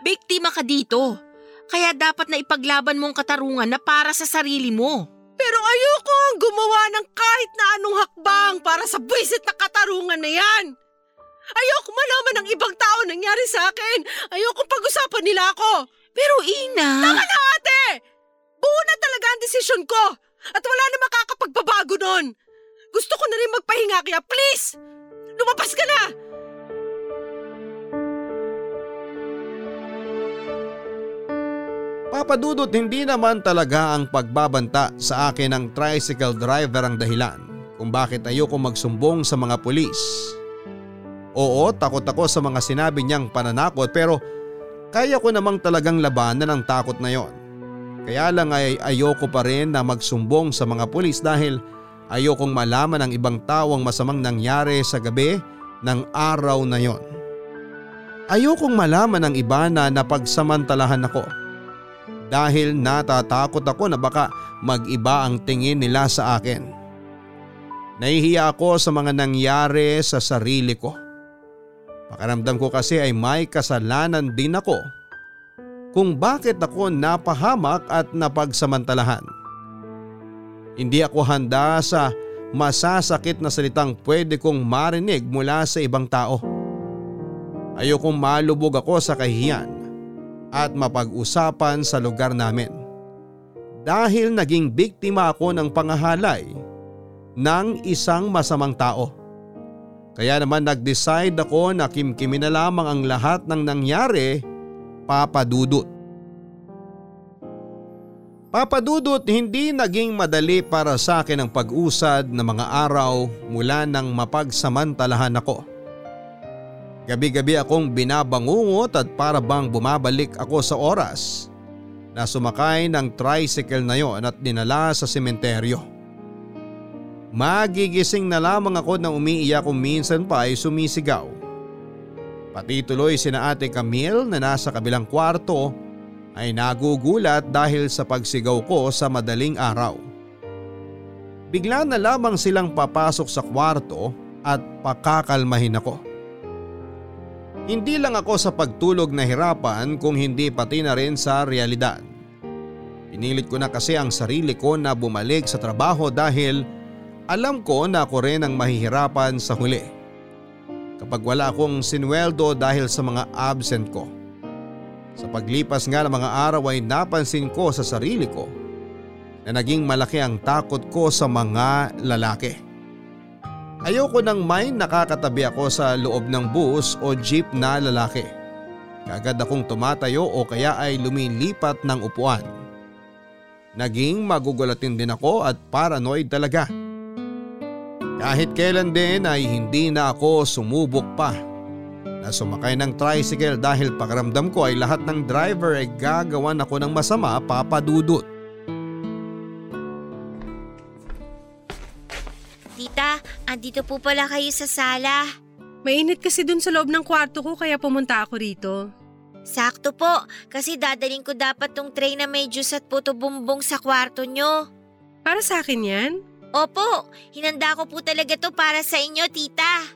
Biktima 0.06 0.54
ka 0.54 0.62
dito. 0.62 1.18
Kaya 1.66 1.90
dapat 1.96 2.30
na 2.30 2.38
ipaglaban 2.38 3.00
mo 3.00 3.10
ang 3.10 3.16
katarungan 3.16 3.66
na 3.66 3.82
para 3.82 4.14
sa 4.14 4.22
sarili 4.22 4.70
mo. 4.70 5.15
Pero 5.46 5.62
ayoko 5.62 6.10
ang 6.10 6.36
gumawa 6.42 6.80
ng 6.90 7.06
kahit 7.14 7.52
na 7.54 7.66
anong 7.78 7.96
hakbang 8.02 8.54
para 8.66 8.82
sa 8.82 8.98
buwisit 8.98 9.46
na 9.46 9.54
katarungan 9.54 10.18
na 10.18 10.26
yan. 10.26 10.74
Ayoko 11.46 11.94
malaman 11.94 12.34
ng 12.42 12.48
ibang 12.50 12.74
tao 12.74 13.06
nangyari 13.06 13.46
sa 13.46 13.70
akin. 13.70 14.02
Ayoko 14.34 14.66
pag-usapan 14.66 15.22
nila 15.22 15.46
ako. 15.54 15.86
Pero 16.10 16.34
Ina… 16.42 16.98
Tama 16.98 17.22
na 17.22 17.38
ate! 17.54 18.02
Buo 18.58 18.80
na 18.90 18.94
talaga 18.98 19.26
ang 19.30 19.40
desisyon 19.46 19.82
ko. 19.86 20.04
At 20.50 20.62
wala 20.66 20.84
na 20.90 20.98
makakapagbabago 21.06 21.94
nun. 21.94 22.26
Gusto 22.90 23.14
ko 23.14 23.24
na 23.30 23.38
rin 23.38 23.54
magpahinga 23.54 23.98
kaya 24.02 24.20
please! 24.26 24.74
Lumabas 25.38 25.70
ka 25.78 25.86
na! 25.86 26.25
Papadudot 32.16 32.72
hindi 32.72 33.04
naman 33.04 33.44
talaga 33.44 33.92
ang 33.92 34.08
pagbabanta 34.08 34.88
sa 34.96 35.28
akin 35.28 35.52
ng 35.52 35.64
tricycle 35.76 36.32
driver 36.32 36.80
ang 36.80 36.96
dahilan 36.96 37.36
kung 37.76 37.92
bakit 37.92 38.24
ayoko 38.24 38.56
magsumbong 38.56 39.20
sa 39.20 39.36
mga 39.36 39.60
pulis. 39.60 40.00
Oo, 41.36 41.68
takot 41.76 42.00
ako 42.00 42.24
sa 42.24 42.40
mga 42.40 42.56
sinabi 42.64 43.04
niyang 43.04 43.28
pananakot 43.28 43.92
pero 43.92 44.16
kaya 44.88 45.20
ko 45.20 45.28
namang 45.28 45.60
talagang 45.60 46.00
labanan 46.00 46.48
ang 46.48 46.62
takot 46.64 46.96
na 47.04 47.12
yon. 47.12 47.28
Kaya 48.08 48.32
lang 48.32 48.48
ay 48.48 48.80
ayoko 48.80 49.28
pa 49.28 49.44
rin 49.44 49.76
na 49.76 49.84
magsumbong 49.84 50.56
sa 50.56 50.64
mga 50.64 50.88
pulis 50.88 51.20
dahil 51.20 51.60
ayokong 52.08 52.56
malaman 52.56 53.04
ng 53.04 53.12
ibang 53.12 53.44
tao 53.44 53.76
ang 53.76 53.84
masamang 53.84 54.24
nangyari 54.24 54.80
sa 54.80 54.96
gabi 55.04 55.36
ng 55.84 56.00
araw 56.16 56.64
na 56.64 56.80
yon. 56.80 57.02
Ayokong 58.32 58.72
malaman 58.72 59.20
ng 59.20 59.34
iba 59.36 59.68
na 59.68 59.92
napagsamantalahan 59.92 61.04
ako 61.04 61.44
dahil 62.26 62.74
natatakot 62.74 63.62
ako 63.62 63.92
na 63.92 63.98
baka 63.98 64.30
mag-iba 64.62 65.26
ang 65.26 65.38
tingin 65.46 65.78
nila 65.78 66.10
sa 66.10 66.38
akin. 66.38 66.62
Nahihiya 67.96 68.52
ako 68.52 68.76
sa 68.76 68.92
mga 68.92 69.16
nangyari 69.16 69.96
sa 70.04 70.20
sarili 70.20 70.76
ko. 70.76 70.92
Pakaramdam 72.12 72.60
ko 72.60 72.68
kasi 72.68 73.00
ay 73.00 73.10
may 73.10 73.48
kasalanan 73.48 74.36
din 74.36 74.54
ako 74.54 74.76
kung 75.96 76.12
bakit 76.12 76.60
ako 76.60 76.92
napahamak 76.92 77.82
at 77.88 78.12
napagsamantalahan. 78.12 79.24
Hindi 80.76 81.00
ako 81.00 81.24
handa 81.24 81.80
sa 81.80 82.12
masasakit 82.52 83.40
na 83.40 83.48
salitang 83.48 83.96
pwede 84.04 84.36
kong 84.36 84.60
marinig 84.60 85.24
mula 85.24 85.64
sa 85.64 85.80
ibang 85.80 86.04
tao. 86.04 86.44
Ayokong 87.80 88.16
malubog 88.16 88.76
ako 88.76 89.00
sa 89.00 89.16
kahihiyan 89.16 89.75
at 90.56 90.72
mapag-usapan 90.72 91.84
sa 91.84 92.00
lugar 92.00 92.32
namin. 92.32 92.72
Dahil 93.84 94.32
naging 94.32 94.72
biktima 94.72 95.28
ako 95.28 95.52
ng 95.52 95.68
pangahalay 95.68 96.48
ng 97.36 97.84
isang 97.84 98.32
masamang 98.32 98.72
tao. 98.72 99.12
Kaya 100.16 100.40
naman 100.40 100.64
nag-decide 100.64 101.36
ako 101.36 101.76
na 101.76 101.92
kimkimin 101.92 102.40
na 102.40 102.48
lamang 102.48 102.88
ang 102.88 103.00
lahat 103.04 103.44
ng 103.44 103.60
nangyari, 103.60 104.40
papadudot. 105.04 105.84
Papadudot 108.48 109.20
hindi 109.28 109.76
naging 109.76 110.16
madali 110.16 110.64
para 110.64 110.96
sa 110.96 111.20
akin 111.20 111.44
ang 111.44 111.50
pag-usad 111.52 112.24
ng 112.32 112.46
mga 112.56 112.66
araw 112.88 113.28
mula 113.52 113.84
nang 113.84 114.16
mapagsamantalahan 114.16 115.36
ako. 115.36 115.75
Gabi-gabi 117.06 117.54
akong 117.54 117.94
binabangungot 117.94 118.98
at 118.98 119.06
para 119.14 119.38
bang 119.38 119.70
bumabalik 119.70 120.34
ako 120.42 120.58
sa 120.58 120.74
oras 120.74 121.46
na 122.10 122.26
sumakay 122.26 122.90
ng 122.90 123.14
tricycle 123.14 123.86
na 123.86 123.94
yon 123.94 124.26
at 124.26 124.34
dinala 124.42 124.90
sa 124.90 125.06
sementeryo. 125.06 125.78
Magigising 127.30 128.26
na 128.26 128.42
lamang 128.42 128.74
ako 128.74 128.98
na 128.98 129.14
umiiyak 129.14 129.62
kung 129.62 129.78
minsan 129.78 130.26
pa 130.26 130.50
ay 130.50 130.58
sumisigaw. 130.58 131.30
Pati 132.50 132.82
tuloy 132.82 133.14
sina 133.20 133.52
ate 133.52 133.68
Camille 133.68 134.26
na 134.26 134.40
nasa 134.40 134.72
kabilang 134.72 135.06
kwarto 135.06 135.76
ay 136.32 136.50
nagugulat 136.56 137.46
dahil 137.52 137.86
sa 137.86 138.02
pagsigaw 138.02 138.64
ko 138.66 138.88
sa 138.90 139.06
madaling 139.06 139.60
araw. 139.60 139.94
Bigla 141.52 141.86
na 141.86 142.00
lamang 142.00 142.34
silang 142.34 142.74
papasok 142.74 143.28
sa 143.30 143.44
kwarto 143.44 144.10
at 144.40 144.58
pakakalmahin 144.80 145.78
ako. 145.78 146.05
Hindi 147.66 147.98
lang 147.98 148.14
ako 148.14 148.38
sa 148.38 148.54
pagtulog 148.54 149.10
na 149.10 149.26
hirapan 149.26 149.98
kung 149.98 150.14
hindi 150.14 150.54
pati 150.54 150.86
na 150.86 150.94
rin 150.94 151.18
sa 151.18 151.42
realidad. 151.42 151.98
Pinilit 153.10 153.50
ko 153.50 153.58
na 153.58 153.66
kasi 153.66 153.98
ang 153.98 154.14
sarili 154.14 154.54
ko 154.54 154.78
na 154.78 154.94
bumalik 154.94 155.50
sa 155.50 155.58
trabaho 155.58 156.06
dahil 156.06 156.62
alam 157.26 157.66
ko 157.66 157.90
na 157.90 158.06
ako 158.06 158.22
rin 158.22 158.46
ang 158.46 158.54
mahihirapan 158.54 159.42
sa 159.42 159.58
huli. 159.58 159.82
Kapag 161.02 161.26
wala 161.26 161.50
akong 161.50 161.82
sinweldo 161.82 162.54
dahil 162.54 162.86
sa 162.86 163.02
mga 163.02 163.26
absent 163.34 163.90
ko. 163.90 164.06
Sa 165.18 165.26
paglipas 165.26 165.90
nga 165.90 166.06
ng 166.06 166.14
mga 166.14 166.30
araw 166.46 166.70
ay 166.70 166.78
napansin 166.78 167.50
ko 167.50 167.74
sa 167.74 167.82
sarili 167.82 168.30
ko 168.30 168.46
na 169.42 169.58
naging 169.58 169.82
malaki 169.82 170.22
ang 170.22 170.38
takot 170.38 170.86
ko 170.94 171.10
sa 171.10 171.26
mga 171.26 171.98
lalaki. 171.98 172.65
Ayoko 173.86 174.18
nang 174.18 174.42
may 174.42 174.74
nakakatabi 174.74 175.46
ako 175.46 175.70
sa 175.70 175.94
loob 175.94 176.26
ng 176.26 176.50
bus 176.50 176.98
o 176.98 177.14
jeep 177.14 177.46
na 177.54 177.78
lalaki. 177.78 178.26
Kagad 179.06 179.38
akong 179.38 179.62
tumatayo 179.62 180.26
o 180.26 180.42
kaya 180.42 180.74
ay 180.74 180.98
lumilipat 180.98 181.86
ng 181.86 182.02
upuan. 182.02 182.42
Naging 183.78 184.26
magugulatin 184.26 184.98
din 184.98 185.14
ako 185.14 185.46
at 185.46 185.54
paranoid 185.70 186.26
talaga. 186.26 186.66
Kahit 188.18 188.58
kailan 188.58 188.90
din 188.90 189.22
ay 189.22 189.46
hindi 189.46 189.94
na 189.94 190.10
ako 190.10 190.42
sumubok 190.42 191.06
pa 191.14 191.30
na 192.02 192.34
sumakay 192.34 192.74
ng 192.74 192.98
tricycle 192.98 193.54
dahil 193.54 193.94
pakiramdam 193.94 194.50
ko 194.50 194.66
ay 194.66 194.74
lahat 194.74 194.98
ng 195.06 195.30
driver 195.30 195.78
ay 195.78 195.86
gagawan 195.94 196.58
ako 196.58 196.82
ng 196.82 196.90
masama 196.90 197.38
papadudot. 197.38 198.26
Tita, 203.56 203.80
andito 203.80 203.88
po 203.88 203.96
pala 203.96 204.28
kayo 204.28 204.52
sa 204.52 204.68
sala. 204.68 205.24
Mainit 205.80 206.20
kasi 206.20 206.44
dun 206.44 206.60
sa 206.60 206.68
loob 206.68 206.92
ng 206.92 207.00
kwarto 207.00 207.40
ko 207.40 207.56
kaya 207.56 207.80
pumunta 207.80 208.20
ako 208.20 208.34
rito. 208.36 208.74
Sakto 209.48 209.96
po, 209.96 210.28
kasi 210.52 210.76
dadaling 210.76 211.24
ko 211.24 211.32
dapat 211.32 211.72
tong 211.72 211.88
tray 211.88 212.20
na 212.20 212.28
may 212.28 212.52
juice 212.52 212.76
at 212.76 212.84
puto 212.84 213.16
bumbong 213.16 213.64
sa 213.64 213.80
kwarto 213.80 214.28
nyo. 214.28 214.68
Para 215.24 215.40
sa 215.40 215.64
akin 215.64 215.88
yan? 215.88 216.12
Opo, 216.52 217.08
hinanda 217.32 217.72
ko 217.80 217.88
po 217.88 218.04
talaga 218.04 218.36
to 218.36 218.52
para 218.52 218.84
sa 218.84 219.00
inyo, 219.00 219.24
tita. 219.32 219.88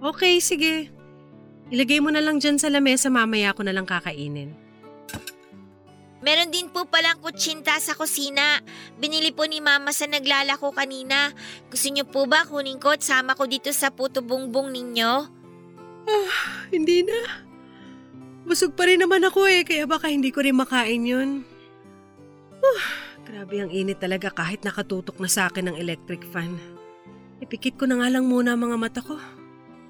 Okay, 0.00 0.40
sige. 0.40 0.88
Ilagay 1.68 2.00
mo 2.00 2.08
na 2.08 2.24
lang 2.24 2.40
dyan 2.40 2.56
sa 2.56 2.72
lamesa 2.72 3.12
mamaya 3.12 3.52
ko 3.52 3.60
na 3.60 3.76
lang 3.76 3.84
kakainin. 3.84 4.56
Meron 6.22 6.54
din 6.54 6.70
po 6.70 6.86
palang 6.86 7.18
kutsinta 7.18 7.74
sa 7.82 7.98
kusina. 7.98 8.62
Binili 9.02 9.34
po 9.34 9.42
ni 9.42 9.58
mama 9.58 9.90
sa 9.90 10.06
naglalako 10.06 10.70
kanina. 10.70 11.34
Gusto 11.66 11.90
niyo 11.90 12.06
po 12.06 12.30
ba 12.30 12.46
kunin 12.46 12.78
ko 12.78 12.94
at 12.94 13.02
sama 13.02 13.34
ko 13.34 13.50
dito 13.50 13.74
sa 13.74 13.90
puto 13.90 14.22
bungbong 14.22 14.70
ninyo? 14.70 15.12
Ah, 16.06 16.38
hindi 16.70 17.02
na. 17.02 17.42
Busog 18.46 18.74
pa 18.78 18.86
rin 18.86 19.02
naman 19.02 19.22
ako 19.22 19.50
eh, 19.50 19.66
kaya 19.66 19.86
baka 19.86 20.10
hindi 20.10 20.30
ko 20.30 20.46
rin 20.46 20.58
makain 20.58 21.02
yun. 21.02 21.30
Uh, 22.62 22.86
grabe 23.26 23.58
ang 23.58 23.70
init 23.70 23.98
talaga 23.98 24.30
kahit 24.30 24.62
nakatutok 24.62 25.18
na 25.18 25.30
sa 25.30 25.50
akin 25.50 25.74
ng 25.74 25.76
electric 25.78 26.22
fan. 26.30 26.58
Ipikit 27.42 27.78
ko 27.78 27.90
na 27.90 27.98
nga 27.98 28.10
lang 28.10 28.30
muna 28.30 28.54
ang 28.54 28.62
mga 28.62 28.76
mata 28.78 29.00
ko. 29.02 29.18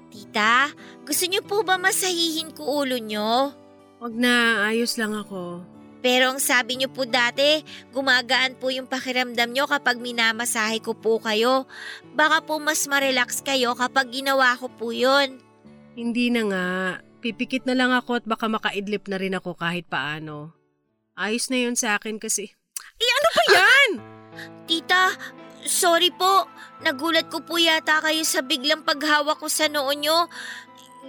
Tita, 0.09 0.69
gusto 1.05 1.25
niyo 1.25 1.41
po 1.45 1.61
ba 1.61 1.77
masahihin 1.77 2.53
ko 2.53 2.85
ulo 2.85 2.97
niyo? 2.97 3.53
Wag 4.01 4.13
na, 4.13 4.65
ayos 4.69 4.97
lang 4.97 5.13
ako. 5.13 5.72
Pero 6.03 6.35
ang 6.35 6.39
sabi 6.43 6.75
niyo 6.75 6.91
po 6.91 7.07
dati, 7.07 7.63
gumagaan 7.95 8.59
po 8.59 8.67
yung 8.67 8.91
pakiramdam 8.91 9.55
niyo 9.55 9.71
kapag 9.71 10.03
minamasahe 10.03 10.83
ko 10.83 10.91
po 10.91 11.23
kayo. 11.23 11.63
Baka 12.11 12.43
po 12.43 12.59
mas 12.59 12.83
marelax 12.91 13.39
kayo 13.39 13.71
kapag 13.71 14.11
ginawa 14.11 14.59
ko 14.59 14.67
po 14.67 14.91
yun. 14.91 15.39
Hindi 15.95 16.27
na 16.27 16.41
nga. 16.51 16.67
Pipikit 17.23 17.63
na 17.63 17.71
lang 17.71 17.95
ako 17.95 18.19
at 18.19 18.25
baka 18.27 18.51
makaidlip 18.51 19.07
na 19.07 19.15
rin 19.15 19.31
ako 19.31 19.55
kahit 19.55 19.87
paano. 19.87 20.51
Ayos 21.15 21.47
na 21.47 21.63
yun 21.63 21.79
sa 21.79 21.95
akin 21.95 22.19
kasi. 22.19 22.51
Eh 22.99 23.09
ano 23.15 23.29
ba 23.31 23.43
yan? 23.55 23.89
Tita, 24.67 25.03
sorry 25.63 26.11
po. 26.11 26.51
Nagulat 26.83 27.31
ko 27.31 27.39
po 27.47 27.55
yata 27.55 28.03
kayo 28.03 28.27
sa 28.27 28.43
biglang 28.43 28.83
paghawak 28.83 29.39
ko 29.39 29.47
sa 29.47 29.71
noo 29.71 29.87
nyo. 29.95 30.27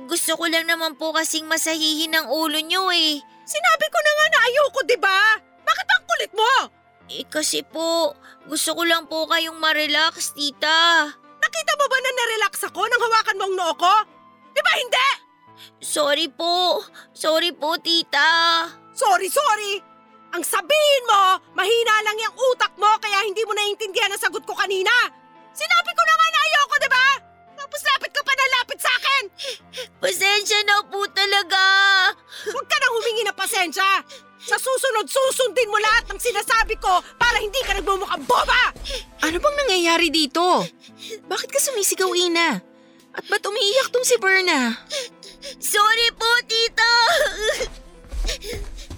Gusto 0.07 0.39
ko 0.39 0.47
lang 0.47 0.71
naman 0.71 0.95
po 0.95 1.11
kasing 1.11 1.51
masahihin 1.51 2.15
ang 2.15 2.31
ulo 2.31 2.63
nyo 2.63 2.95
eh. 2.95 3.34
Sinabi 3.45 3.87
ko 3.93 3.99
na 4.01 4.13
nga 4.17 4.27
na 4.33 4.41
ayoko, 4.49 4.81
di 4.89 4.97
ba? 4.97 5.21
Bakit 5.65 5.87
ang 5.89 6.05
kulit 6.09 6.33
mo? 6.33 6.53
Eh 7.13 7.25
kasi 7.29 7.61
po, 7.61 8.17
gusto 8.49 8.73
ko 8.73 8.83
lang 8.89 9.05
po 9.05 9.29
kayong 9.29 9.61
ma-relax, 9.61 10.33
tita. 10.33 11.13
Nakita 11.13 11.73
mo 11.77 11.85
ba 11.85 11.99
na 12.01 12.11
na-relax 12.17 12.65
ako 12.65 12.81
nang 12.89 13.05
hawakan 13.05 13.39
mo 13.39 13.45
ang 13.45 13.55
noo 13.55 13.75
ko? 13.77 13.95
Di 14.57 14.61
ba 14.65 14.73
hindi? 14.81 15.09
Sorry 15.85 16.33
po. 16.33 16.81
Sorry 17.13 17.53
po, 17.53 17.77
tita. 17.77 18.65
Sorry, 18.97 19.29
sorry! 19.29 19.83
Ang 20.35 20.43
sabihin 20.43 21.05
mo, 21.07 21.39
mahina 21.55 21.95
lang 22.03 22.19
yung 22.19 22.35
utak 22.51 22.75
mo 22.75 22.91
kaya 22.99 23.23
hindi 23.23 23.45
mo 23.47 23.55
naiintindihan 23.55 24.11
ang 24.11 24.19
sagot 24.19 24.43
ko 24.43 24.57
kanina. 24.57 24.91
Sinabi 25.55 25.91
ko 25.95 26.03
na 26.03 26.15
nga 26.19 26.27
na 26.27 26.41
ayoko, 26.43 26.75
di 26.75 26.91
ba? 26.91 27.07
Tapos 27.75 27.91
lapit 27.91 28.15
ka 28.15 28.23
pa 28.23 28.31
na 28.39 28.47
lapit 28.55 28.79
sa 28.79 28.87
akin. 28.87 29.23
Pasensya 29.99 30.63
na 30.63 30.87
po 30.87 31.03
talaga. 31.11 31.59
Huwag 32.47 32.71
ka 32.71 32.77
nang 32.79 32.95
humingi 32.95 33.27
ng 33.27 33.35
pasensya. 33.35 33.99
Sa 34.47 34.55
susunod, 34.63 35.11
susundin 35.11 35.67
mo 35.67 35.83
lahat 35.83 36.07
ng 36.07 36.23
sinasabi 36.23 36.79
ko 36.79 37.03
para 37.19 37.43
hindi 37.43 37.59
ka 37.67 37.75
nagmumukhang 37.75 38.23
boba! 38.31 38.71
Ano 39.27 39.43
bang 39.43 39.57
nangyayari 39.67 40.07
dito? 40.07 40.63
Bakit 41.27 41.51
ka 41.51 41.59
sumisigaw, 41.59 42.15
Ina? 42.15 42.63
At 43.11 43.27
ba't 43.27 43.43
umiiyak 43.43 43.91
tong 43.91 44.07
si 44.07 44.23
Berna? 44.23 44.79
Sorry 45.59 46.15
po, 46.15 46.31
tita. 46.47 46.93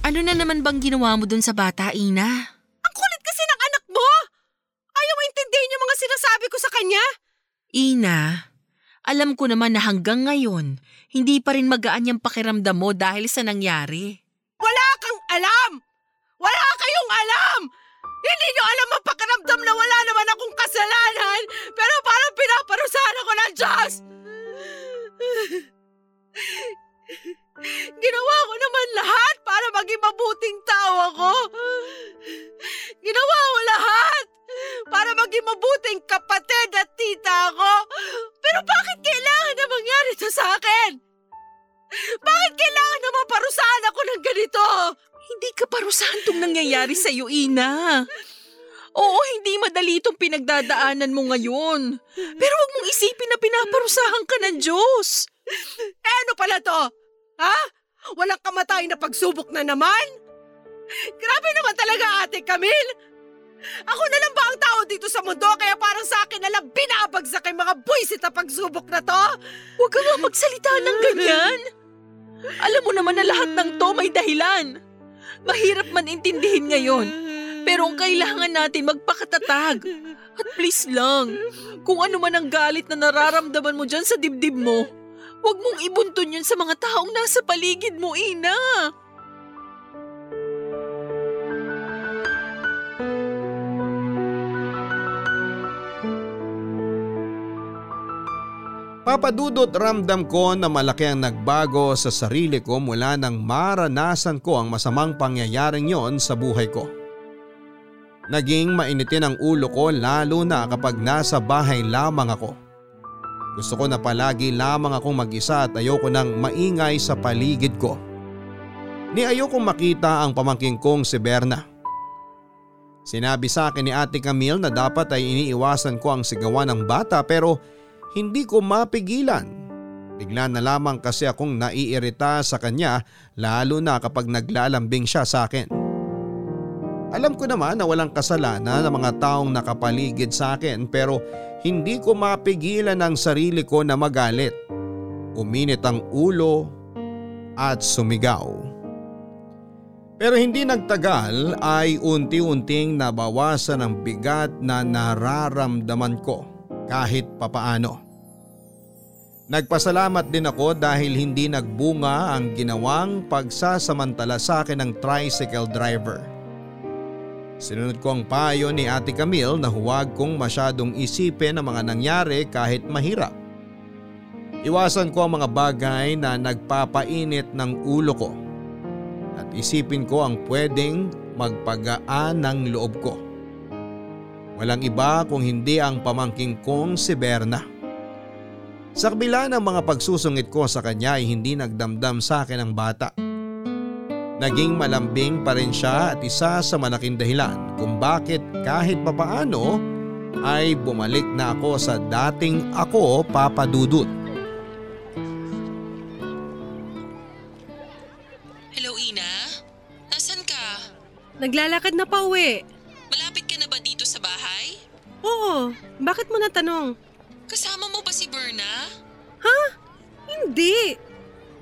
Ano 0.05 0.21
na 0.21 0.37
naman 0.37 0.61
bang 0.61 0.85
ginawa 0.85 1.17
mo 1.17 1.25
dun 1.25 1.41
sa 1.41 1.57
bata, 1.57 1.97
Ina? 1.97 2.29
Ang 2.61 2.93
kulit 2.93 3.23
kasi 3.25 3.41
ng 3.41 3.61
anak 3.73 3.85
mo! 3.89 4.09
Ayaw 4.93 5.15
maintindihin 5.17 5.73
yung 5.73 5.85
mga 5.89 5.97
sinasabi 5.97 6.47
ko 6.53 6.57
sa 6.61 6.69
kanya. 6.77 7.05
Ina, 7.73 8.19
alam 9.07 9.39
ko 9.39 9.47
naman 9.47 9.79
na 9.79 9.81
hanggang 9.87 10.27
ngayon, 10.27 10.83
hindi 11.15 11.39
pa 11.39 11.55
rin 11.55 11.71
magaan 11.71 12.11
yung 12.11 12.19
pakiramdam 12.19 12.75
mo 12.75 12.91
dahil 12.91 13.31
sa 13.31 13.47
nangyari. 13.47 14.19
Wala 14.59 14.87
kang 14.99 15.21
alam! 15.31 15.79
Wala 16.43 16.65
kayong 16.75 17.11
alam! 17.15 17.61
Hindi 18.03 18.47
nyo 18.51 18.65
alam 18.67 18.89
ang 18.91 19.05
pakiramdam 19.07 19.61
na 19.63 19.73
wala 19.79 19.99
naman 20.11 20.27
akong 20.35 20.55
kasalanan 20.59 21.41
pero 21.71 21.95
parang 22.03 22.33
pinaparusahan 22.35 23.21
ako 23.23 23.31
ng 23.31 23.53
Diyos! 23.55 23.93
Ginawa 27.97 28.35
ko 28.45 28.55
naman 28.59 28.87
lahat 29.01 29.37
para 29.47 29.67
maging 29.81 30.03
mabuting 30.03 30.59
tao 30.67 30.95
ako. 31.15 31.33
Ginawa 33.01 33.37
ko 33.39 33.61
lahat 33.71 34.36
para 34.87 35.11
maging 35.15 35.47
mabuting 35.47 36.01
kapatid 36.07 36.71
at 36.77 36.91
tita 36.95 37.53
ako. 37.53 37.73
Pero 38.41 38.59
bakit 38.63 38.99
kailangan 39.03 39.55
na 39.55 39.67
mangyari 39.67 40.09
ito 40.15 40.29
sa 40.31 40.45
akin? 40.57 40.91
Bakit 42.19 42.53
kailangan 42.55 43.01
na 43.03 43.11
maparusahan 43.15 43.85
ako 43.91 44.01
ng 44.03 44.23
ganito? 44.23 44.65
Hindi 45.27 45.51
ka 45.59 45.65
parusahan 45.67 46.21
tong 46.23 46.41
nangyayari 46.43 46.95
sa'yo, 46.95 47.27
Ina. 47.27 48.03
Oo, 48.97 49.19
hindi 49.37 49.61
madali 49.61 50.01
itong 50.01 50.17
pinagdadaanan 50.17 51.13
mo 51.13 51.29
ngayon. 51.29 52.01
Pero 52.17 52.55
wag 52.57 52.71
mong 52.73 52.89
isipin 52.89 53.29
na 53.29 53.39
pinaparusahan 53.39 54.25
ka 54.25 54.37
ng 54.49 54.57
Diyos. 54.63 55.29
Eh 56.01 56.15
ano 56.27 56.33
pala 56.33 56.57
to? 56.59 56.81
Ha? 57.39 57.59
Walang 58.17 58.41
kamatay 58.41 58.89
na 58.89 58.97
pagsubok 58.97 59.53
na 59.53 59.67
naman? 59.67 60.07
Grabe 61.19 61.49
naman 61.59 61.75
talaga 61.75 62.07
ate 62.25 62.41
Camille! 62.47 63.16
Ako 63.87 64.03
na 64.09 64.19
lang 64.23 64.33
ba 64.35 64.45
ang 64.47 64.59
tao 64.59 64.79
dito 64.87 65.07
sa 65.11 65.21
mundo 65.23 65.47
kaya 65.59 65.75
parang 65.77 66.07
sa 66.07 66.25
akin 66.25 66.41
na 66.43 66.51
lang 66.53 66.65
binabagsak 66.71 67.45
ang 67.47 67.59
mga 67.59 67.75
buwisit 67.83 68.21
na 68.23 68.33
pagsubok 68.33 68.87
na 68.89 69.01
to? 69.03 69.23
Huwag 69.79 69.93
ka 69.93 70.01
nga 70.01 70.17
magsalita 70.23 70.73
ng 70.83 70.99
ganyan. 71.13 71.61
Alam 72.63 72.83
mo 72.85 72.93
naman 72.95 73.15
na 73.17 73.27
lahat 73.27 73.51
ng 73.53 73.69
to 73.81 73.89
may 73.97 74.11
dahilan. 74.13 74.79
Mahirap 75.47 75.89
man 75.91 76.11
intindihin 76.11 76.71
ngayon. 76.71 77.07
Pero 77.67 77.91
ang 77.91 77.99
kailangan 77.99 78.53
natin 78.53 78.87
magpakatatag. 78.87 79.83
At 80.37 80.47
please 80.55 80.87
lang, 80.87 81.35
kung 81.83 81.99
ano 81.99 82.21
man 82.21 82.37
ang 82.37 82.47
galit 82.53 82.87
na 82.87 83.09
nararamdaman 83.09 83.75
mo 83.75 83.89
dyan 83.89 84.05
sa 84.05 84.21
dibdib 84.21 84.55
mo, 84.55 84.85
huwag 85.41 85.59
mong 85.59 85.79
ibuntun 85.83 86.37
yun 86.37 86.47
sa 86.47 86.55
mga 86.55 86.77
taong 86.77 87.11
nasa 87.11 87.41
paligid 87.43 87.97
mo, 87.97 88.13
Ina. 88.13 88.55
Papadudot 99.07 99.71
ramdam 99.71 100.27
ko 100.27 100.59
na 100.59 100.67
malaki 100.67 101.07
ang 101.07 101.23
nagbago 101.23 101.95
sa 101.95 102.11
sarili 102.11 102.59
ko 102.59 102.83
mula 102.83 103.15
nang 103.15 103.39
maranasan 103.39 104.43
ko 104.43 104.59
ang 104.59 104.67
masamang 104.67 105.15
pangyayaring 105.15 105.87
yon 105.87 106.19
sa 106.19 106.35
buhay 106.35 106.67
ko. 106.67 106.91
Naging 108.27 108.75
mainitin 108.75 109.23
ang 109.23 109.39
ulo 109.39 109.71
ko 109.71 109.95
lalo 109.95 110.43
na 110.43 110.67
kapag 110.67 110.99
nasa 110.99 111.39
bahay 111.39 111.87
lamang 111.87 112.35
ako. 112.35 112.51
Gusto 113.55 113.79
ko 113.79 113.87
na 113.87 113.95
palagi 113.95 114.51
lamang 114.51 114.99
akong 114.99 115.15
mag-isa 115.15 115.71
at 115.71 115.79
ayoko 115.79 116.11
nang 116.11 116.35
maingay 116.43 116.99
sa 116.99 117.15
paligid 117.15 117.79
ko. 117.79 117.95
Ni 119.15 119.23
ayokong 119.23 119.63
makita 119.63 120.27
ang 120.27 120.35
pamangking 120.35 120.83
kong 120.83 121.07
si 121.07 121.23
Berna. 121.23 121.63
Sinabi 123.07 123.47
sa 123.47 123.71
akin 123.71 123.87
ni 123.87 123.95
Ate 123.95 124.19
Camille 124.19 124.59
na 124.59 124.67
dapat 124.67 125.07
ay 125.15 125.23
iniiwasan 125.23 126.03
ko 126.03 126.19
ang 126.19 126.27
sigawan 126.27 126.67
ng 126.75 126.91
bata 126.91 127.23
pero 127.23 127.76
hindi 128.17 128.49
ko 128.49 128.65
mapigilan. 128.65 129.45
Bigla 130.17 130.49
na 130.49 130.65
lamang 130.65 131.05
kasi 131.05 131.29
akong 131.29 131.61
naiirita 131.61 132.41
sa 132.41 132.57
kanya 132.57 133.05
lalo 133.37 133.85
na 133.85 134.01
kapag 134.01 134.25
naglalambing 134.25 135.05
siya 135.05 135.29
sa 135.29 135.45
akin. 135.45 135.69
Alam 137.13 137.37
ko 137.37 137.45
naman 137.45 137.77
na 137.77 137.85
walang 137.85 138.11
kasalanan 138.17 138.81
ng 138.81 138.95
mga 138.97 139.21
taong 139.21 139.53
nakapaligid 139.53 140.33
sa 140.33 140.57
akin 140.57 140.89
pero 140.89 141.21
hindi 141.61 142.01
ko 142.01 142.17
mapigilan 142.17 143.05
ang 143.05 143.21
sarili 143.21 143.61
ko 143.61 143.85
na 143.85 143.93
magalit. 143.95 144.57
Uminit 145.37 145.85
ang 145.85 146.01
ulo 146.09 146.73
at 147.61 147.85
sumigaw. 147.85 148.49
Pero 150.17 150.33
hindi 150.41 150.65
nagtagal 150.65 151.61
ay 151.61 152.01
unti-unting 152.01 152.97
nabawasan 152.97 153.85
ang 153.85 154.01
bigat 154.01 154.49
na 154.65 154.81
nararamdaman 154.81 156.25
ko 156.25 156.49
kahit 156.89 157.29
papaano. 157.37 158.06
Nagpasalamat 159.47 160.35
din 160.35 160.43
ako 160.51 160.75
dahil 160.75 161.15
hindi 161.15 161.47
nagbunga 161.47 162.35
ang 162.35 162.59
ginawang 162.59 163.31
pagsasamantala 163.31 164.43
sa 164.43 164.67
akin 164.67 164.83
ng 164.83 164.91
tricycle 164.99 165.71
driver. 165.71 166.19
Sinunod 167.55 168.03
ko 168.03 168.19
ang 168.19 168.27
payo 168.27 168.75
ni 168.75 168.91
Ate 168.91 169.15
Camille 169.15 169.55
na 169.55 169.71
huwag 169.71 170.19
kong 170.19 170.35
masyadong 170.35 170.99
isipin 170.99 171.63
ang 171.63 171.71
mga 171.71 171.83
nangyari 171.87 172.43
kahit 172.51 172.83
mahirap. 172.91 173.31
Iwasan 174.67 175.15
ko 175.15 175.31
ang 175.31 175.39
mga 175.39 175.49
bagay 175.55 176.19
na 176.19 176.35
nagpapainit 176.35 177.47
ng 177.55 177.87
ulo 177.87 178.19
ko 178.19 178.35
at 179.39 179.47
isipin 179.55 180.11
ko 180.11 180.27
ang 180.27 180.43
pwedeng 180.51 181.07
magpagaan 181.39 182.43
ng 182.43 182.75
loob 182.75 182.99
ko. 182.99 183.15
Walang 184.59 184.83
iba 184.83 185.23
kung 185.23 185.47
hindi 185.47 185.79
ang 185.79 186.03
pamangking 186.03 186.67
kong 186.67 186.99
si 186.99 187.15
Berna. 187.15 187.76
Sa 188.97 189.13
kabila 189.13 189.45
ng 189.53 189.61
mga 189.61 189.85
pagsusungit 189.85 190.49
ko 190.49 190.65
sa 190.65 190.81
kanya 190.81 191.21
ay 191.21 191.29
hindi 191.29 191.53
nagdamdam 191.53 192.17
sa 192.25 192.49
akin 192.49 192.65
ang 192.65 192.73
bata. 192.73 193.13
Naging 194.41 194.73
malambing 194.73 195.45
pa 195.45 195.53
rin 195.53 195.69
siya 195.69 196.17
at 196.17 196.25
isa 196.25 196.65
sa 196.65 196.77
malaking 196.81 197.21
dahilan 197.21 197.77
kung 197.77 198.01
bakit 198.01 198.41
kahit 198.65 198.97
papaano 199.05 199.77
ay 200.41 200.73
bumalik 200.73 201.29
na 201.37 201.53
ako 201.53 201.77
sa 201.77 202.01
dating 202.01 202.73
ako 202.73 203.21
papadudot. 203.29 204.09
Hello, 208.73 208.97
Ina? 208.97 209.61
Nasaan 210.09 210.41
ka? 210.49 210.81
Naglalakad 211.37 211.93
na 211.93 212.09
pa 212.09 212.25
uwi. 212.25 212.65
Malapit 213.13 213.45
ka 213.45 213.61
na 213.61 213.69
ba 213.69 213.77
dito 213.77 214.09
sa 214.09 214.25
bahay? 214.25 214.81
Oo, 215.21 215.77
bakit 216.01 216.33
mo 216.33 216.41
natanong? 216.41 217.06
Kasama 217.47 217.87
mo 217.95 218.03
ba 218.03 218.11
si 218.11 218.27
Berna? 218.27 218.91
Hindi. 220.27 220.99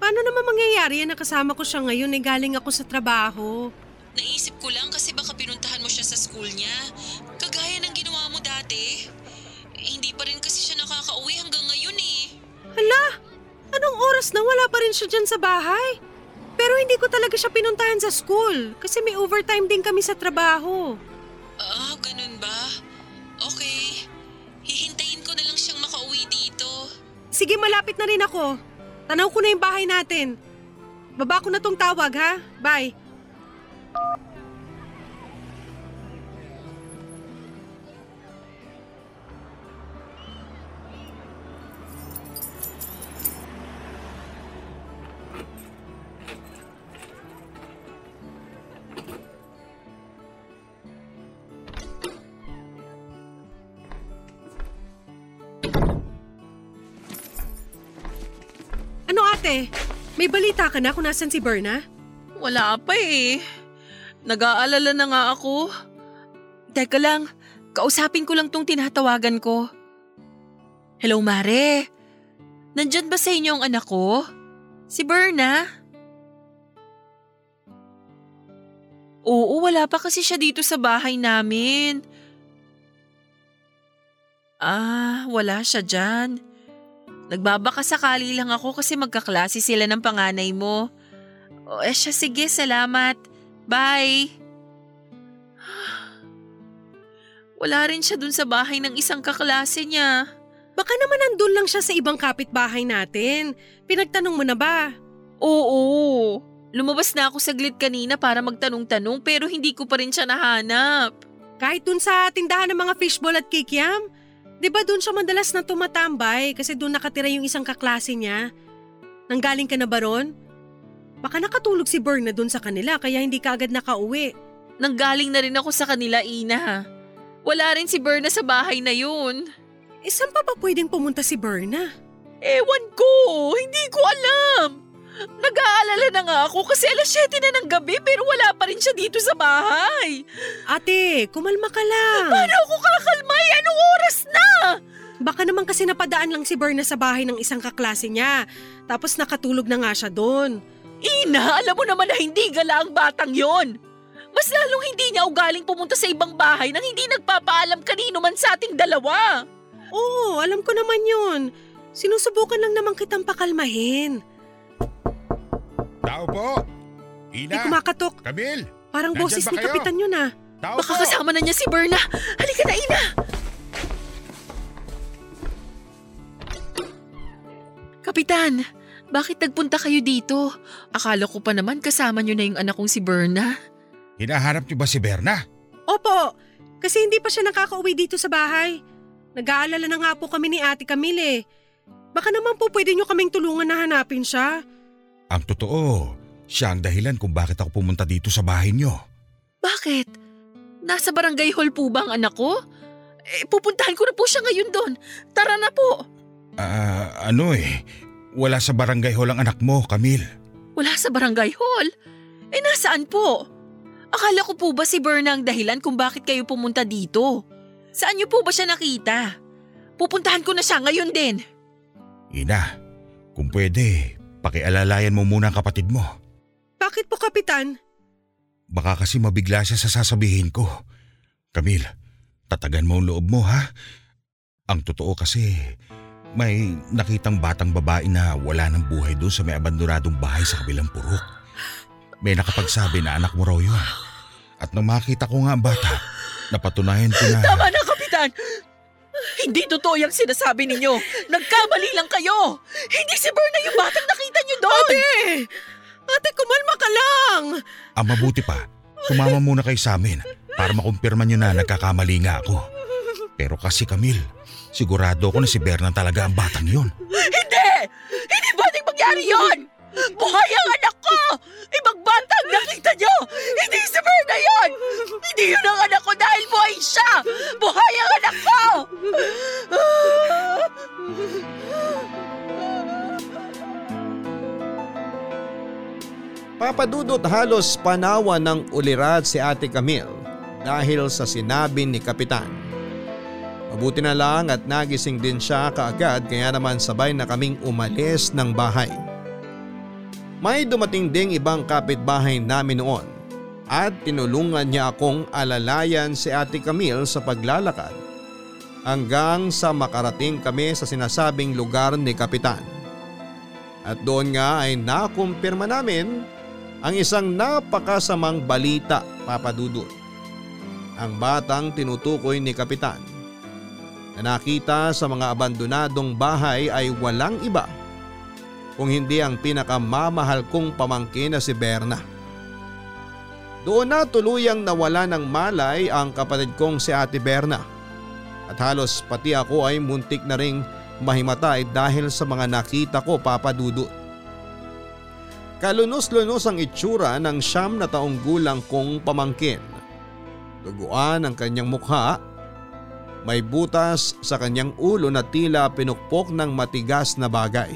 Paano 0.01 0.21
naman 0.25 0.49
mangyayari 0.49 1.05
yan 1.05 1.13
na 1.13 1.19
kasama 1.19 1.53
ko 1.53 1.61
siya 1.61 1.85
ngayon 1.85 2.17
eh 2.17 2.23
galing 2.25 2.55
ako 2.57 2.69
sa 2.73 2.85
trabaho? 2.89 3.69
Naisip 4.17 4.57
ko 4.65 4.73
lang 4.73 4.89
kasi 4.89 5.13
baka 5.13 5.37
pinuntahan 5.37 5.85
mo 5.85 5.89
siya 5.93 6.09
sa 6.09 6.17
school 6.17 6.49
niya. 6.49 6.73
Kagaya 7.37 7.85
ng 7.85 7.93
ginawa 7.93 8.33
mo 8.33 8.41
dati. 8.41 9.09
Eh, 9.77 9.85
hindi 9.93 10.17
pa 10.17 10.25
rin 10.25 10.41
kasi 10.41 10.73
siya 10.73 10.81
nakakauwi 10.81 11.37
hanggang 11.37 11.65
ngayon 11.69 11.97
eh. 12.01 12.21
Hala, 12.81 13.05
anong 13.77 13.97
oras 14.01 14.33
na 14.33 14.41
wala 14.41 14.65
pa 14.73 14.81
rin 14.81 14.97
siya 14.97 15.09
dyan 15.13 15.29
sa 15.29 15.37
bahay? 15.37 16.01
Pero 16.55 16.73
hindi 16.81 16.97
ko 16.97 17.13
talaga 17.13 17.37
siya 17.37 17.53
pinuntahan 17.53 18.01
sa 18.01 18.09
school 18.09 18.73
kasi 18.81 19.05
may 19.05 19.19
overtime 19.19 19.69
din 19.69 19.85
kami 19.85 20.01
sa 20.01 20.17
trabaho. 20.17 20.97
Ah, 21.61 21.93
ganun 22.01 22.24
Sige, 27.35 27.59
malapit 27.59 27.99
na 27.99 28.07
rin 28.07 28.23
ako. 28.23 28.55
Tanaw 29.11 29.27
ko 29.27 29.43
na 29.43 29.51
yung 29.51 29.59
bahay 29.59 29.91
natin. 29.91 30.39
Baba 31.19 31.43
ko 31.43 31.51
na 31.51 31.59
tong 31.59 31.75
tawag 31.75 32.15
ha. 32.15 32.39
Bye. 32.63 32.95
Ate? 59.55 59.71
May 60.19 60.27
balita 60.27 60.67
ka 60.67 60.83
na 60.83 60.91
kung 60.91 61.07
nasan 61.07 61.31
si 61.31 61.39
Berna? 61.39 61.79
Wala 62.43 62.75
pa 62.75 62.95
eh. 62.99 63.39
Nag-aalala 64.27 64.91
na 64.91 65.07
nga 65.07 65.23
ako. 65.31 65.71
Teka 66.75 66.99
lang, 66.99 67.31
kausapin 67.71 68.27
ko 68.27 68.35
lang 68.35 68.51
tong 68.51 68.67
tinatawagan 68.67 69.39
ko. 69.39 69.71
Hello, 70.99 71.23
Mare. 71.23 71.87
Nandyan 72.75 73.07
ba 73.07 73.15
sa 73.15 73.31
inyo 73.31 73.59
ang 73.59 73.63
anak 73.63 73.87
ko? 73.87 74.27
Si 74.91 75.07
Berna? 75.07 75.67
Oo, 79.23 79.63
wala 79.63 79.87
pa 79.87 80.03
kasi 80.03 80.21
siya 80.21 80.37
dito 80.37 80.67
sa 80.67 80.75
bahay 80.75 81.15
namin. 81.15 82.03
Ah, 84.59 85.31
wala 85.31 85.63
siya 85.63 85.81
dyan. 85.87 86.54
Nagbabaka 87.33 87.81
sakali 87.81 88.37
lang 88.37 88.53
ako 88.53 88.77
kasi 88.77 89.01
magkaklase 89.01 89.65
sila 89.65 89.89
ng 89.89 90.05
panganay 90.05 90.53
mo. 90.53 90.93
O 91.65 91.81
eh 91.81 91.97
siya, 91.97 92.13
sige, 92.13 92.45
salamat. 92.45 93.17
Bye. 93.65 94.29
Wala 97.61 97.89
rin 97.89 98.05
siya 98.05 98.21
dun 98.21 98.35
sa 98.35 98.45
bahay 98.45 98.85
ng 98.85 98.93
isang 99.01 99.25
kaklase 99.25 99.89
niya. 99.89 100.29
Baka 100.75 100.93
naman 101.01 101.19
nandun 101.23 101.55
lang 101.57 101.67
siya 101.71 101.81
sa 101.81 101.97
ibang 101.97 102.21
kapitbahay 102.21 102.85
natin. 102.85 103.57
Pinagtanong 103.89 104.37
mo 104.37 104.45
na 104.45 104.59
ba? 104.59 104.93
Oo. 105.41 106.43
Lumabas 106.75 107.15
na 107.15 107.31
ako 107.31 107.39
saglit 107.39 107.79
kanina 107.79 108.19
para 108.19 108.43
magtanong-tanong 108.43 109.23
pero 109.23 109.47
hindi 109.47 109.73
ko 109.73 109.87
pa 109.87 110.03
rin 110.03 110.11
siya 110.11 110.27
nahanap. 110.27 111.15
Kahit 111.63 111.87
dun 111.87 112.03
sa 112.03 112.29
tindahan 112.35 112.75
ng 112.75 112.81
mga 112.83 112.99
fishball 112.99 113.39
at 113.39 113.47
kikiam? 113.47 114.11
Di 114.65 114.73
ba 114.73 114.81
dun 114.81 114.97
siya 114.97 115.13
madalas 115.13 115.53
na 115.53 115.61
tumatambay 115.61 116.57
kasi 116.57 116.73
dun 116.73 116.97
nakatira 116.97 117.29
yung 117.29 117.45
isang 117.45 117.61
kaklase 117.61 118.17
niya? 118.17 118.49
Nanggaling 119.29 119.69
ka 119.69 119.77
na 119.77 119.85
ba 119.85 120.01
ron? 120.01 120.33
Baka 121.21 121.37
nakatulog 121.37 121.85
si 121.85 122.01
Berna 122.01 122.33
dun 122.33 122.49
sa 122.49 122.65
kanila 122.65 122.97
kaya 122.97 123.21
hindi 123.21 123.45
ka 123.45 123.61
agad 123.61 123.69
nakauwi. 123.69 124.33
Nanggaling 124.81 125.29
na 125.29 125.45
rin 125.45 125.53
ako 125.53 125.69
sa 125.69 125.85
kanila, 125.85 126.25
Ina. 126.25 126.81
Wala 127.45 127.77
rin 127.77 127.93
si 127.93 128.01
Berna 128.01 128.33
sa 128.33 128.41
bahay 128.41 128.81
na 128.81 128.97
yun. 128.97 129.53
Eh 130.01 130.09
saan 130.09 130.33
pa 130.33 130.41
ba 130.41 130.57
pwedeng 130.57 130.89
pumunta 130.89 131.21
si 131.21 131.37
Berna? 131.37 131.93
Ewan 132.41 132.85
ko, 132.97 133.13
hindi 133.61 133.85
ko 133.93 134.01
alam. 134.01 134.84
Nag-aalala 135.15 136.07
na 136.11 136.23
nga 136.27 136.39
ako 136.51 136.67
kasi 136.67 136.91
alas 136.91 137.07
7 137.07 137.31
na 137.39 137.51
ng 137.63 137.69
gabi 137.71 137.95
pero 138.03 138.27
wala 138.27 138.51
pa 138.59 138.67
rin 138.67 138.81
siya 138.83 138.91
dito 138.97 139.23
sa 139.23 139.33
bahay. 139.39 140.27
Ate, 140.67 141.31
kumalma 141.31 141.71
ka 141.71 141.79
lang. 141.79 142.35
Paano 142.35 142.55
ako 142.67 142.75
kakalmay? 142.83 143.47
Anong 143.63 143.81
oras 143.95 144.19
na? 144.27 144.47
Baka 145.23 145.47
naman 145.47 145.65
kasi 145.65 145.87
napadaan 145.87 146.35
lang 146.35 146.43
si 146.43 146.59
Berna 146.59 146.83
sa 146.83 146.99
bahay 146.99 147.23
ng 147.23 147.39
isang 147.39 147.63
kaklase 147.63 148.11
niya. 148.11 148.45
Tapos 148.91 149.15
nakatulog 149.15 149.71
na 149.71 149.79
nga 149.87 149.93
siya 149.95 150.11
doon. 150.11 150.59
Ina, 150.99 151.63
alam 151.63 151.75
mo 151.79 151.85
naman 151.87 152.11
na 152.11 152.17
hindi 152.19 152.51
gala 152.51 152.83
ang 152.83 152.91
batang 152.91 153.31
yon. 153.31 153.79
Mas 154.35 154.51
lalong 154.51 154.85
hindi 154.91 155.15
niya 155.15 155.31
ugaling 155.31 155.63
pumunta 155.63 155.95
sa 155.95 156.11
ibang 156.11 156.35
bahay 156.35 156.75
nang 156.75 156.83
hindi 156.83 157.07
nagpapaalam 157.07 157.87
kanino 157.87 158.19
man 158.19 158.35
sa 158.35 158.59
ating 158.59 158.75
dalawa. 158.75 159.47
Oo, 159.95 160.43
alam 160.43 160.59
ko 160.67 160.75
naman 160.75 161.01
yun. 161.07 161.41
Sinusubukan 161.95 162.59
lang 162.59 162.75
naman 162.75 162.99
kitang 162.99 163.23
pakalmahin. 163.23 164.34
Tao 166.01 166.25
po! 166.25 166.49
May 167.31 167.47
Ina! 167.47 167.65
kumakatok. 167.65 168.15
Camille! 168.23 168.65
Parang 168.89 169.11
Nandyan 169.13 169.27
boses 169.27 169.43
ba 169.43 169.51
ni 169.51 169.59
kayo? 169.59 169.67
Kapitan 169.69 169.97
yun 169.99 170.15
ah. 170.15 170.31
Tao 170.63 170.77
Baka 170.79 170.93
po! 170.95 171.01
kasama 171.03 171.31
na 171.31 171.41
niya 171.43 171.53
si 171.53 171.67
Berna. 171.67 171.99
Halika 172.39 172.63
na, 172.63 172.75
Ina! 172.77 173.01
Kapitan, 178.05 178.61
bakit 179.09 179.41
nagpunta 179.41 179.81
kayo 179.81 180.01
dito? 180.05 180.53
Akala 180.93 181.25
ko 181.25 181.41
pa 181.41 181.57
naman 181.57 181.81
kasama 181.81 182.21
niyo 182.21 182.37
na 182.37 182.45
yung 182.45 182.59
anak 182.61 182.77
kong 182.77 182.91
si 182.91 183.01
Berna. 183.01 183.57
Hinahanap 184.21 184.69
niyo 184.69 184.77
ba 184.77 184.87
si 184.87 185.01
Berna? 185.01 185.41
Opo, 185.89 186.37
kasi 186.79 187.01
hindi 187.01 187.19
pa 187.19 187.33
siya 187.33 187.49
nakakauwi 187.49 187.97
dito 187.97 188.21
sa 188.21 188.29
bahay. 188.29 188.85
Nag-aalala 189.35 189.89
na 189.89 189.99
nga 189.99 190.13
po 190.15 190.29
kami 190.29 190.47
ni 190.49 190.59
Ate 190.61 190.85
Camille. 190.87 191.43
Baka 192.15 192.31
naman 192.31 192.55
po 192.55 192.71
pwede 192.71 192.95
nyo 192.95 193.05
kaming 193.05 193.35
tulungan 193.35 193.67
na 193.67 193.83
hanapin 193.83 194.23
siya. 194.23 194.63
Ang 195.35 195.43
totoo, 195.51 196.15
siya 196.47 196.71
ang 196.71 196.81
dahilan 196.81 197.19
kung 197.19 197.35
bakit 197.35 197.59
ako 197.59 197.83
pumunta 197.83 198.07
dito 198.07 198.31
sa 198.31 198.47
bahay 198.47 198.71
niyo. 198.71 198.95
Bakit? 199.59 200.07
Nasa 200.87 201.11
barangay 201.11 201.51
hall 201.51 201.75
po 201.75 201.91
ba 201.91 202.07
ang 202.07 202.23
anak 202.23 202.39
ko? 202.39 202.55
Eh, 203.25 203.49
pupuntahan 203.51 203.97
ko 203.99 204.07
na 204.07 204.15
po 204.15 204.29
siya 204.29 204.45
ngayon 204.47 204.69
doon. 204.71 204.93
Tara 205.35 205.59
na 205.59 205.73
po. 205.75 206.07
Ah, 206.55 207.33
ano 207.35 207.51
eh, 207.57 207.83
wala 208.39 208.63
sa 208.63 208.77
barangay 208.77 209.17
hall 209.17 209.35
ang 209.35 209.43
anak 209.43 209.59
mo, 209.65 209.83
Camille. 209.89 210.29
Wala 210.79 210.95
sa 210.95 211.11
barangay 211.11 211.51
hall. 211.57 211.89
Eh, 212.55 212.61
nasaan 212.63 213.11
po? 213.11 213.49
Akala 214.15 214.47
ko 214.47 214.55
po 214.55 214.71
ba 214.71 214.87
si 214.87 215.03
Berna 215.03 215.35
ang 215.35 215.43
dahilan 215.43 215.83
kung 215.83 215.99
bakit 215.99 216.23
kayo 216.23 216.47
pumunta 216.47 216.87
dito? 216.87 217.43
Saan 217.91 218.15
niyo 218.15 218.31
po 218.31 218.47
ba 218.47 218.55
siya 218.55 218.71
nakita? 218.71 219.41
Pupuntahan 219.99 220.47
ko 220.47 220.55
na 220.55 220.63
siya 220.63 220.79
ngayon 220.79 221.11
din. 221.11 221.43
Ina, 222.35 222.83
kung 223.31 223.47
pwede, 223.55 224.19
pakialalayan 224.43 225.15
mo 225.15 225.23
muna 225.23 225.55
ang 225.55 225.57
kapatid 225.57 225.87
mo. 225.87 226.03
Bakit 226.83 227.07
po, 227.07 227.15
Kapitan? 227.15 227.79
Baka 228.67 229.07
kasi 229.07 229.23
mabigla 229.23 229.63
siya 229.63 229.79
sa 229.79 230.03
sasabihin 230.03 230.51
ko. 230.51 230.67
Camille, 231.55 231.87
tatagan 232.51 232.91
mo 232.91 232.99
ang 232.99 233.07
loob 233.07 233.31
mo 233.31 233.47
ha. 233.47 233.71
Ang 234.67 234.83
totoo 234.83 235.15
kasi, 235.15 235.55
may 236.35 236.75
nakitang 236.91 237.39
batang 237.39 237.71
babae 237.71 238.11
na 238.11 238.35
wala 238.35 238.67
ng 238.67 238.91
buhay 238.91 239.15
doon 239.15 239.31
sa 239.31 239.47
may 239.47 239.55
abandonadong 239.55 240.19
bahay 240.19 240.43
sa 240.43 240.59
kabilang 240.59 240.91
purok. 240.91 241.23
May 242.19 242.35
nakapagsabi 242.35 242.99
na 242.99 243.15
anak 243.15 243.31
mo 243.39 243.47
raw 243.47 243.63
yun. 243.63 243.85
At 244.59 244.75
nang 244.75 244.91
makita 244.91 245.31
ko 245.31 245.47
nga 245.47 245.55
ang 245.55 245.63
bata, 245.63 246.03
napatunayan 246.51 247.15
ko 247.15 247.25
na... 247.31 247.39
Tama 247.47 247.67
na, 247.71 247.81
Kapitan! 247.87 248.31
Hindi 249.45 249.63
totoo 249.69 249.95
yung 250.01 250.13
sinasabi 250.15 250.69
ninyo. 250.69 250.93
Nagkamali 251.29 251.91
lang 251.97 252.09
kayo. 252.09 252.61
Hindi 252.89 253.15
si 253.17 253.29
Berna 253.33 253.59
yung 253.65 253.77
batang 253.79 254.07
nakita 254.07 254.41
niyo 254.45 254.57
doon. 254.63 254.89
Ate! 254.89 255.07
Ate, 256.05 256.29
kumalma 256.37 256.75
ka 256.77 256.89
lang! 256.89 257.43
Ang 257.97 258.07
mabuti 258.07 258.45
pa, 258.45 258.69
sumama 259.09 259.41
muna 259.41 259.65
kayo 259.65 259.79
sa 259.81 259.97
amin 259.97 260.21
para 260.55 260.77
makumpirma 260.77 261.25
nyo 261.25 261.39
na 261.41 261.57
nagkakamali 261.57 262.17
nga 262.23 262.45
ako. 262.45 262.61
Pero 263.35 263.59
kasi 263.59 263.89
Camille, 263.89 264.23
sigurado 264.71 265.33
ako 265.33 265.43
na 265.43 265.49
si 265.51 265.59
Berna 265.59 265.91
talaga 265.91 266.29
ang 266.29 266.35
batang 266.37 266.69
yun. 266.69 266.89
Hindi! 267.11 267.71
Hindi 268.11 268.51
pwedeng 268.55 268.85
mangyari 268.87 269.23
yon! 269.27 269.59
Buhay 269.95 270.51
ang 270.51 270.69
anak 270.75 270.97
ko! 270.99 271.19
Ang 272.45 272.49
nakita 272.51 272.93
niyo! 272.99 273.17
Hindi 273.31 273.81
si 273.89 273.99
Berna 274.03 274.37
yon! 274.37 274.71
Hindi 275.23 275.45
yun 275.55 275.65
ang 275.65 275.81
anak 275.87 276.03
ko 276.03 276.13
dahil 276.13 276.45
buhay 276.51 276.77
siya! 276.77 277.13
Buhay 277.57 277.95
ang 277.97 278.11
anak 278.21 278.37
ko! 278.43 278.63
Papadudot 286.55 287.21
halos 287.29 287.77
panawa 287.81 288.41
ng 288.41 288.73
ulirat 288.73 289.29
si 289.29 289.37
Ate 289.43 289.69
Camille 289.69 290.09
dahil 290.65 291.09
sa 291.13 291.29
sinabi 291.29 291.85
ni 291.85 292.01
Kapitan. 292.01 292.49
Mabuti 293.75 294.01
na 294.01 294.15
lang 294.15 294.49
at 294.49 294.65
nagising 294.65 295.19
din 295.19 295.37
siya 295.43 295.69
kaagad 295.75 296.31
kaya 296.31 296.55
naman 296.55 296.79
sabay 296.79 297.11
na 297.11 297.27
kaming 297.27 297.59
umalis 297.67 298.31
ng 298.33 298.55
bahay. 298.55 299.04
May 300.45 300.69
dumating 300.69 301.09
ding 301.09 301.33
ibang 301.33 301.65
kapitbahay 301.65 302.37
namin 302.37 302.85
noon 302.85 303.09
at 303.65 303.97
tinulungan 304.05 304.69
niya 304.69 304.93
akong 304.93 305.25
alalayan 305.33 306.13
si 306.13 306.29
Ate 306.29 306.61
Camille 306.61 307.09
sa 307.09 307.25
paglalakad 307.25 307.97
hanggang 308.85 309.49
sa 309.49 309.73
makarating 309.73 310.45
kami 310.45 310.77
sa 310.77 310.85
sinasabing 310.85 311.57
lugar 311.57 311.97
ni 311.97 312.13
Kapitan. 312.13 312.61
At 313.89 314.05
doon 314.05 314.37
nga 314.37 314.69
ay 314.69 314.77
nakumpirma 314.77 315.65
namin 315.65 316.29
ang 316.85 316.93
isang 316.93 317.33
napakasamang 317.33 318.45
balita 318.45 319.01
papadudot. 319.25 319.89
Ang 321.01 321.17
batang 321.17 321.73
tinutukoy 321.73 322.37
ni 322.37 322.53
Kapitan 322.53 323.01
na 324.21 324.37
nakita 324.37 324.93
sa 324.93 325.09
mga 325.09 325.33
abandonadong 325.33 326.13
bahay 326.13 326.69
ay 326.69 326.93
walang 327.01 327.41
iba 327.41 327.65
kung 328.75 328.91
hindi 328.91 329.23
ang 329.23 329.39
pinakamamahal 329.39 330.47
kong 330.51 330.75
pamangkin 330.75 331.35
na 331.35 331.41
si 331.43 331.55
Berna. 331.55 331.99
Doon 333.65 333.89
na 333.89 334.05
tuluyang 334.05 334.61
nawala 334.61 335.09
ng 335.09 335.25
malay 335.25 335.89
ang 335.89 336.13
kapatid 336.13 336.53
kong 336.61 336.77
si 336.77 336.93
Ate 336.93 337.17
Berna 337.17 337.65
at 338.45 338.61
halos 338.61 339.01
pati 339.09 339.33
ako 339.33 339.65
ay 339.65 339.81
muntik 339.81 340.21
na 340.29 340.37
ring 340.37 340.61
mahimatay 341.01 341.65
dahil 341.73 342.13
sa 342.13 342.29
mga 342.29 342.45
nakita 342.51 343.01
ko 343.01 343.17
papadudot. 343.17 343.89
Kalunos-lunos 345.65 346.45
ang 346.45 346.61
itsura 346.61 347.17
ng 347.17 347.41
siyam 347.41 347.81
na 347.81 347.89
taong 347.89 348.21
gulang 348.21 348.61
kong 348.69 349.01
pamangkin. 349.01 349.63
Duguan 350.61 351.25
ang 351.25 351.33
kanyang 351.33 351.73
mukha. 351.73 352.21
May 353.25 353.41
butas 353.41 354.13
sa 354.21 354.37
kanyang 354.37 354.77
ulo 354.77 355.09
na 355.09 355.25
tila 355.25 355.73
pinukpok 355.73 356.29
ng 356.29 356.53
matigas 356.53 357.17
na 357.17 357.33
bagay. 357.33 357.73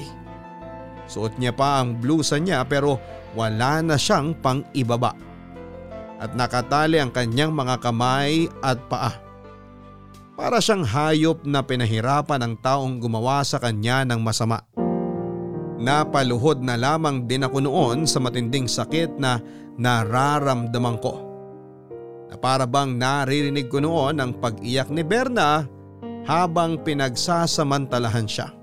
Suot 1.09 1.41
niya 1.41 1.57
pa 1.57 1.81
ang 1.81 1.97
blusa 1.97 2.37
niya 2.37 2.63
pero 2.69 3.01
wala 3.33 3.81
na 3.81 3.97
siyang 3.97 4.37
pang 4.37 4.61
ibaba. 4.77 5.17
At 6.21 6.37
nakatali 6.37 7.01
ang 7.01 7.09
kanyang 7.09 7.57
mga 7.57 7.81
kamay 7.81 8.53
at 8.61 8.77
paa. 8.93 9.17
Para 10.37 10.61
siyang 10.61 10.85
hayop 10.85 11.43
na 11.49 11.65
pinahirapan 11.65 12.45
ang 12.45 12.55
taong 12.61 13.01
gumawa 13.01 13.43
sa 13.43 13.59
kanya 13.59 14.05
ng 14.07 14.21
masama. 14.21 14.63
Napaluhod 15.79 16.59
na 16.59 16.75
lamang 16.75 17.25
din 17.27 17.47
ako 17.47 17.59
noon 17.63 17.99
sa 18.05 18.19
matinding 18.19 18.67
sakit 18.67 19.15
na 19.17 19.39
nararamdaman 19.79 20.99
ko. 20.99 21.23
Na 22.29 22.37
para 22.37 22.67
naririnig 22.67 23.71
ko 23.71 23.79
noon 23.79 24.19
ang 24.19 24.37
pag-iyak 24.37 24.91
ni 24.91 25.07
Berna 25.07 25.65
habang 26.27 26.83
pinagsasamantalahan 26.83 28.27
siya. 28.27 28.58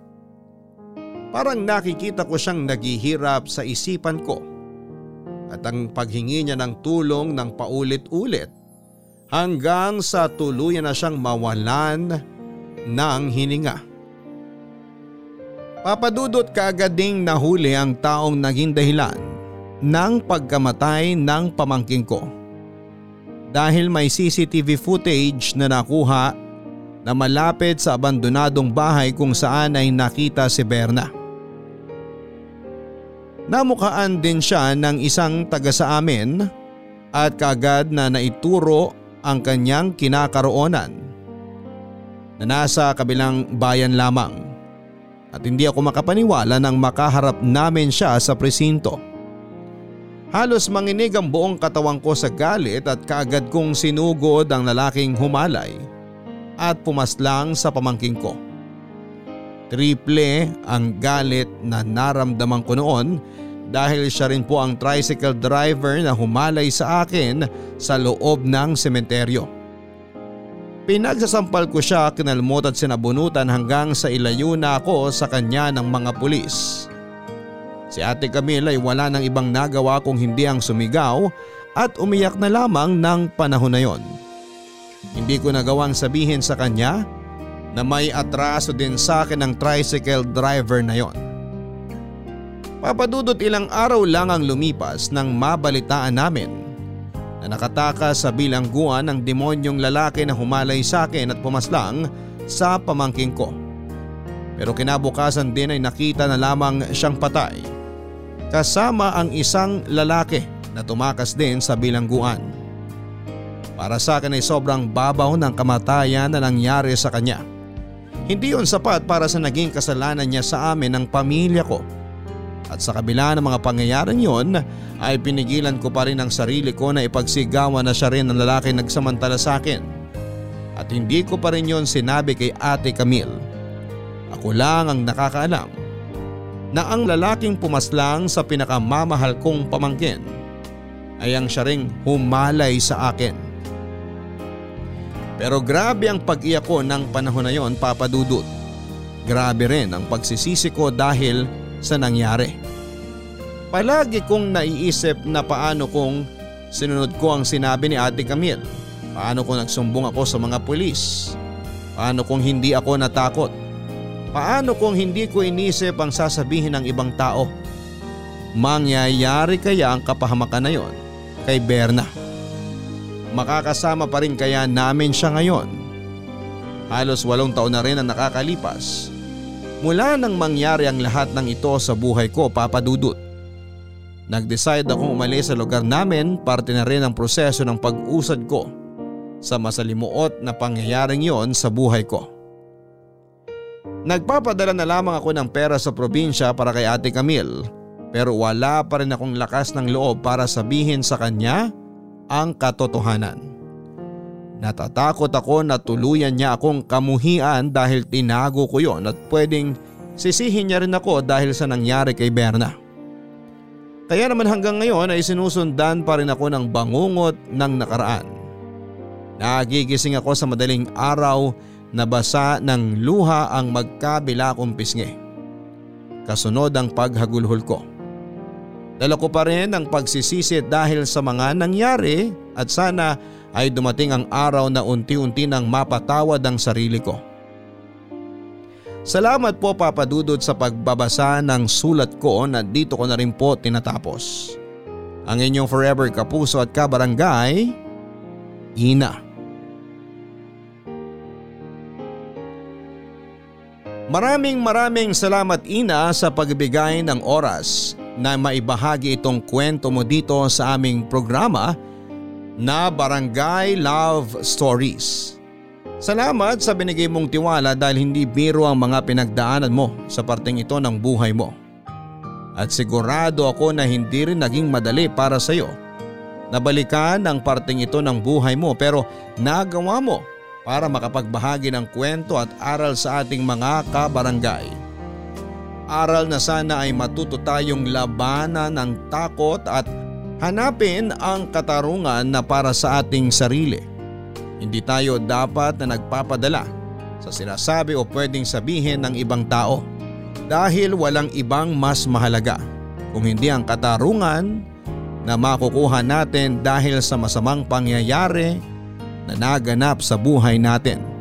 Parang 1.34 1.64
nakikita 1.64 2.28
ko 2.28 2.36
siyang 2.36 2.68
naghihirap 2.68 3.46
sa 3.50 3.62
isipan 3.64 4.22
ko 4.22 4.42
at 5.54 5.62
ang 5.66 5.94
paghingi 5.94 6.46
niya 6.46 6.58
ng 6.58 6.82
tulong 6.82 7.38
ng 7.38 7.54
paulit-ulit 7.54 8.50
hanggang 9.30 10.02
sa 10.02 10.28
tuluyan 10.30 10.86
na 10.86 10.94
siyang 10.94 11.18
mawalan 11.18 12.22
ng 12.86 13.22
hininga. 13.30 13.78
Papadudot 15.86 16.50
kaagad 16.50 16.98
ding 16.98 17.22
nahuli 17.22 17.78
ang 17.78 17.94
taong 18.02 18.42
naging 18.42 18.74
dahilan 18.74 19.18
ng 19.86 20.14
pagkamatay 20.26 21.14
ng 21.14 21.54
pamangking 21.54 22.02
ko. 22.02 22.26
Dahil 23.54 23.88
may 23.88 24.10
CCTV 24.10 24.82
footage 24.82 25.54
na 25.54 25.70
nakuha 25.70 26.34
na 27.06 27.14
malapit 27.14 27.78
sa 27.78 27.94
abandonadong 27.94 28.74
bahay 28.74 29.14
kung 29.14 29.38
saan 29.38 29.78
ay 29.78 29.94
nakita 29.94 30.50
si 30.50 30.66
Berna. 30.66 31.14
Namukaan 33.46 34.26
din 34.26 34.42
siya 34.42 34.74
ng 34.74 34.98
isang 35.06 35.46
taga 35.46 35.70
sa 35.70 36.02
amin 36.02 36.42
at 37.14 37.38
kaagad 37.38 37.94
na 37.94 38.10
naituro 38.10 38.90
ang 39.22 39.38
kanyang 39.46 39.94
kinakaroonan 39.94 40.98
na 42.42 42.44
nasa 42.44 42.90
kabilang 42.98 43.46
bayan 43.62 43.94
lamang 43.94 44.42
at 45.30 45.46
hindi 45.46 45.70
ako 45.70 45.94
makapaniwala 45.94 46.58
nang 46.58 46.82
makaharap 46.82 47.38
namin 47.46 47.94
siya 47.94 48.18
sa 48.18 48.34
presinto. 48.34 48.98
Halos 50.34 50.66
manginig 50.74 51.14
ang 51.14 51.30
buong 51.30 51.62
katawan 51.62 52.02
ko 52.02 52.18
sa 52.18 52.34
galit 52.34 52.90
at 52.90 52.98
kaagad 53.06 53.54
kong 53.54 53.78
sinugod 53.78 54.50
ang 54.50 54.66
lalaking 54.66 55.14
humalay 55.14 55.78
at 56.56 56.80
pumaslang 56.84 57.54
sa 57.54 57.72
pamangking 57.72 58.18
ko. 58.20 58.36
Triple 59.70 60.52
ang 60.70 61.02
galit 61.02 61.50
na 61.66 61.82
naramdaman 61.82 62.62
ko 62.64 62.78
noon 62.78 63.18
dahil 63.74 64.06
siya 64.08 64.30
rin 64.30 64.46
po 64.46 64.62
ang 64.62 64.78
tricycle 64.78 65.34
driver 65.34 65.98
na 65.98 66.14
humalay 66.14 66.70
sa 66.70 67.02
akin 67.02 67.50
sa 67.82 67.98
loob 67.98 68.46
ng 68.46 68.78
sementeryo. 68.78 69.50
Pinagsasampal 70.86 71.66
ko 71.74 71.82
siya 71.82 72.14
kinalmot 72.14 72.70
at 72.70 72.78
sinabunutan 72.78 73.50
hanggang 73.50 73.98
sa 73.98 74.06
ilayo 74.06 74.54
na 74.54 74.78
ako 74.78 75.10
sa 75.10 75.26
kanya 75.26 75.74
ng 75.74 75.90
mga 75.90 76.14
pulis. 76.22 76.86
Si 77.90 78.06
ate 78.06 78.30
Camila 78.30 78.70
ay 78.70 78.78
wala 78.78 79.10
nang 79.10 79.26
ibang 79.26 79.50
nagawa 79.50 79.98
kung 79.98 80.14
hindi 80.14 80.46
ang 80.46 80.62
sumigaw 80.62 81.26
at 81.74 81.98
umiyak 81.98 82.38
na 82.38 82.54
lamang 82.54 83.02
ng 83.02 83.34
panahon 83.34 83.74
na 83.74 83.82
yon. 83.82 84.25
Hindi 85.14 85.38
ko 85.38 85.54
nagawang 85.54 85.94
sabihin 85.94 86.42
sa 86.42 86.58
kanya 86.58 87.06
na 87.76 87.84
may 87.84 88.10
atraso 88.10 88.72
din 88.72 88.96
sa 88.96 89.28
akin 89.28 89.44
ng 89.44 89.54
tricycle 89.60 90.24
driver 90.24 90.80
na 90.80 90.96
yon. 90.96 91.16
Papadudot 92.80 93.38
ilang 93.42 93.68
araw 93.68 94.08
lang 94.08 94.32
ang 94.32 94.48
lumipas 94.48 95.12
nang 95.12 95.36
mabalitaan 95.36 96.16
namin 96.16 96.50
na 97.44 97.52
nakatakas 97.52 98.24
sa 98.26 98.30
bilangguan 98.32 99.12
ng 99.12 99.22
demonyong 99.22 99.78
lalaki 99.78 100.24
na 100.24 100.34
humalay 100.34 100.82
sa 100.82 101.06
akin 101.06 101.36
at 101.36 101.40
pumaslang 101.44 102.10
sa 102.50 102.80
pamangking 102.80 103.34
ko. 103.36 103.52
Pero 104.56 104.72
kinabukasan 104.72 105.52
din 105.52 105.76
ay 105.76 105.82
nakita 105.84 106.32
na 106.32 106.40
lamang 106.40 106.82
siyang 106.96 107.20
patay 107.20 107.60
kasama 108.56 109.12
ang 109.18 109.36
isang 109.36 109.84
lalaki 109.90 110.46
na 110.72 110.80
tumakas 110.80 111.36
din 111.36 111.60
sa 111.60 111.76
bilangguan. 111.76 112.40
Para 113.76 114.00
sa 114.00 114.24
akin 114.24 114.32
ay 114.32 114.44
sobrang 114.44 114.88
babaw 114.88 115.36
ng 115.36 115.52
kamatayan 115.52 116.32
na 116.32 116.40
nangyari 116.40 116.96
sa 116.96 117.12
kanya. 117.12 117.44
Hindi 118.26 118.56
yon 118.56 118.66
sapat 118.66 119.06
para 119.06 119.28
sa 119.30 119.38
naging 119.38 119.70
kasalanan 119.70 120.26
niya 120.26 120.42
sa 120.42 120.58
amin 120.74 120.96
ng 120.96 121.06
pamilya 121.12 121.62
ko. 121.62 121.84
At 122.72 122.82
sa 122.82 122.98
kabila 122.98 123.38
ng 123.38 123.46
mga 123.46 123.62
pangyayaring 123.62 124.24
yon 124.26 124.58
ay 124.98 125.22
pinigilan 125.22 125.78
ko 125.78 125.94
pa 125.94 126.10
rin 126.10 126.18
ang 126.18 126.34
sarili 126.34 126.74
ko 126.74 126.90
na 126.90 127.06
ipagsigawan 127.06 127.86
na 127.86 127.94
siya 127.94 128.10
rin 128.10 128.32
ang 128.32 128.42
lalaki 128.42 128.74
nagsamantala 128.74 129.38
sa 129.38 129.62
akin. 129.62 129.84
At 130.74 130.90
hindi 130.90 131.22
ko 131.22 131.38
pa 131.38 131.54
rin 131.54 131.70
yon 131.70 131.86
sinabi 131.86 132.34
kay 132.34 132.52
ate 132.58 132.90
Camille. 132.96 133.38
Ako 134.34 134.56
lang 134.56 134.90
ang 134.90 135.00
nakakaalam 135.06 135.70
na 136.74 136.82
ang 136.90 137.06
lalaking 137.06 137.56
pumaslang 137.56 138.26
sa 138.26 138.42
pinakamamahal 138.42 139.38
kong 139.40 139.70
pamangkin 139.70 140.20
ay 141.22 141.38
ang 141.38 141.46
siya 141.48 141.64
ring 141.64 141.94
humalay 142.04 142.82
sa 142.82 143.14
akin. 143.14 143.45
Pero 145.36 145.60
grabe 145.60 146.08
ang 146.08 146.24
pag-iyak 146.24 146.64
ko 146.64 146.80
ng 146.80 147.12
panahon 147.12 147.44
na 147.44 147.52
yon 147.52 147.76
papadudot. 147.76 148.44
Grabe 149.28 149.68
rin 149.68 149.92
ang 149.92 150.08
pagsisisi 150.08 150.72
ko 150.72 150.94
dahil 150.94 151.44
sa 151.84 152.00
nangyari. 152.00 152.56
Palagi 153.74 154.24
kong 154.24 154.56
naiisip 154.56 155.28
na 155.28 155.44
paano 155.44 155.92
kung 155.92 156.24
sinunod 156.72 157.12
ko 157.20 157.36
ang 157.36 157.44
sinabi 157.44 157.92
ni 157.92 157.98
Ate 158.00 158.24
Camille. 158.24 158.64
Paano 159.12 159.44
kung 159.44 159.60
nagsumbong 159.60 160.12
ako 160.12 160.22
sa 160.24 160.38
mga 160.40 160.64
pulis? 160.64 161.34
Paano 161.96 162.24
kung 162.24 162.40
hindi 162.40 162.72
ako 162.72 163.00
natakot? 163.00 163.52
Paano 164.36 164.76
kung 164.76 164.96
hindi 164.96 165.28
ko 165.32 165.44
inisip 165.44 165.96
ang 166.00 166.12
sasabihin 166.12 166.76
ng 166.76 166.86
ibang 166.88 167.16
tao? 167.16 167.48
Mangyayari 168.56 169.60
kaya 169.60 169.92
ang 169.92 170.04
kapahamakan 170.04 170.64
na 170.64 170.72
yon 170.72 170.94
kay 171.44 171.60
Berna? 171.60 172.25
Makakasama 173.36 174.08
pa 174.08 174.24
rin 174.24 174.40
kaya 174.40 174.64
namin 174.64 175.12
siya 175.12 175.36
ngayon? 175.36 175.68
Halos 176.88 177.28
walong 177.28 177.52
taon 177.52 177.76
na 177.76 177.84
rin 177.84 178.00
ang 178.00 178.08
nakakalipas. 178.08 179.12
Mula 179.84 180.16
nang 180.16 180.40
mangyari 180.40 180.88
ang 180.88 181.04
lahat 181.04 181.36
ng 181.36 181.52
ito 181.52 181.76
sa 181.76 181.92
buhay 181.92 182.32
ko, 182.32 182.48
Papa 182.48 182.80
Dudut. 182.80 183.20
Nag-decide 184.32 184.88
akong 184.88 185.12
umalis 185.14 185.52
sa 185.52 185.56
lugar 185.60 185.84
namin 185.84 186.40
parte 186.42 186.72
na 186.72 186.88
rin 186.88 187.04
ang 187.04 187.14
proseso 187.14 187.62
ng 187.62 187.78
pag-usad 187.78 188.48
ko 188.48 188.72
sa 189.44 189.60
masalimuot 189.62 190.42
na 190.42 190.56
pangyayaring 190.56 191.22
yon 191.22 191.54
sa 191.54 191.70
buhay 191.70 192.02
ko. 192.08 192.32
Nagpapadala 194.08 194.74
na 194.74 194.88
lamang 194.88 195.20
ako 195.20 195.36
ng 195.36 195.50
pera 195.52 195.78
sa 195.78 195.94
probinsya 195.94 196.56
para 196.56 196.74
kay 196.74 196.88
Ate 196.88 197.14
Camille 197.14 197.68
pero 198.16 198.32
wala 198.32 198.80
pa 198.88 199.04
rin 199.04 199.12
akong 199.12 199.36
lakas 199.36 199.76
ng 199.76 199.92
loob 199.92 200.24
para 200.24 200.48
sabihin 200.48 201.04
sa 201.04 201.20
kanya 201.20 201.68
ang 202.30 202.54
katotohanan. 202.58 203.38
Natatakot 204.60 205.30
ako 205.30 205.68
na 205.68 205.76
tuluyan 205.76 206.34
niya 206.34 206.56
akong 206.56 206.82
kamuhian 206.88 207.70
dahil 207.70 208.08
tinago 208.08 208.66
ko 208.72 208.80
yon 208.80 209.06
at 209.06 209.18
pwedeng 209.28 209.76
sisihin 210.16 210.72
niya 210.72 210.82
rin 210.82 210.96
ako 210.96 211.22
dahil 211.22 211.52
sa 211.52 211.68
nangyari 211.68 212.16
kay 212.16 212.32
Berna. 212.32 212.72
Kaya 214.06 214.30
naman 214.30 214.46
hanggang 214.46 214.78
ngayon 214.78 215.12
ay 215.12 215.26
sinusundan 215.26 216.06
pa 216.06 216.22
rin 216.22 216.30
ako 216.30 216.54
ng 216.54 216.70
bangungot 216.70 217.36
ng 217.50 217.72
nakaraan. 217.82 218.26
Nagigising 219.42 220.16
ako 220.16 220.32
sa 220.38 220.46
madaling 220.48 220.88
araw 220.96 221.52
na 221.92 222.08
basa 222.08 222.62
ng 222.62 223.02
luha 223.04 223.52
ang 223.52 223.74
magkabila 223.74 224.56
kong 224.56 224.78
pisngi. 224.78 225.10
Kasunod 226.24 226.72
ang 226.74 226.90
paghagulhol 226.94 227.62
ko. 227.66 227.95
Dala 228.96 229.20
ko 229.20 229.28
pa 229.28 229.44
rin 229.44 229.76
ang 229.76 229.92
pagsisisi 229.92 230.64
dahil 230.72 231.04
sa 231.04 231.20
mga 231.20 231.52
nangyari 231.52 232.32
at 232.56 232.72
sana 232.72 233.20
ay 233.52 233.68
dumating 233.68 234.16
ang 234.16 234.24
araw 234.32 234.72
na 234.72 234.84
unti-unti 234.84 235.44
nang 235.48 235.68
mapatawad 235.68 236.40
ang 236.40 236.56
sarili 236.56 237.04
ko. 237.04 237.20
Salamat 239.06 239.60
po 239.60 239.76
papadudod 239.76 240.40
sa 240.40 240.56
pagbabasa 240.56 241.44
ng 241.44 241.68
sulat 241.68 242.18
ko 242.18 242.48
na 242.48 242.64
dito 242.64 242.96
ko 242.96 243.06
na 243.06 243.20
rin 243.20 243.36
po 243.36 243.54
tinatapos. 243.60 244.56
Ang 245.28 245.44
inyong 245.44 245.70
forever 245.70 246.08
kapuso 246.10 246.64
at 246.64 246.72
kabarangay, 246.72 247.76
Ina. 248.76 249.14
Maraming 254.06 254.62
maraming 254.62 255.12
salamat 255.18 255.66
Ina 255.68 256.14
sa 256.16 256.30
pagbigay 256.32 257.02
ng 257.04 257.26
oras 257.26 257.98
na 258.16 258.40
maibahagi 258.40 259.20
itong 259.20 259.44
kwento 259.44 259.92
mo 259.92 260.04
dito 260.04 260.40
sa 260.48 260.76
aming 260.76 261.04
programa 261.08 261.76
na 262.56 262.88
Barangay 262.88 263.76
Love 263.76 264.40
Stories. 264.40 265.36
Salamat 266.00 266.60
sa 266.60 266.76
binigay 266.76 267.08
mong 267.08 267.32
tiwala 267.32 267.72
dahil 267.76 268.04
hindi 268.04 268.28
biro 268.28 268.68
ang 268.68 268.80
mga 268.80 269.04
pinagdaanan 269.08 269.72
mo 269.72 269.96
sa 270.12 270.24
parteng 270.24 270.60
ito 270.60 270.76
ng 270.80 270.96
buhay 271.00 271.32
mo. 271.32 271.56
At 272.56 272.72
sigurado 272.72 273.48
ako 273.52 273.76
na 273.76 273.84
hindi 273.84 274.28
rin 274.28 274.40
naging 274.40 274.72
madali 274.72 275.12
para 275.12 275.40
sa 275.40 275.52
iyo. 275.52 275.68
Nabalikan 276.52 277.24
ang 277.28 277.44
parteng 277.44 277.84
ito 277.84 278.00
ng 278.00 278.24
buhay 278.24 278.56
mo 278.56 278.72
pero 278.72 279.04
nagawa 279.36 280.00
mo 280.00 280.24
para 280.64 280.88
makapagbahagi 280.88 281.70
ng 281.76 281.86
kwento 281.92 282.40
at 282.40 282.48
aral 282.64 282.96
sa 282.96 283.22
ating 283.24 283.44
mga 283.44 283.84
kabarangay. 283.92 284.66
Aral 285.86 286.26
na 286.26 286.42
sana 286.42 286.82
ay 286.82 286.92
matuto 286.94 287.38
tayong 287.38 287.94
labanan 287.94 288.74
ng 288.74 289.14
takot 289.14 289.62
at 289.70 289.86
hanapin 290.42 291.14
ang 291.22 291.46
katarungan 291.54 292.26
na 292.26 292.42
para 292.42 292.74
sa 292.74 293.06
ating 293.06 293.30
sarili. 293.30 293.78
Hindi 294.58 294.82
tayo 294.82 295.22
dapat 295.22 295.78
na 295.82 295.94
nagpapadala 295.94 296.66
sa 297.22 297.30
sinasabi 297.30 297.94
o 297.94 298.02
pwedeng 298.02 298.46
sabihin 298.46 299.06
ng 299.06 299.14
ibang 299.14 299.46
tao 299.46 299.86
dahil 300.50 300.98
walang 300.98 301.30
ibang 301.38 301.74
mas 301.78 302.10
mahalaga 302.10 302.58
kung 303.14 303.26
hindi 303.26 303.54
ang 303.54 303.62
katarungan 303.62 304.66
na 305.26 305.34
makukuha 305.38 306.06
natin 306.06 306.62
dahil 306.62 307.02
sa 307.02 307.18
masamang 307.18 307.66
pangyayari 307.66 308.62
na 309.26 309.34
naganap 309.34 310.06
sa 310.06 310.18
buhay 310.18 310.62
natin. 310.62 311.15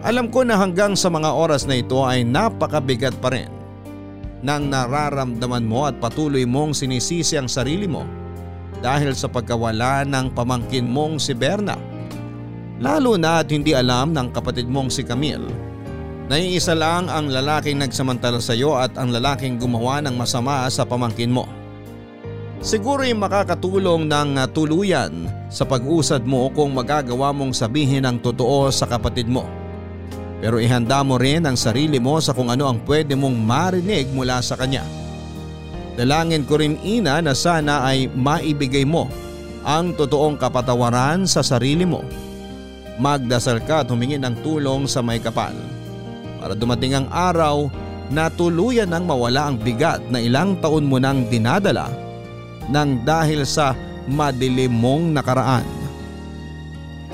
Alam 0.00 0.32
ko 0.32 0.48
na 0.48 0.56
hanggang 0.56 0.96
sa 0.96 1.12
mga 1.12 1.28
oras 1.28 1.68
na 1.68 1.76
ito 1.76 2.00
ay 2.00 2.24
napakabigat 2.24 3.20
pa 3.20 3.36
rin 3.36 3.52
nang 4.40 4.72
nararamdaman 4.72 5.60
mo 5.68 5.84
at 5.84 6.00
patuloy 6.00 6.48
mong 6.48 6.72
sinisisi 6.72 7.36
ang 7.36 7.44
sarili 7.44 7.84
mo 7.84 8.08
dahil 8.80 9.12
sa 9.12 9.28
pagkawala 9.28 10.08
ng 10.08 10.32
pamangkin 10.32 10.88
mong 10.88 11.20
si 11.20 11.36
Berna. 11.36 11.76
Lalo 12.80 13.20
na 13.20 13.44
at 13.44 13.52
hindi 13.52 13.76
alam 13.76 14.16
ng 14.16 14.32
kapatid 14.32 14.64
mong 14.64 14.88
si 14.88 15.04
Camille 15.04 15.52
na 16.32 16.40
iisa 16.40 16.72
lang 16.72 17.12
ang 17.12 17.28
lalaking 17.28 17.76
nagsamantala 17.76 18.40
sa 18.40 18.56
iyo 18.56 18.80
at 18.80 18.96
ang 18.96 19.12
lalaking 19.12 19.60
gumawa 19.60 20.00
ng 20.00 20.16
masama 20.16 20.64
sa 20.72 20.88
pamangkin 20.88 21.28
mo. 21.28 21.44
Siguro 22.64 23.04
ay 23.04 23.12
makakatulong 23.12 24.08
ng 24.08 24.40
tuluyan 24.56 25.28
sa 25.52 25.68
pag-usad 25.68 26.24
mo 26.24 26.48
kung 26.56 26.72
magagawa 26.72 27.36
mong 27.36 27.52
sabihin 27.52 28.08
ang 28.08 28.16
totoo 28.16 28.72
sa 28.72 28.88
kapatid 28.88 29.28
mo. 29.28 29.59
Pero 30.40 30.56
ihanda 30.56 31.04
mo 31.04 31.20
rin 31.20 31.44
ang 31.44 31.54
sarili 31.54 32.00
mo 32.00 32.16
sa 32.18 32.32
kung 32.32 32.48
ano 32.48 32.64
ang 32.64 32.80
pwede 32.88 33.12
mong 33.12 33.36
marinig 33.36 34.08
mula 34.10 34.40
sa 34.40 34.56
kanya. 34.56 34.82
Dalangin 36.00 36.48
ko 36.48 36.56
rin 36.56 36.80
ina 36.80 37.20
na 37.20 37.36
sana 37.36 37.84
ay 37.84 38.08
maibigay 38.08 38.88
mo 38.88 39.12
ang 39.60 39.92
totoong 39.92 40.40
kapatawaran 40.40 41.28
sa 41.28 41.44
sarili 41.44 41.84
mo. 41.84 42.00
Magdasal 42.96 43.60
ka 43.68 43.84
at 43.84 43.92
humingi 43.92 44.16
ng 44.16 44.40
tulong 44.40 44.88
sa 44.88 45.04
may 45.04 45.20
kapal. 45.20 45.52
Para 46.40 46.56
dumating 46.56 46.96
ang 46.96 47.06
araw 47.12 47.68
na 48.08 48.32
tuluyan 48.32 48.88
nang 48.88 49.04
mawala 49.04 49.52
ang 49.52 49.60
bigat 49.60 50.00
na 50.08 50.24
ilang 50.24 50.56
taon 50.64 50.88
mo 50.88 50.96
nang 50.96 51.28
dinadala 51.28 51.92
nang 52.70 53.02
dahil 53.02 53.42
sa 53.44 53.74
madilim 54.06 54.72
mong 54.72 55.12
nakaraan. 55.14 55.79